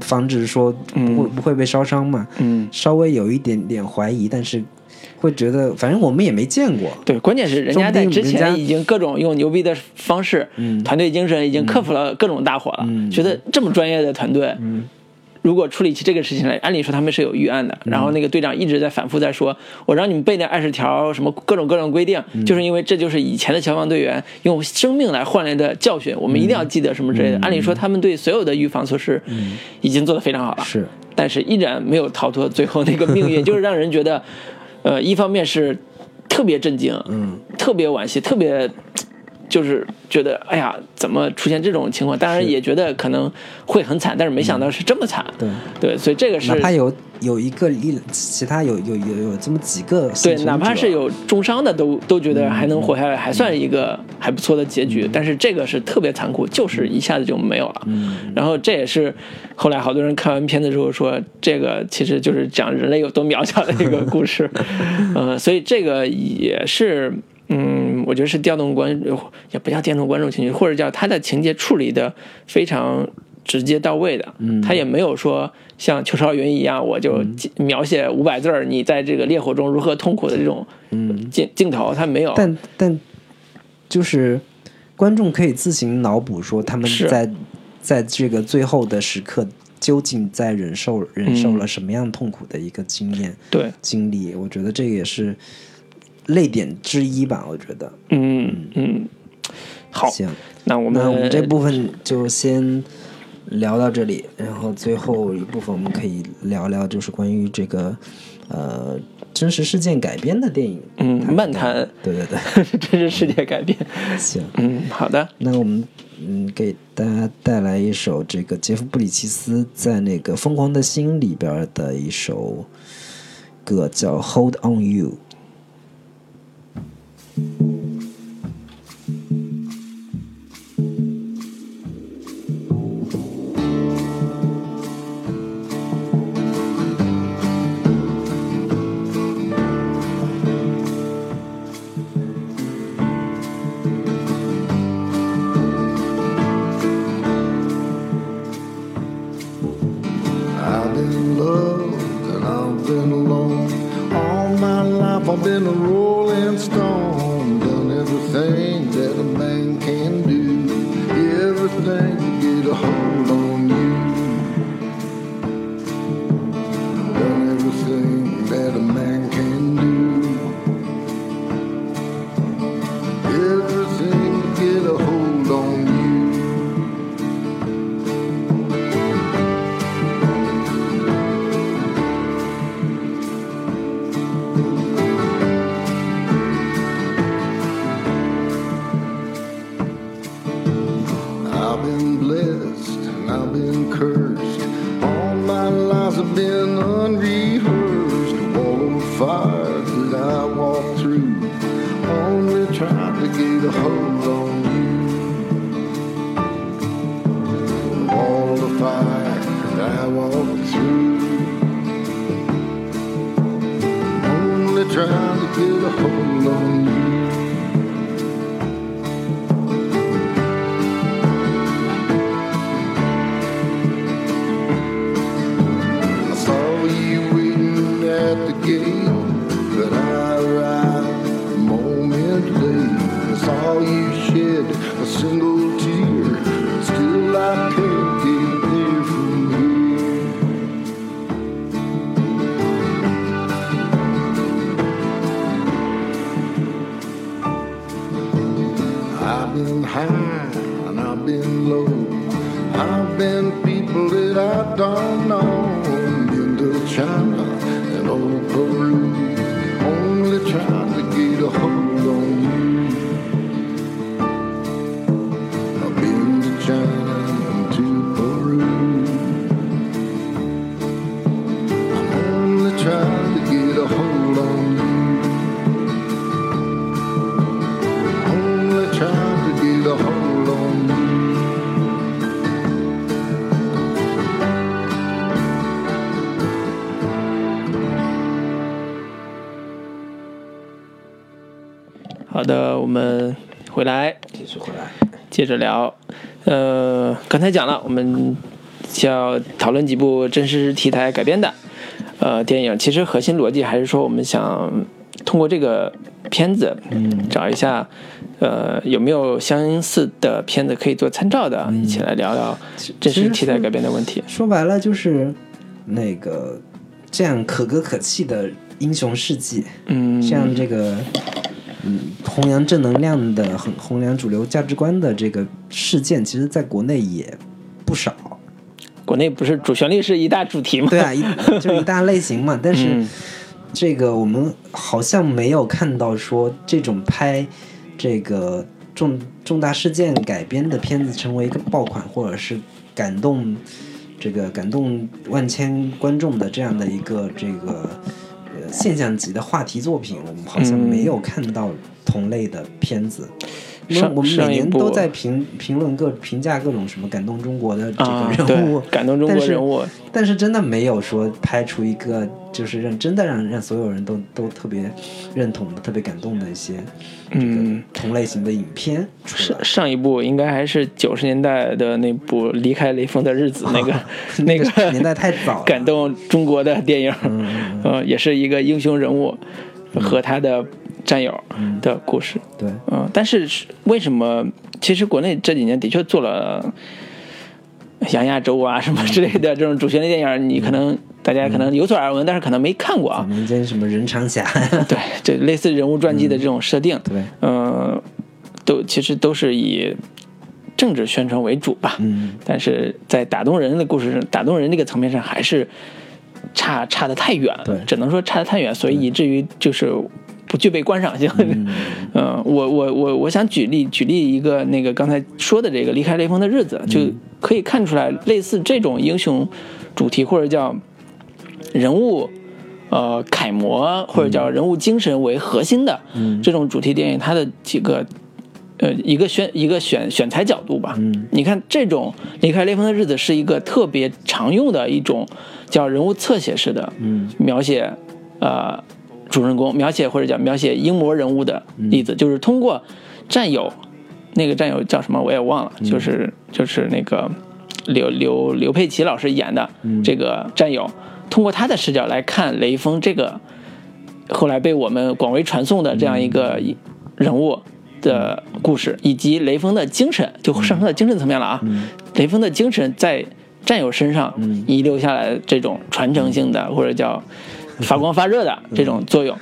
[0.00, 2.26] 防止说不会、不会被烧伤嘛？
[2.38, 4.62] 嗯，稍微有一点点怀疑，但是
[5.18, 6.90] 会觉得，反正我们也没见过。
[7.04, 12.84] 对，关键是人家在之前已经各种用牛逼的方式，嗯团队精神已经克服了各种大火了。
[12.88, 14.56] 嗯觉得这么专业的团队，
[15.42, 17.76] 如果处理起这个事情来，按理说他们是有预案的。
[17.84, 19.54] 嗯然后那个队长一直在反复在说，
[19.84, 27.38] 我让你们背那二十条什么各种各种规定，嗯就是因为这就是以前的消防队员用生命来换来的教训，我们一定要记得什么之类的。
[27.42, 29.20] 按理说他们对所有的预防措施
[29.80, 30.64] 已经做得非常好了。
[30.64, 34.22] 是，但是依然没有逃脱最后那个命运，就是让人觉得，
[34.82, 35.76] 呃，一方面是
[36.28, 38.70] 特别震惊，嗯，特别惋惜，特别
[39.52, 42.18] 就是觉得，哎呀，怎么出现这种情况？
[42.18, 43.30] 当然也觉得可能
[43.66, 45.46] 会很惨，但是没想到是这么惨，对。
[45.78, 55.06] 对，所以这个是哪怕有有一个一其他有有有有这么几个对哪怕是有重伤的，都都觉得还能活下来，还算一个还不错的结局。
[55.12, 57.86] 但是这个是特别残酷，就是一下子就没有了。
[58.34, 59.14] 然后这也是
[59.54, 64.50] 后来好多人看完片子之后说，这个其实就是讲人类有多渺小的一个故事。
[65.14, 67.12] 嗯，所以这个也是。
[67.52, 68.90] 嗯，我觉得是调动观，
[69.50, 72.12] 也不叫调动观众情绪，或者叫他的情节处理的
[72.46, 73.08] 非常
[73.44, 74.34] 直接到位的。
[74.38, 74.60] 嗯。
[74.62, 77.24] 他也没有说像《邱少云》一样，我就
[77.56, 82.32] 描写五百字儿，你在这个烈火中如何痛苦的这种嗯，镜镜头，他没有。
[82.36, 83.00] 但但
[83.88, 84.40] 就是
[84.96, 87.30] 观众可以自行脑补说他们在
[87.80, 89.46] 在这个最后的时刻
[89.80, 95.34] 究竟在忍受忍受了什么样痛苦的一个经验、对，经历，我觉得这个也是
[96.26, 97.44] 泪点之一吧。
[97.48, 99.08] 我觉得嗯嗯，
[99.90, 100.28] 好，行，
[100.64, 102.82] 那我们那我们这部分就先
[103.46, 107.96] 聊到这里，然后最后一部分我们可以聊聊就是关于这个
[108.48, 108.98] 呃
[109.34, 110.80] 真实事件改编的电影。
[110.98, 113.76] 嗯漫谈，对对对， 真实事件改编。
[114.18, 114.42] 行。
[114.58, 115.82] 嗯，好的，那我们
[116.24, 122.64] 嗯给大家带来一首这个杰夫布里奇斯在那个《疯狂的心》里边的一首
[123.64, 125.08] 歌，叫《Hold on You》。
[127.34, 127.44] I've
[152.86, 155.28] been alone all my life.
[155.28, 156.31] I've been rolling.
[292.42, 293.36] 好的，我们
[293.70, 294.90] 回来继续回来。
[295.30, 295.94] 接着聊。
[296.44, 298.36] 呃，刚才讲了，我们
[299.04, 301.54] 要讨论几部真实题材改编的
[302.18, 302.76] 呃电影。
[302.76, 304.84] 其实核心逻辑还是说，我们想
[305.24, 305.92] 通过这个
[306.32, 307.88] 片子，嗯，找一下
[308.40, 312.58] 呃有没有相似的片子可以做参照的，一起来聊聊
[312.98, 314.20] 真实题材改编的问题。
[314.26, 315.32] 说白了就是
[315.84, 316.60] 那个
[317.08, 318.50] 这样可歌可泣的
[318.80, 320.96] 英雄事迹，嗯，像这个
[321.84, 327.36] 嗯弘扬正能量的、弘弘扬主流价值观的这个事件，其实在国内也
[327.84, 328.14] 不少。
[329.04, 330.88] 国内不是主旋律是一大主题吗？
[330.88, 331.22] 对啊，一
[331.60, 332.58] 就一大类型嘛。
[332.62, 333.08] 但是嗯
[333.72, 337.46] 这个我们好像没有看到说这种拍
[337.98, 338.64] 这个
[338.94, 342.58] 重重大事件改编的片子成为一个爆款，或者是
[342.94, 343.56] 感动
[344.20, 347.90] 这个感动万千观众的这样的一个这个呃
[348.72, 351.70] 现象级的话题作品，我们好像没有看到
[352.04, 353.28] 同类的片子。
[353.88, 364.90] 上我们每年都在评评论各评价各种什么感动中国的这啊，个人物，对，感动中但是国人物，但是真的没有说拍出一个就是让真的让让所有人都都特别
[365.34, 366.74] 认同的、特别感动的一些
[367.30, 367.82] 嗯。
[367.92, 369.64] 同类型的影片上来。
[369.64, 373.94] 上一部应该还是九十年代的那部《离开雷锋的日子》那个
[374.44, 379.36] 那个年代太早了 感动中国的电影，嗯呃，也是一个英雄人物
[379.94, 380.64] 和他的
[381.04, 381.38] 战友
[381.80, 384.46] 的故事，对，嗯，但是是为什么？
[384.80, 386.74] 其实国内这几年的确做了
[388.10, 393.24] 杨亚洲啊什么之类的这种主旋律电影，你可能大家可能有所耳闻，但是可能没看过啊。
[393.28, 394.44] 民间什么人长侠，
[394.88, 398.00] 对，这类似人物传记的这种设定，对，嗯，
[398.64, 399.96] 都其实都是以
[400.76, 401.96] 政治宣传为主吧。
[402.00, 405.68] 嗯，但是在打动人的故事上，打动人这个层面上，还是
[406.54, 407.62] 差差得太远了。
[407.64, 409.92] 对只能说差得太远，所以以至于就是
[410.52, 411.28] 不具备观赏性。
[412.12, 417.00] 嗯， 我我我我想举例举例一个那个刚才说的这个离开雷锋的日子，就
[417.40, 419.48] 可以看出来，类似这种英雄
[419.96, 420.76] 主题或者叫
[421.72, 422.28] 人物。
[422.90, 425.98] 呃，楷模或者叫人物精神为核心的、
[426.42, 428.04] 这种主题电影，它的几个
[428.76, 430.94] 呃一个选一个选选材角度吧。
[430.98, 432.12] 嗯，你看这种
[432.42, 435.26] 离开雷锋的日子是一个特别常用的一种
[435.70, 437.90] 叫人物侧写式的嗯描写，
[438.40, 438.84] 呃，
[439.32, 442.82] 主人公描写或者叫描写英模人物的例子，就是通过
[443.28, 443.72] 战友，
[444.34, 447.30] 那个战友叫什么我也忘了，就是就是那个
[447.86, 449.68] 刘刘刘佩琦老师演的
[450.04, 450.88] 这个战友，
[451.30, 453.40] 通过他的视角来看雷锋这个
[454.28, 456.60] 后来被我们广为传颂的这样一个
[457.16, 457.58] 人物
[458.02, 461.60] 的故事，以及雷锋的精神，就上升到精神层面了啊。
[462.16, 463.24] 雷锋的精神在
[463.64, 464.34] 战友身上
[464.66, 467.22] 遗留下来这种传承性的或者叫
[467.82, 469.36] 发光发热的这种作用，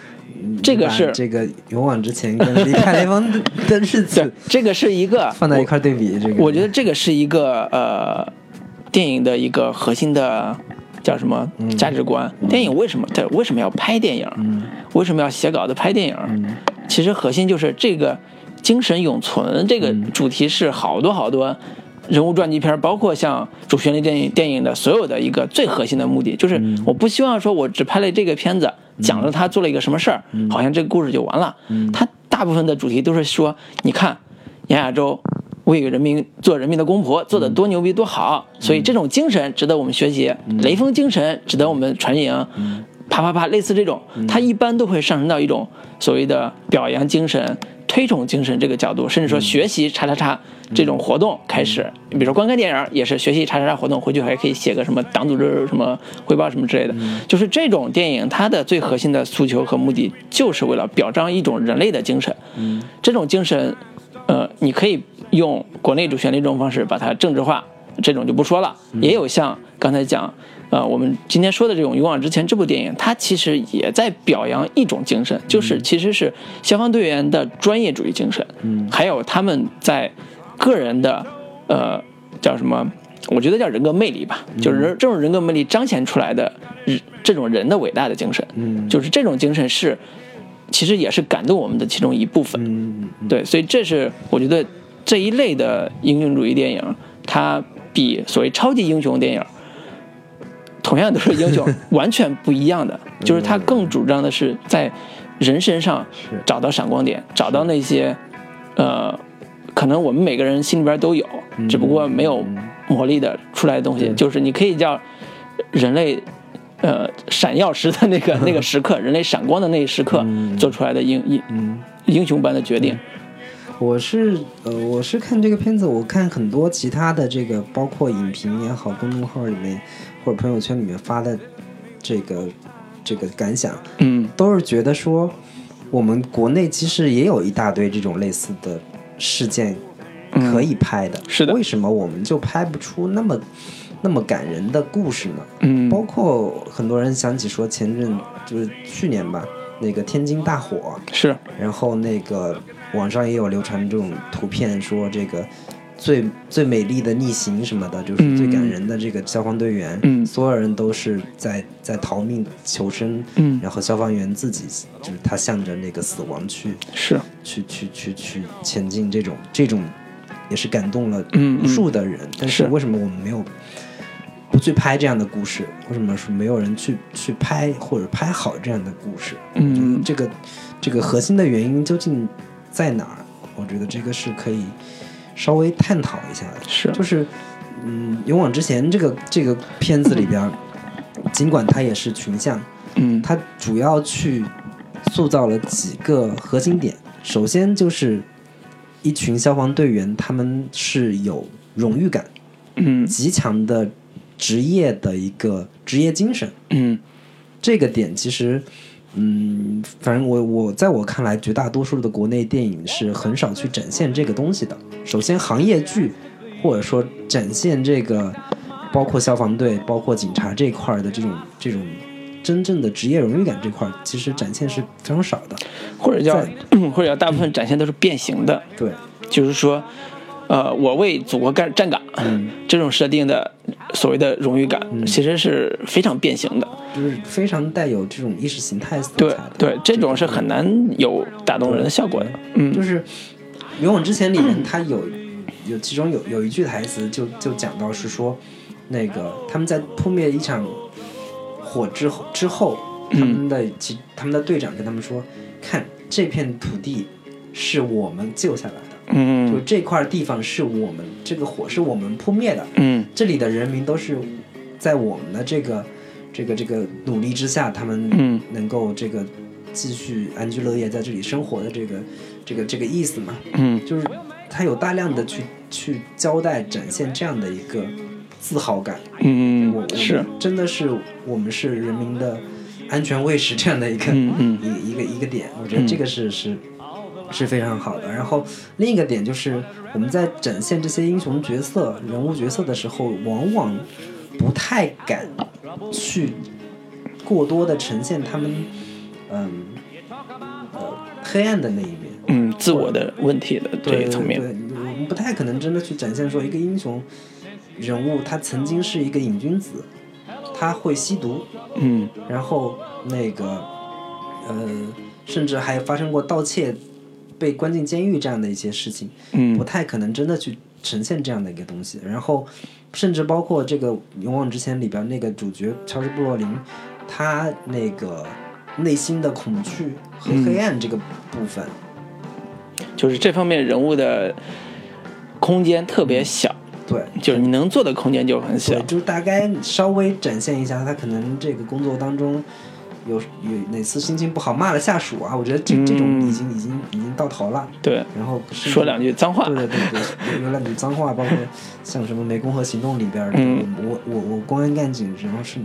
[0.62, 8.26] 这个是这个勇往直前跟离开雷锋的 的日子，这个是一个放在一块儿对比，这个我觉得这个是一个呃
[8.90, 10.56] 电影的一个核心的
[11.02, 12.32] 叫什么价值观。
[12.48, 14.28] 电影为什么它为什么要拍电影？
[14.94, 16.16] 为什么要写稿子拍电影？
[16.88, 18.18] 其实核心就是这个
[18.62, 21.56] 精神永存这个主题是好多好多。
[22.10, 31.56] 人物传记片，包括像主旋律电影电影的所有的一个最核心的目的，就是我不希望说我只拍了这个片子，讲了他做了一个什么事儿，好像这个故事就完了。
[31.92, 34.18] 他大部分的主题都是说，你看
[34.66, 35.20] 杨亚洲
[35.64, 42.46] 为人民做人民的公婆，做的多牛逼多好，所以这种精神值得我们学习，雷锋精神值得我们传承。
[43.10, 45.68] 啪啪啪，类似这种，它一般都会上升到一种
[45.98, 50.40] 所谓的表扬精神、推崇精神这个角度，甚至说学习叉叉叉
[50.72, 51.92] 这种活动开始。
[52.10, 56.94] 你比如说观看电影也是学习叉叉叉活动，回去还可以写个什么党组织什么汇报什么之类的。
[57.26, 62.34] 就是这种电影，它的最核心的诉求和目的，就是为了表彰一种人类的精神。
[63.02, 63.76] 这种精神，
[64.26, 67.64] 呃，你可以用国内主旋律这种方式把它政治化，
[68.02, 68.76] 这种就不说了。
[69.00, 70.32] 也有像刚才讲，
[70.70, 76.32] 呃，我们今天说的这种《勇往直前》这部电影，它其实也在表扬一种精神，就是其实是
[76.62, 80.10] 消防队员的专业主义精神，嗯，还有他们在
[80.56, 81.26] 个人的
[81.66, 82.02] 呃
[82.40, 82.90] 叫什么？
[83.28, 86.50] 我觉得叫人格魅力吧，就是人这种人格魅力彰显出来的
[86.86, 89.96] 人这种人的伟大的精神，嗯，就是这种精神是
[90.70, 93.08] 其实也是感动我们的其中一部分，嗯。
[93.28, 94.64] 对，所以这是我觉得
[95.04, 96.82] 这一类的英雄主义电影，
[97.26, 99.44] 它比所谓超级英雄电影，
[100.82, 102.98] 同样都是英雄， 完全不一样的。
[103.20, 104.90] 就是他更主张的是在
[105.38, 106.04] 人身上
[106.44, 108.16] 找到闪光点，找到那些
[108.76, 109.18] 呃，
[109.74, 111.26] 可能我们每个人心里边都有，
[111.68, 112.44] 只不过没有
[112.88, 115.00] 魔力的出来的东西，就是你可以叫
[115.70, 116.22] 人类。
[116.82, 120.24] 呃，闪耀时的那个 那个时刻，人类闪光的那一时刻，
[120.56, 122.98] 做出来的英英英雄般的决定。
[123.78, 129.78] 我是呃，我是看这个片子，我看很多其他的这个，包括影评也好，公众号里面
[130.24, 131.38] 或者朋友圈里面发的
[132.00, 132.48] 这个
[133.04, 134.28] 这个感想，嗯。
[134.36, 135.30] 都是觉得说，
[135.90, 138.80] 我们国内其实也有一大堆这种类似的
[139.18, 139.76] 事件
[140.32, 141.52] 可以拍的，是的。
[141.52, 143.38] 为什么我们就拍不出那么
[144.02, 145.46] 那么感人的故事呢？
[145.60, 145.88] 嗯。
[145.88, 149.44] 包括很多人想起说前阵就是去年吧，
[149.80, 152.60] 那个天津大火，是，然后那个
[152.94, 155.46] 网上也有流传这种图片，说这个
[156.00, 164.64] 最最美丽的逆行什么的，就是最感人的这个消防队员，嗯所有人都是在在逃命求生，嗯然后消防员自己
[165.02, 169.84] 就是他向着那个死亡去是，去去去去前进，这种这种
[170.48, 171.22] 也是感动了
[171.62, 172.18] 无数的人。
[172.38, 173.44] 但是是为什么我们没有
[174.50, 175.68] 不去拍这样的故事？
[175.90, 179.36] 为什么是没有人去去拍或者拍好这样的故事？
[179.54, 180.30] 嗯这个
[180.80, 182.26] 这个核心的原因究竟
[182.70, 183.18] 在哪儿？
[183.54, 184.64] 我觉得这个是可以
[185.40, 186.56] 稍微探讨一下的。
[186.68, 187.26] 是就是
[187.82, 190.50] 嗯，勇往直前这个这个片子里边，
[191.32, 192.60] 尽管它也是群像，
[192.96, 194.44] 嗯它主要去
[195.10, 196.94] 塑造了几个核心点。
[197.22, 198.20] 首先就是
[199.02, 202.26] 一群消防队员，他们是有荣誉感，
[202.76, 203.90] 嗯极强的
[204.36, 206.52] 职业的一个职业精神。
[206.68, 206.98] 嗯
[207.62, 208.62] 这个点其实，
[209.14, 214.76] 嗯，反正我我在我看来，绝大多数的国内电影是很少去展现这个东西的。
[215.04, 216.12] 首先，行业剧
[216.62, 218.32] 或者说展现这个，
[218.92, 221.80] 包括消防队、包括警察这块儿的这种这种
[222.42, 225.56] 真正的职业荣誉感这块儿，其实展现是非常少的。
[225.98, 226.40] 或者叫
[226.94, 228.90] 或者叫大部分展现都是变形的，对，
[229.28, 229.82] 就是说，
[230.50, 232.02] 呃，我为祖国干站岗，
[232.66, 233.48] 这种设定的
[233.94, 236.66] 所谓的荣誉感，其实是非常变形的。
[236.92, 239.50] 就是非常带有这种意识形态色彩对的。
[239.56, 240.66] 对，这种是很难
[240.98, 242.26] 有打动人的效果的。
[242.54, 242.98] 嗯，就是
[243.80, 245.04] 《勇往直前》里面，他 有
[245.68, 248.36] 有其中有有一句台词就就讲到是说，
[248.88, 250.66] 那个他们在扑灭一场
[251.60, 252.76] 火之后之后，
[253.12, 255.22] 他们的其他们的队长跟他们说，
[255.62, 257.06] 看这片土地
[257.52, 258.74] 是我们救下来
[259.10, 259.62] 的，就嗯。
[259.66, 263.04] 这块地方是我们这个火是我们扑灭的，嗯。
[263.14, 264.18] 这里的人民都是
[264.78, 265.84] 在我们的这个
[266.32, 268.40] 这个这个努力之下，他们嗯。
[268.52, 269.24] 能够这个
[269.72, 272.00] 继续安居乐业在这里生活的这个
[272.44, 273.80] 这个这个意思嘛，嗯。
[273.84, 274.06] 就是
[274.48, 277.86] 他有大量的去去交代展现这样的一个
[278.40, 278.98] 自豪感。
[279.12, 280.24] 我嗯，我是。
[280.38, 280.90] 真的是
[281.26, 282.38] 我们是人民的
[282.88, 284.58] 安全卫士这样的一个、嗯嗯。
[284.62, 286.56] 一一个一个点，我觉得这个是、是
[287.30, 288.10] 是非常好的。
[288.12, 288.44] 然后
[288.76, 289.62] 另一个点就是
[289.92, 293.78] 我们在展现这些英雄角色、人物角色的时候，往往
[294.38, 295.28] 不太敢
[295.92, 296.32] 去
[297.24, 298.64] 过多的呈现他们
[299.30, 299.50] 嗯
[300.72, 300.80] 呃
[301.22, 302.10] 黑暗的那一面。
[302.26, 307.02] 嗯，自我的问题的这一层面，对，我们不太可能真的去展现说一个英雄
[307.76, 309.84] 人物他曾经是一个瘾君子，
[310.54, 311.44] 他会吸毒，
[311.74, 313.44] 嗯然后那个
[314.48, 314.70] 呃，
[315.26, 316.72] 甚至还发生过盗窃、
[317.40, 321.98] 被关进监狱这样的一些事情，嗯不太可能真的去呈现这样的一个东西。
[322.04, 322.46] 然后，
[322.92, 323.88] 甚至包括这个
[324.20, 326.46] 《勇往直前》里边那个主角乔治·布洛林，
[327.08, 328.26] 他那个
[328.76, 330.96] 内心的恐惧和黑暗这个
[331.30, 331.64] 部分，
[332.94, 334.34] 就是这方面人物的
[335.38, 336.54] 空间特别小，
[336.86, 338.82] 对，就是你能做的空间就很小对，。
[338.82, 342.42] 就是大概稍微展现一下他可能这个工作当中
[343.10, 347.68] 有有哪次心情不好骂了下属啊，我觉得这这种已经已经已经到头了。
[347.82, 351.36] 对，然后说两句脏话对，对对对，有有两句脏话，包括
[351.82, 355.58] 像什么湄公河行动里边儿的，嗯我我我公安干警，然后是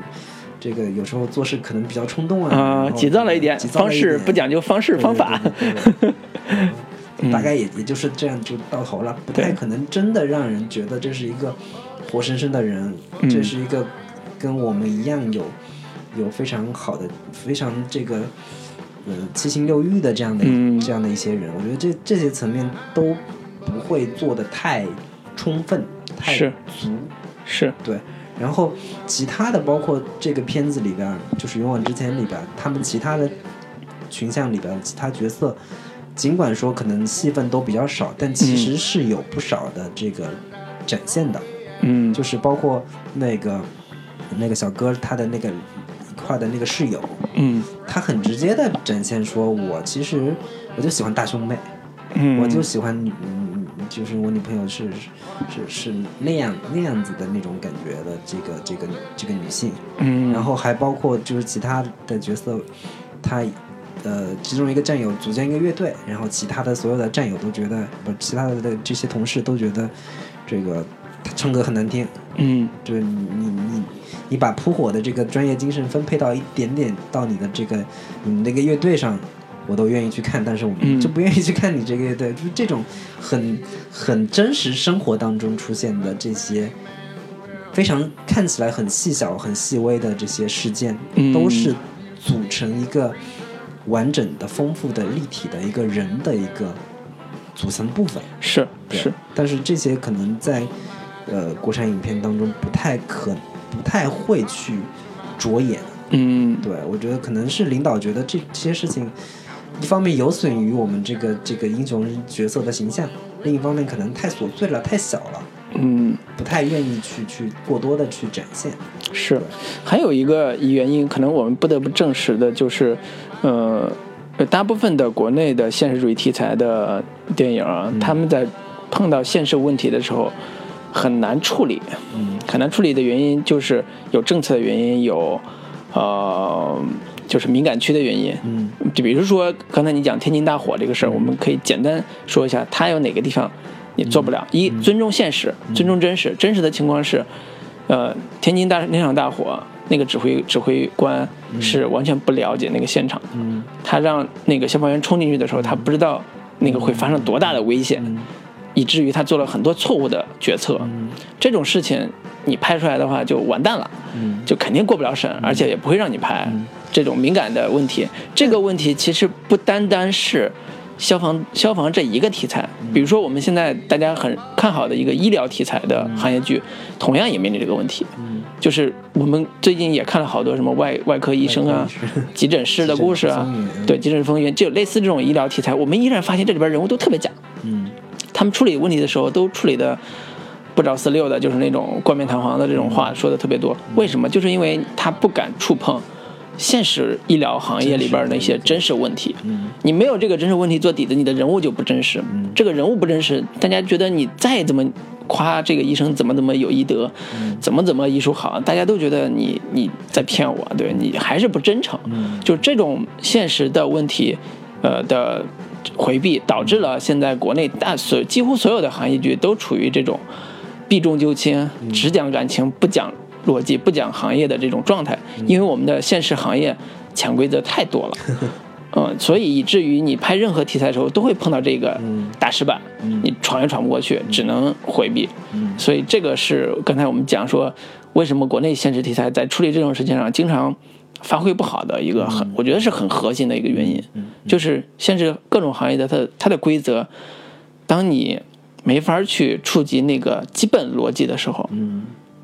[0.60, 5.40] 这个有时候做事可能比较冲动啊，急躁了一点，方式不讲究方式方法。
[7.32, 11.56] 大概也也就是这样就到头了，不太可能真的让人觉得这是一个
[12.12, 13.88] 活生生的人，嗯这是一个
[14.38, 15.44] 跟我们一样有
[16.18, 18.22] 有非常好的、非常这个
[19.08, 20.80] 呃七情六欲的这样的、嗯。
[20.80, 23.16] 这样的一些人，我觉得这这些层面都
[23.66, 24.86] 不会做的太
[25.36, 25.86] 充分、
[26.18, 26.90] 太是足。
[27.46, 28.00] 是，对，
[28.40, 28.74] 然后
[29.06, 33.30] 其他的包括这个片子里边，就是《勇往直前》里边，他们其他的
[34.10, 35.56] 群像里边其他角色，
[36.16, 40.28] 尽管说可能戏份都比较少，但其实是有不少的这个
[40.88, 41.42] 展现的，
[41.82, 42.84] 嗯，就是包括
[43.14, 43.62] 那个
[44.38, 45.54] 那个小哥他的那个一
[46.26, 47.00] 块的那个室友，
[47.36, 47.62] 嗯。
[47.88, 50.36] 他很直接的展现说，我其实
[50.76, 51.56] 我就喜欢大胸妹，
[52.16, 54.92] 嗯，我就喜欢女，嗯，就是我女朋友是
[55.48, 62.60] 是是那样那样子的那种感觉的这个这个这个女性，嗯，然后还包括就是其他的角色，
[63.22, 63.42] 他
[64.04, 69.90] 呃其中一个战友组建一个乐队，然后其他的所有的战友都觉得不，其他的这些同事都觉得
[70.46, 71.05] 这个他
[71.36, 73.84] 唱歌很难听，嗯就是你你你
[74.30, 77.78] 你把扑火的这个专业精神分配到一点点到你的这个
[78.24, 79.20] 你那个乐队上，
[79.68, 82.84] 我都愿意去看，但是我嗯们就不愿意去看你这个乐队，就是这种
[83.20, 83.60] 很
[83.92, 86.70] 很真实生活当中出现的这些。
[87.74, 91.76] 非常看起来很细小、很细微的这些事件，嗯都是
[92.18, 93.14] 组成一个
[93.88, 96.74] 完整的、丰富的、立体的一个人的一个
[97.54, 98.24] 组成部分。
[98.40, 100.66] 是是，但是这些可能在
[101.32, 103.36] 呃国产影片当中不太可
[103.72, 104.80] 不太会去
[105.38, 105.80] 着眼。
[106.12, 109.10] 嗯对我觉得可能是领导觉得这这些事情，
[109.82, 113.10] 一方面有损于我们这个这个英雄角色的形象，
[113.44, 115.42] 另一方面可能太琐碎了、太小了，
[115.74, 118.72] 嗯不太愿意去去过多的去展现。
[119.12, 119.42] 是，
[119.84, 122.96] 还有一个原因，可能我们不得不证实的就是，
[123.42, 123.92] 呃，
[124.38, 127.04] 呃大部分的国内的现实主义题材的
[127.36, 128.46] 电影啊，他们在
[128.92, 130.32] 碰到现实问题的时候
[130.96, 131.82] 很难处理，
[132.16, 135.38] 嗯很难处理的原因就是有政策的原因，有
[135.92, 136.82] 呃
[137.28, 138.34] 就是敏感区的原因。
[138.46, 143.52] 嗯就比如说刚才你讲天津大火这个事儿，我们可以简单说一下，它有哪个地方
[143.98, 144.48] 你做不了。
[144.52, 146.34] 一，尊重现实，尊重真实。
[146.40, 147.26] 真实的情况是，
[147.88, 151.28] 呃，天津大那场大火，那个指挥指挥官
[151.60, 153.20] 是完全不了解那个现场。
[153.24, 153.28] 的。
[153.34, 153.62] 嗯。
[153.84, 156.24] 他让那个消防员冲进去的时候，他不知道
[156.60, 158.02] 那个会发生多大的危险，
[158.76, 160.80] 以至于他做了很多错误的决策。
[161.40, 162.08] 这种事情
[162.46, 166.48] 你拍出来的话就完蛋了，嗯就肯定过不了审，而且也不会让你拍。
[166.92, 170.50] 这种敏感的问题，这个问题其实不单单是
[170.98, 176.62] 消防消防这一个题材，比如说我们现在大家很看好的一个医疗题材的行业剧，
[176.98, 178.06] 同样也面临这个问题。
[178.62, 181.86] 就是我们最近也看了好多什么外外科医生啊
[182.34, 183.46] 急诊室的故事啊
[183.86, 187.30] 对，急诊风云，就类似这种医疗题材，我们依然发现这里边人物都特别假。
[187.64, 187.90] 嗯
[188.36, 189.98] 他们处理问题的时候都处理的
[190.76, 193.76] 不着四六的，就是那种冠冕堂皇的这种话说的特别多。
[193.96, 194.28] 为什么？
[194.28, 196.02] 就是因为他不敢触碰
[196.58, 199.34] 现实医疗行业里边的一些真实问题。
[199.46, 202.22] 嗯你没有这个真实问题做底子，你的人物就不真实。
[202.54, 204.86] 这个人物不真实，大家觉得你再怎么
[205.28, 207.10] 夸这个医生怎么怎么有医德，
[207.62, 211.98] 怎么怎么医术好，大家都觉得你你在骗我，对你还是不真诚。
[212.44, 214.38] 就这种现实的问题，
[214.82, 215.44] 呃的
[215.96, 220.20] 回避，导致了现在国内大所几乎所有的行业剧都处于这种
[220.88, 223.12] 避重就轻、只讲感情不讲
[223.46, 225.18] 逻辑、不讲行业的这种状态。
[225.46, 226.76] 因为我们的现实行业
[227.14, 228.18] 潜规则太多了。
[228.98, 232.00] 嗯，所以以至于你拍任何题材的时候都会碰到这个
[232.40, 232.80] 大石板，
[233.22, 235.28] 你闯也闯不过去，只能回避。
[235.78, 237.74] 所以这个是刚才我们讲说，
[238.14, 240.74] 为什么国内现实题材在处理这种事情上经常
[241.22, 244.04] 发挥不好的一个很，我觉得是很核心的一个原因，
[244.48, 247.08] 就是现实各种行业的它它的规则，
[247.88, 248.40] 当你
[248.84, 251.70] 没法去触及那个基本逻辑的时候，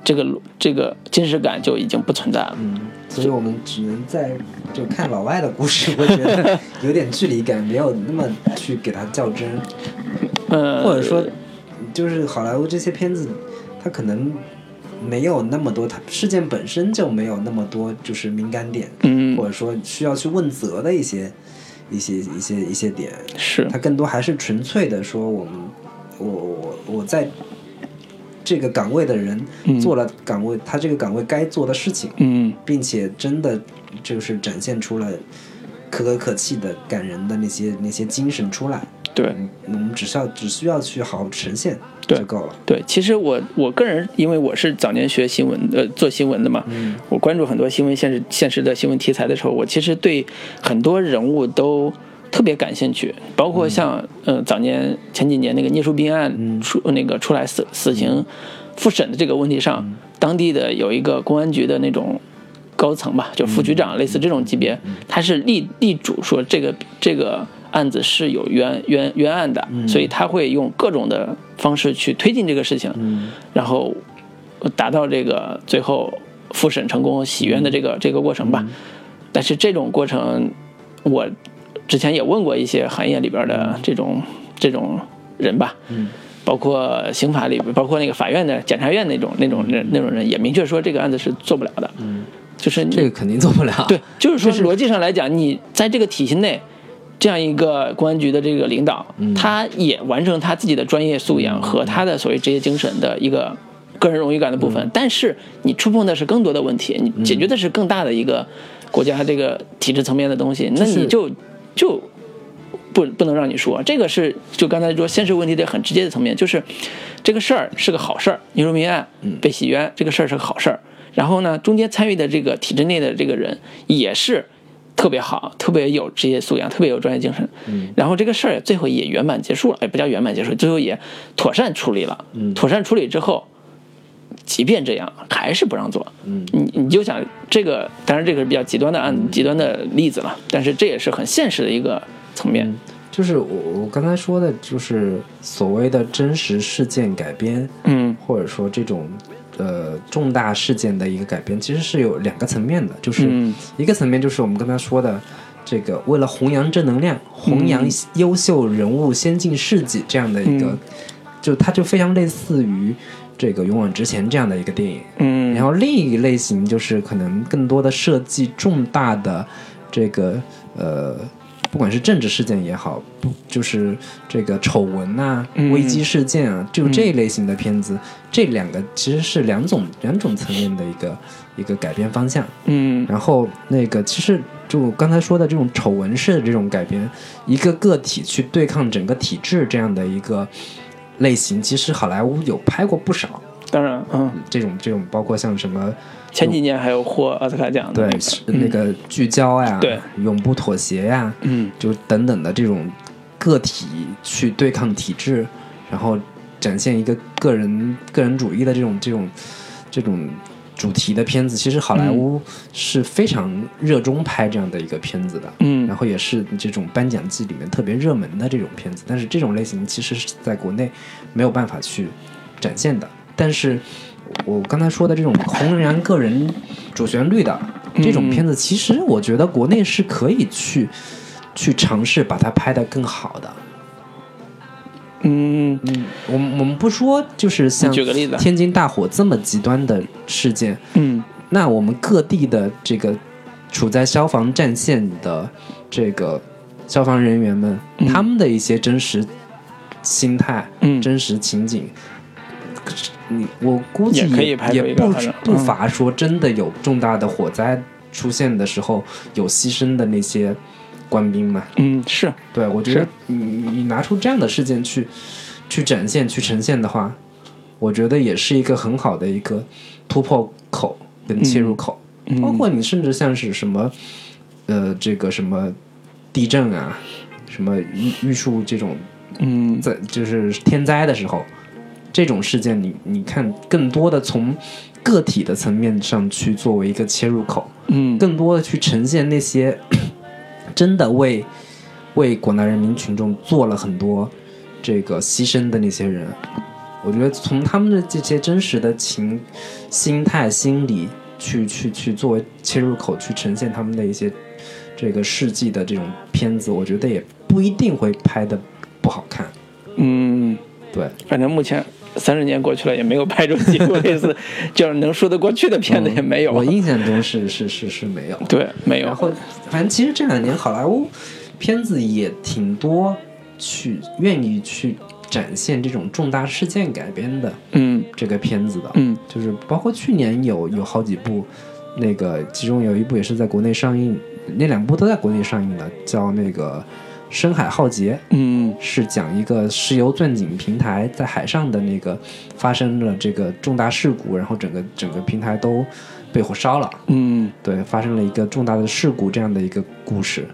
[0.04, 0.26] 这个
[0.58, 2.58] 这个真实感就已经不存在了。
[2.60, 2.80] 嗯
[3.10, 4.32] 所以我们只能在
[4.74, 8.24] 就看老外的故事，我觉得有点距离感，没有那么
[8.56, 9.50] 去给他较真，
[10.48, 11.22] 呃，或者说
[11.94, 13.28] 就是好莱坞这些片子，
[13.84, 14.32] 它可能
[15.04, 19.36] 没有那么多，它事件本身就没有那么多就是敏感点，嗯。
[19.36, 21.32] 或者说需要去问责的一些
[21.90, 23.68] 一些一些一些点，是。
[23.72, 25.54] 它更多还是纯粹的说我们
[26.20, 27.28] 我我我在
[28.44, 29.44] 这个岗位的人
[29.82, 32.54] 做了岗位，他这个岗位该做的事情，嗯。
[32.64, 33.60] 并且真的
[34.04, 35.12] 就是展现出了
[35.90, 38.86] 可歌可泣的感人的那些那些精神出来。
[39.14, 39.28] 对。
[39.38, 41.78] 嗯我们只需要只需要去好好呈现
[42.16, 42.56] 对就够了。
[42.66, 46.64] 对，其实我我个人，因为我是早年学新闻呃做新闻的嘛，
[47.10, 50.26] 我关注很多新闻现实现实的新闻题材的时候，我其实对
[50.62, 51.92] 很多人物都
[52.32, 58.26] 特别感兴趣，包括像、呃早年前几年那个聂树斌案出、那个出来死死刑
[58.76, 62.20] 复审的这个问题上，当地的有一个公安局的那种。
[62.78, 64.76] 高层吧，就副局长，类似这种级别，
[65.08, 72.94] 他是立立主说这个这个案子是有冤冤冤案的，所以他会用各种的方式去推进这个事情，
[73.54, 73.96] 然后
[74.76, 76.14] 达到这个最后
[76.52, 78.66] 复审成功、洗冤的这个这个过程吧。
[79.32, 80.52] 但是这种过程，
[81.04, 81.26] 我
[81.88, 84.22] 之前也问过一些行业里边的这种
[84.60, 85.00] 这种
[85.38, 85.76] 人吧，
[86.44, 91.90] 包括刑法里边，包括那个法院的、检察院那种那种人那种人，也明确说这个案子是做不了的。
[92.58, 93.86] 就是这个肯定做不了。
[93.88, 96.62] 对，就是说逻辑上来讲，你在这个体系内，
[97.22, 103.56] 这样一个公安局的这个领导，他也完成他自己的专业素养和他的所谓职业精神的一个
[104.00, 108.46] 个人荣誉感的部分，但是你触碰的是更多的问题，你解决的是更大的一个
[108.90, 111.30] 国家这个体制层面的东西，那你就
[111.76, 112.02] 就。
[112.94, 116.62] 不，不能让你说这个是就刚才说现实问题的很直接的层面，就是
[117.24, 119.08] 这个事儿是个好事儿，牛肉面案
[119.40, 120.78] 被洗冤，这个事儿是个好事儿。
[121.14, 123.58] 然后呢，中间参与的这个体制内的这个人
[123.88, 124.46] 也是
[124.96, 127.48] 特别好，特别有职业素养，特别有专业精神。
[127.68, 131.00] 嗯然后这个事儿最后也圆满结束了，也不叫圆满结束，最后也
[131.36, 132.26] 妥善处理了。
[132.34, 133.46] 嗯妥善处理之后，
[134.46, 136.06] 即便这样还是不让做。
[136.26, 142.02] 嗯你你就想这个，当然这个是比较极端的案极端的例子了，但是这也是很现实的一个
[142.36, 142.72] 层面。
[143.12, 143.46] 就是我
[143.76, 149.10] 我刚才说的，就是所谓的真实事件改编，嗯或者说这种
[149.58, 155.20] 呃重大事件的一个改编，其实是有两个层面的，就是嗯一个层面就是我们刚才说的。
[155.64, 160.80] 这个为了弘扬正能量、弘扬优秀人物先进事迹这样的一个，嗯
[161.40, 162.94] 就它就非常类似于
[163.38, 165.00] 这个《勇往直前》这样的一个电影。
[165.18, 169.46] 嗯，然后另一类型就是可能更多的设计重大的
[169.92, 170.42] 这个
[170.76, 171.16] 呃，
[171.72, 177.98] 不管是政治事件也好，不就是这个丑闻啊、嗯危机事件啊，就这一类型的片子，
[178.30, 181.18] 这两个其实是两种两种层面的一个
[181.56, 182.46] 一个改编方向。
[182.66, 187.10] 嗯然后那个其实就刚才说的这种丑闻式的这种改编，
[187.46, 190.46] 一个个体去对抗整个体制这样的一个
[191.20, 193.42] 类型，其实好莱坞有拍过不少。
[193.72, 195.92] 当然，嗯，这种这种包括像什么
[196.32, 198.20] 前几年还有获奥斯卡奖的对那个。
[198.20, 201.72] 是那个聚焦呀，对，永不妥协呀，嗯。
[201.80, 202.86] 就等等的这种
[203.40, 203.88] 个体
[204.22, 205.48] 去对抗体制，
[205.90, 206.20] 然后
[206.60, 209.30] 展现一个个人个人主义的这种这种
[209.90, 210.30] 这种
[210.76, 212.42] 主题的片子，其实好莱坞
[212.74, 213.50] 是非常
[213.80, 215.88] 热衷拍这样的一个片子的，嗯。
[215.88, 220.92] 然后也是这种颁奖季里面特别热门的这种片子，但是这种类型其实是在国内
[221.32, 222.10] 没有办法去
[222.60, 223.10] 展现的。
[223.36, 223.80] 但是
[224.46, 226.54] 我刚才说的这种弘扬个人
[226.94, 227.60] 主旋律的
[227.96, 230.88] 这种片子，其实我觉得国内是可以去
[231.56, 233.54] 去尝试把它拍得更好的。
[235.22, 235.80] 嗯。
[236.28, 237.92] 我们我们不说就是像
[238.38, 241.24] 天津大火这么极端的事件，嗯。
[241.50, 243.14] 那我们各地的这个
[243.72, 245.50] 处在消防战线的
[245.90, 246.40] 这个
[246.88, 247.78] 消防人员们，
[248.08, 249.26] 他们的一些真实
[250.02, 251.02] 心态、嗯。
[251.02, 251.90] 真实情景，
[253.30, 255.12] 你我估计也可以拍也不
[255.44, 257.82] 不嗯乏说真的有重大的火灾
[258.12, 259.04] 出现的时候
[259.36, 260.56] 有牺牲的那些
[261.08, 261.64] 官兵嘛。
[261.78, 265.08] 嗯是对，我觉得是你你拿出这样的事件去
[265.70, 267.14] 去展现、去呈现的话，
[267.80, 269.64] 我觉得也是一个很好的一个
[270.08, 270.98] 突破口
[271.28, 272.00] 跟切入口。
[272.26, 273.92] 嗯包括你甚至像是什么，
[274.68, 275.74] 呃这个什么
[276.32, 276.98] 地震啊，
[277.50, 278.96] 什么玉玉树这种
[279.40, 281.44] 嗯在就是天灾的时候，
[282.14, 284.56] 这种事件你你看更多的从
[285.04, 289.78] 个体的层面上去作为一个切入口，嗯更多的去呈现那些
[290.76, 291.44] 真的为
[292.16, 294.30] 为广大人民群众做了很多
[294.82, 296.28] 这个牺牲的那些人。
[297.04, 299.42] 我觉得从他们的这些真实的情、
[299.90, 301.10] 心态、心理
[301.40, 304.32] 去去去作为切入口去呈现他们的一些
[304.96, 308.60] 这个事迹的这种片子，我觉得也不一定会拍的
[309.02, 309.52] 不好看。
[309.96, 310.56] 嗯，
[310.94, 311.84] 对，反正目前
[312.16, 314.36] 三十年过去了，也没有拍出几部 类似
[314.74, 316.52] 就是能说得过去的片子，也没有。
[316.52, 318.38] 我印象中是是是是没有。
[318.48, 319.08] 对，没有。
[319.08, 319.32] 然后，
[319.70, 321.08] 反正其实这两年好莱坞
[321.58, 323.16] 片子也挺多
[323.58, 324.96] 去愿意去
[325.30, 331.46] 展现这种重大事件改编的嗯这个片子的，嗯就是包括去年有有好几部，
[331.98, 334.20] 那个其中有一部也是在国内上映，
[334.58, 336.84] 那两部都在国内上映的，叫那个
[337.32, 338.52] 《深海浩劫》，嗯。
[338.80, 342.18] 是讲一个石油钻井平台在海上的那个
[342.56, 345.86] 发生了这个重大事故，然后整个整个平台都
[346.34, 347.52] 被火烧了，嗯。
[347.62, 350.48] 对，发生了一个重大的事故这样的一个故事，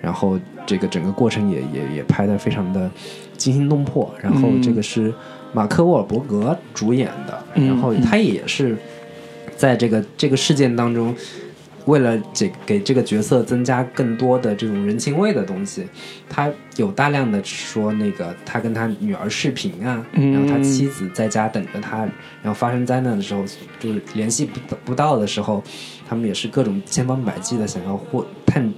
[0.00, 2.90] 然后这个整个过程也也也拍的非常的
[3.36, 5.12] 惊心动魄，然后这个是
[5.52, 8.76] 马克·沃尔伯格主演的，嗯然后他也是
[9.56, 11.14] 在这个这个事件当中。
[11.86, 15.84] 为了这给这个角色增加更多的这种人情味的东西，
[16.28, 21.98] 他有大量的说那个他跟他女儿视频啊，嗯然后他妻子在家等着他，
[22.42, 23.44] 然后发生灾难的时候
[23.78, 25.62] 就是联系不到不到的时候，
[26.08, 28.72] 他们也是各种千方百计的想要获探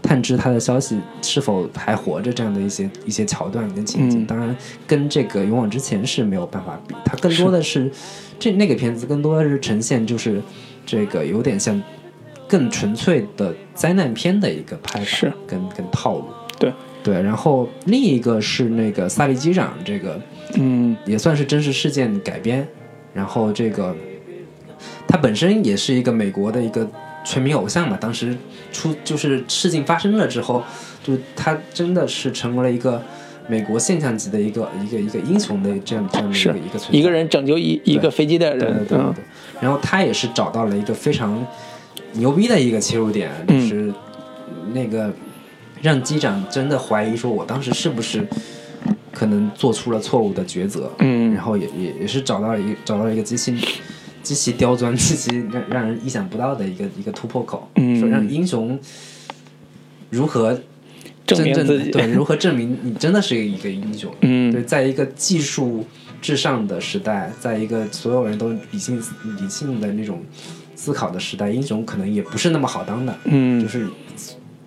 [0.00, 4.22] 探知他的消息是否还活着这样的一些一些桥段跟情景。
[4.22, 4.56] 嗯当然，
[4.86, 7.90] 跟这个勇往直前是没有办法比，它更多的是
[8.38, 10.40] 这那个片子更多的是呈现就是
[10.86, 11.80] 这个有点像
[12.48, 16.24] 更纯粹的灾难片的一个拍法是跟跟套路。
[16.58, 16.72] 对
[17.04, 20.20] 对，然后另一个是那个萨利机长这个。
[20.54, 22.66] 嗯也算是真实事件改编。
[23.12, 23.94] 然后这个
[25.06, 26.90] 他本身也是一个美国的一个
[27.22, 28.34] 全民偶像嘛，当时
[28.72, 30.64] 出就是事情发生了之后，
[31.04, 33.02] 就他真的是成为了一个
[33.46, 39.24] 美国现象级的一个一个一个英雄的这样这样的一个一个存在一个人拯救一一个飞机的对对人，嗯对对对。
[39.60, 41.46] 然后他也是找到了一个非常
[42.14, 43.68] 牛逼的一个切入点，就嗯。
[43.68, 43.94] 是
[44.72, 45.12] 那个
[45.80, 48.26] 让机长真的怀疑说，我当时是不是
[49.12, 50.90] 可能做出了错误的抉择。
[50.98, 51.32] 嗯。
[51.34, 53.56] 然后也也也是找到了一找到了一个极其
[54.22, 57.98] 极其刁钻、 极其让让人意想不到的一个一个突破口，嗯。
[57.98, 58.78] 说让英雄
[60.10, 60.52] 如何
[61.26, 61.90] 真正证明自己。
[61.90, 64.52] 对如何证明你真的是一个英雄，嗯。
[64.52, 65.84] 对，在一个技术
[66.20, 69.00] 至上的时代，在一个所有人都理性
[69.40, 70.20] 理性的那种
[70.88, 73.60] 思考的时代，英雄可能也不是那么好当的，嗯。
[73.60, 73.86] 就是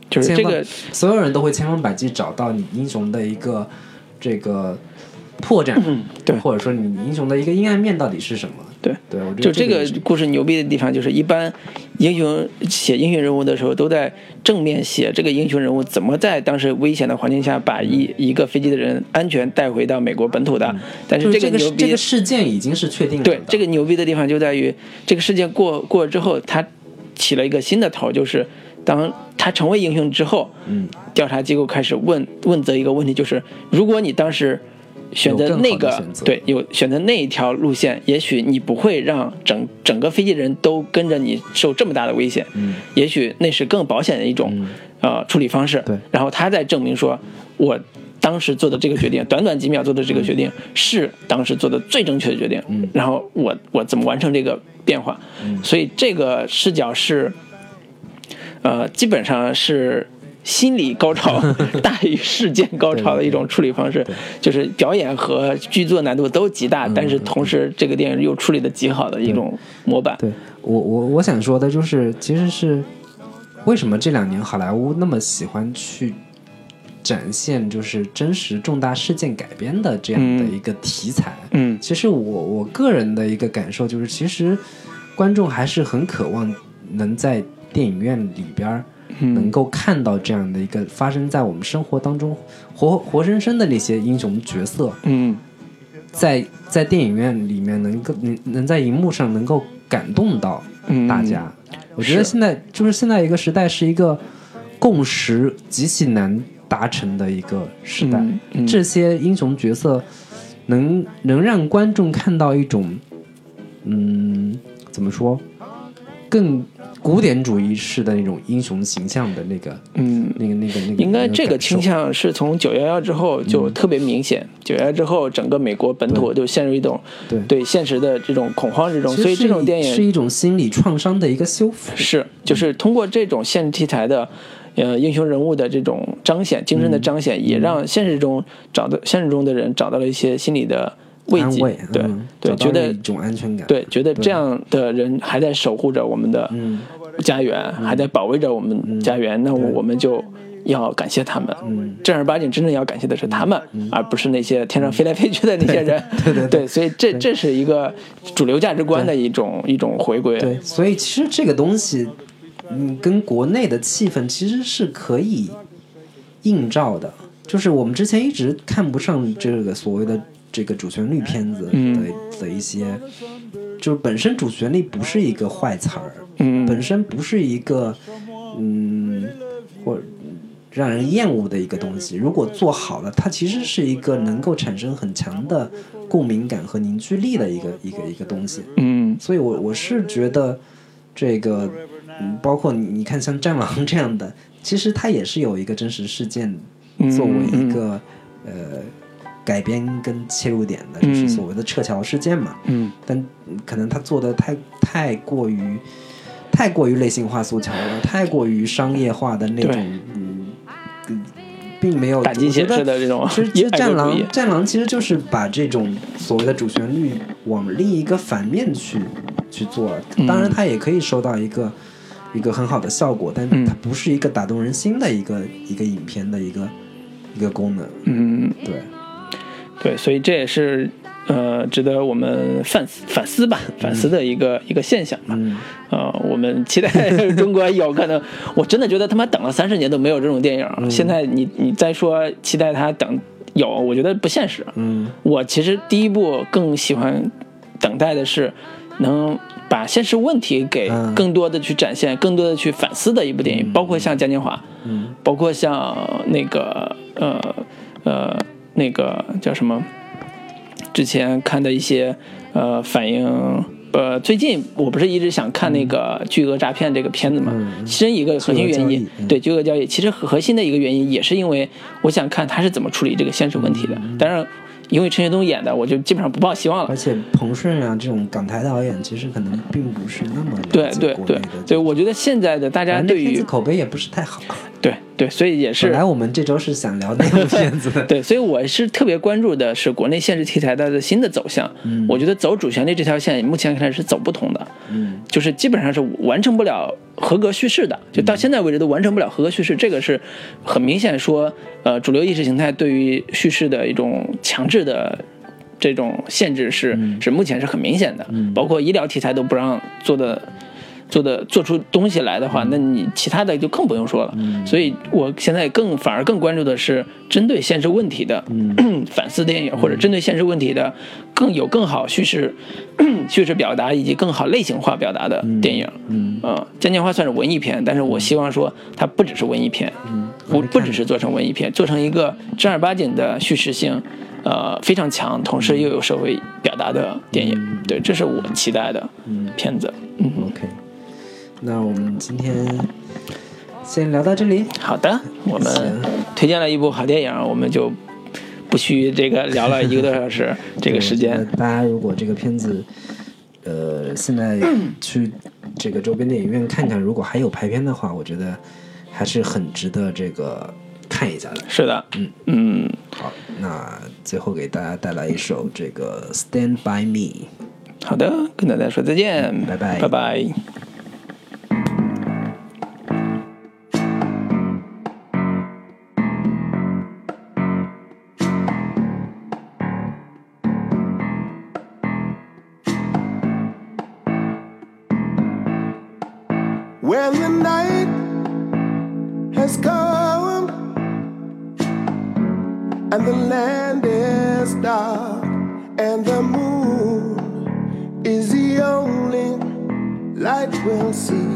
[0.08, 3.68] 就是这个所有人都会千方百计找到你英雄的一个
[4.20, 4.78] 这个
[5.42, 6.38] 破绽，嗯对。
[6.38, 8.54] 或者说你英雄的一个阴暗面到底是什么？
[8.82, 8.94] 对。
[9.42, 11.52] 就这个故事牛逼的地方，就是一般
[12.00, 14.12] 英雄写英雄人物的时候，都在
[14.44, 20.76] 正面写这个英雄人物怎么在当时危险的环境下把一一个飞机的人安全带回到美国本土的。
[21.08, 24.74] 但是是这个这个牛逼这个事件已经是确定了的，对这个牛逼的地方就在于，
[25.06, 26.66] 这个事件过过了之后，他
[27.16, 28.48] 起了一个新的头，就是
[28.84, 34.60] 当他成为英雄之后，嗯，调查机构开始问问责一个问题，就是如果你当时
[35.14, 44.68] 选择那个对有选择那一条路线，也许你不会让整整个飞机人都跟着你受这么大的危险，嗯，也许那是更保险的一种、嗯
[45.02, 45.82] 呃处理方式。
[45.86, 47.20] 对然后他再证明说，
[47.58, 47.80] 我
[48.20, 52.62] 当时做的这个决定，短短几秒做的这个决定是当时做的最正确的决定。
[52.68, 55.20] 嗯然后我我怎么完成这个变化？
[55.44, 57.32] 嗯所以这个视角是，
[58.62, 60.08] 呃，基本上是。
[60.44, 61.42] 心理高潮
[61.84, 64.06] 大于事件高潮的一种处理方式，
[64.40, 70.18] 就是表演和剧作难度都极大，但是同时这个电影又处理的极好的一种模板。
[70.20, 70.32] 对
[70.62, 72.84] 我我我想说的就是，其实是
[73.66, 76.14] 为什么这两年好莱坞那么喜欢去
[77.04, 81.36] 展现就是真实重大事件改编的这样的一个题材？
[81.52, 81.78] 嗯。
[81.80, 84.58] 其实我我个人的一个感受就是，其实
[85.16, 86.52] 观众还是很渴望
[86.94, 92.36] 能在电影院里边儿嗯能够看到这样的一个发生在我们生活当中
[92.74, 95.38] 活活生生的那些英雄角色，嗯。
[96.12, 101.50] 在在电影院里面能够能能在荧幕上能够感动到嗯，大家。
[101.96, 104.20] 我觉得现在就是现在一个时代是一个
[104.78, 108.68] 共识极其难达成的一个时代，嗯嗯。
[108.68, 110.04] 这些英雄角色
[110.66, 112.94] 能能让观众看到一种，
[113.86, 114.60] 嗯，
[114.92, 115.40] 怎么说，
[116.32, 116.66] 更
[117.02, 124.48] 古典主义式的那种英雄形象的那个，嗯，那个那个那个，应该这个倾向是从九幺幺之后就嗯特别明显。
[124.64, 126.98] 九幺幺之后，整个美国本土就陷入一种
[127.28, 131.92] 对对现实的这种恐慌之中，所以这种电影是一种心理创伤的一个修复。
[131.98, 134.30] 是就是通过这种现实题材的。
[134.76, 138.42] 呃，英雄人物的这种彰显，精神的彰显，也让现实中
[138.72, 140.94] 找到现实中的人找到了一些心理的
[141.28, 146.80] 慰藉慰，，对嗯对，觉得一种安全感，对，觉得这样的人还在守护着我们的嗯。
[147.20, 150.24] 家园，还在保卫着我们家园，那我们就
[150.64, 151.56] 要感谢他们。
[151.62, 151.94] 嗯。
[152.02, 153.62] 正儿八经真正要感谢的是他们，
[153.92, 156.02] 而不是那些天上飞来飞去的那些人。
[156.24, 157.94] 对对对所以这这是一个
[158.34, 160.40] 主流价值观的一种一种回归。
[160.40, 162.08] 对，所以其实这个东西，
[162.70, 165.50] 嗯，跟国内的气氛其实是可以
[166.44, 167.14] 映照的。
[167.46, 170.20] 就是我们之前一直看不上这个所谓的
[170.52, 173.00] 这个主旋律片子的、嗯的一些，
[173.80, 177.96] 就是本身主旋律不是一个坏词儿，嗯本身不是一个
[178.60, 179.30] 嗯
[179.84, 179.98] 或
[180.72, 182.16] 让人厌恶的一个东西。
[182.16, 185.70] 如果做好了，它其实是一个能够产生很强的
[186.08, 188.62] 共鸣感和凝聚力的一个一个一个东西。
[188.78, 190.60] 嗯所以我我是觉得
[191.14, 191.70] 这个，
[192.20, 194.34] 嗯，包括你你看像《战狼》这样的，
[194.64, 196.58] 其实它也是有一个真实事件
[196.98, 198.00] 嗯作为一个、
[198.46, 198.54] 呃
[199.44, 201.30] 改编跟切入点的，就是嗯。
[201.30, 202.56] 所谓的撤侨事件嘛。
[202.66, 202.92] 嗯。
[203.06, 205.78] 但嗯可能他做的太太过于
[206.52, 209.74] 太过于类型化诉求了，太过于商业化的那种，
[210.14, 210.48] 嗯，
[211.08, 211.26] 嗯
[211.80, 217.14] 并没有打鸡血我觉得式的这种其实， 其实《战狼战狼》其实就是把这种所谓的主旋律
[217.46, 219.00] 往另一个反面去
[219.50, 220.28] 去做，嗯。
[220.28, 221.72] 当然它也可以收到一个
[222.36, 223.66] 一个很好的效果，但嗯。
[223.66, 226.70] 它不是一个打动人心的一个一个影片的一个
[227.36, 227.86] 一个功能。
[228.04, 228.84] 嗯，对，
[229.84, 230.90] 对，所以这也是
[231.28, 235.36] 呃值得我们反思反思吧，反思的一个、一个现象吧。
[235.38, 235.58] 嗯，
[235.90, 236.90] 呃，我们期待
[237.36, 238.22] 中国有可能，
[238.56, 243.20] 我真的觉得他妈等了三十年都没有这种电影，嗯现在你你再说期待他等
[243.54, 244.66] 有，我觉得不现实。
[244.76, 247.32] 嗯，我其实第一部更喜欢
[247.80, 248.54] 等待的是
[249.00, 249.38] 能
[249.68, 255.98] 把现实问题给嗯更多的去展现，更多的去反思的一部电影，包括像嘉年华，嗯，包括像
[256.28, 257.40] 那个呃
[258.04, 258.38] 呃
[258.74, 259.84] 那个叫什么，
[260.94, 262.16] 之前看的一些
[262.54, 263.64] 呃反应。
[263.94, 267.52] 呃，最近我不是一直想看那个巨额诈骗这个片子嘛？
[267.54, 271.68] 嗯其实一个核心原因对巨额交易，其实核心的一个原因也是因为
[272.02, 273.96] 我想看他是怎么处理这个现实问题的。
[273.96, 274.48] 嗯当然，
[274.88, 276.96] 因为陈学冬演的，我就基本上不抱希望了而。
[276.96, 284.42] 且彭顺啊这种港台导演，其实可能并不是那么对对对解国内的对，我觉得现在的大家对于口碑也不是太好。
[284.82, 291.72] 对对，所以也是本来我们这周是想聊那部 片子的，对，所以我是特别关注的是国内现实题材的新的走向。
[291.84, 299.76] 嗯我觉得走主旋律这条线，目前看来是走不通的，嗯就是基本上是完成不了合格叙事的，就到现在为止都完成不了合格叙事。
[299.76, 300.20] 这个是
[300.64, 301.54] 很明显说，
[301.84, 305.18] 呃，主流意识形态对于叙事的一种强制的。
[305.84, 310.40] 这种限制是、是目前是很明显的，包括医疗题材都不让做的
[311.12, 314.36] 做的做出东西来的话，那你其他的就更不用说了。
[314.66, 318.44] 所以我现在更反而更关注的是针对现实问题的、
[319.12, 320.92] 反思电影，或者针对现实问题的
[321.36, 322.56] 更有更好叙事
[323.30, 325.88] 叙事表达以及更好类型化表达的电影。
[326.08, 326.40] 嗯。
[326.42, 334.02] 呃，嘉年华算是文艺片，但是我希望说它不只是文艺片，嗯，不只是做成文艺片，做成一个正儿八经的叙事性，
[334.44, 337.60] 呃非常强，同时又有社会表达的电影。
[337.88, 339.08] 对，这是我期待的
[339.58, 339.94] 片子。
[340.18, 340.68] 嗯，OK，
[341.64, 342.68] 那我们今天
[343.84, 344.66] 先聊到这里。
[344.80, 346.02] 好的，我们
[346.36, 347.92] 推荐了一部好电影，我们就
[348.70, 351.46] 不虚这个聊了一个多小时 这个时间。
[351.58, 352.84] 大家如果这个片子，
[353.64, 354.60] 呃，现在
[355.00, 355.32] 去
[355.78, 358.58] 这个周边电影院看看，如果还有排片的话，我觉得
[359.12, 360.74] 还是很值得这个
[361.08, 361.62] 看一下的。
[361.68, 367.46] 是的，嗯嗯，好，那最后给大家带来一首这个《Stand by Me》。
[368.04, 370.46] 好的，跟大家说再见，拜拜拜拜。
[401.14, 401.51] See.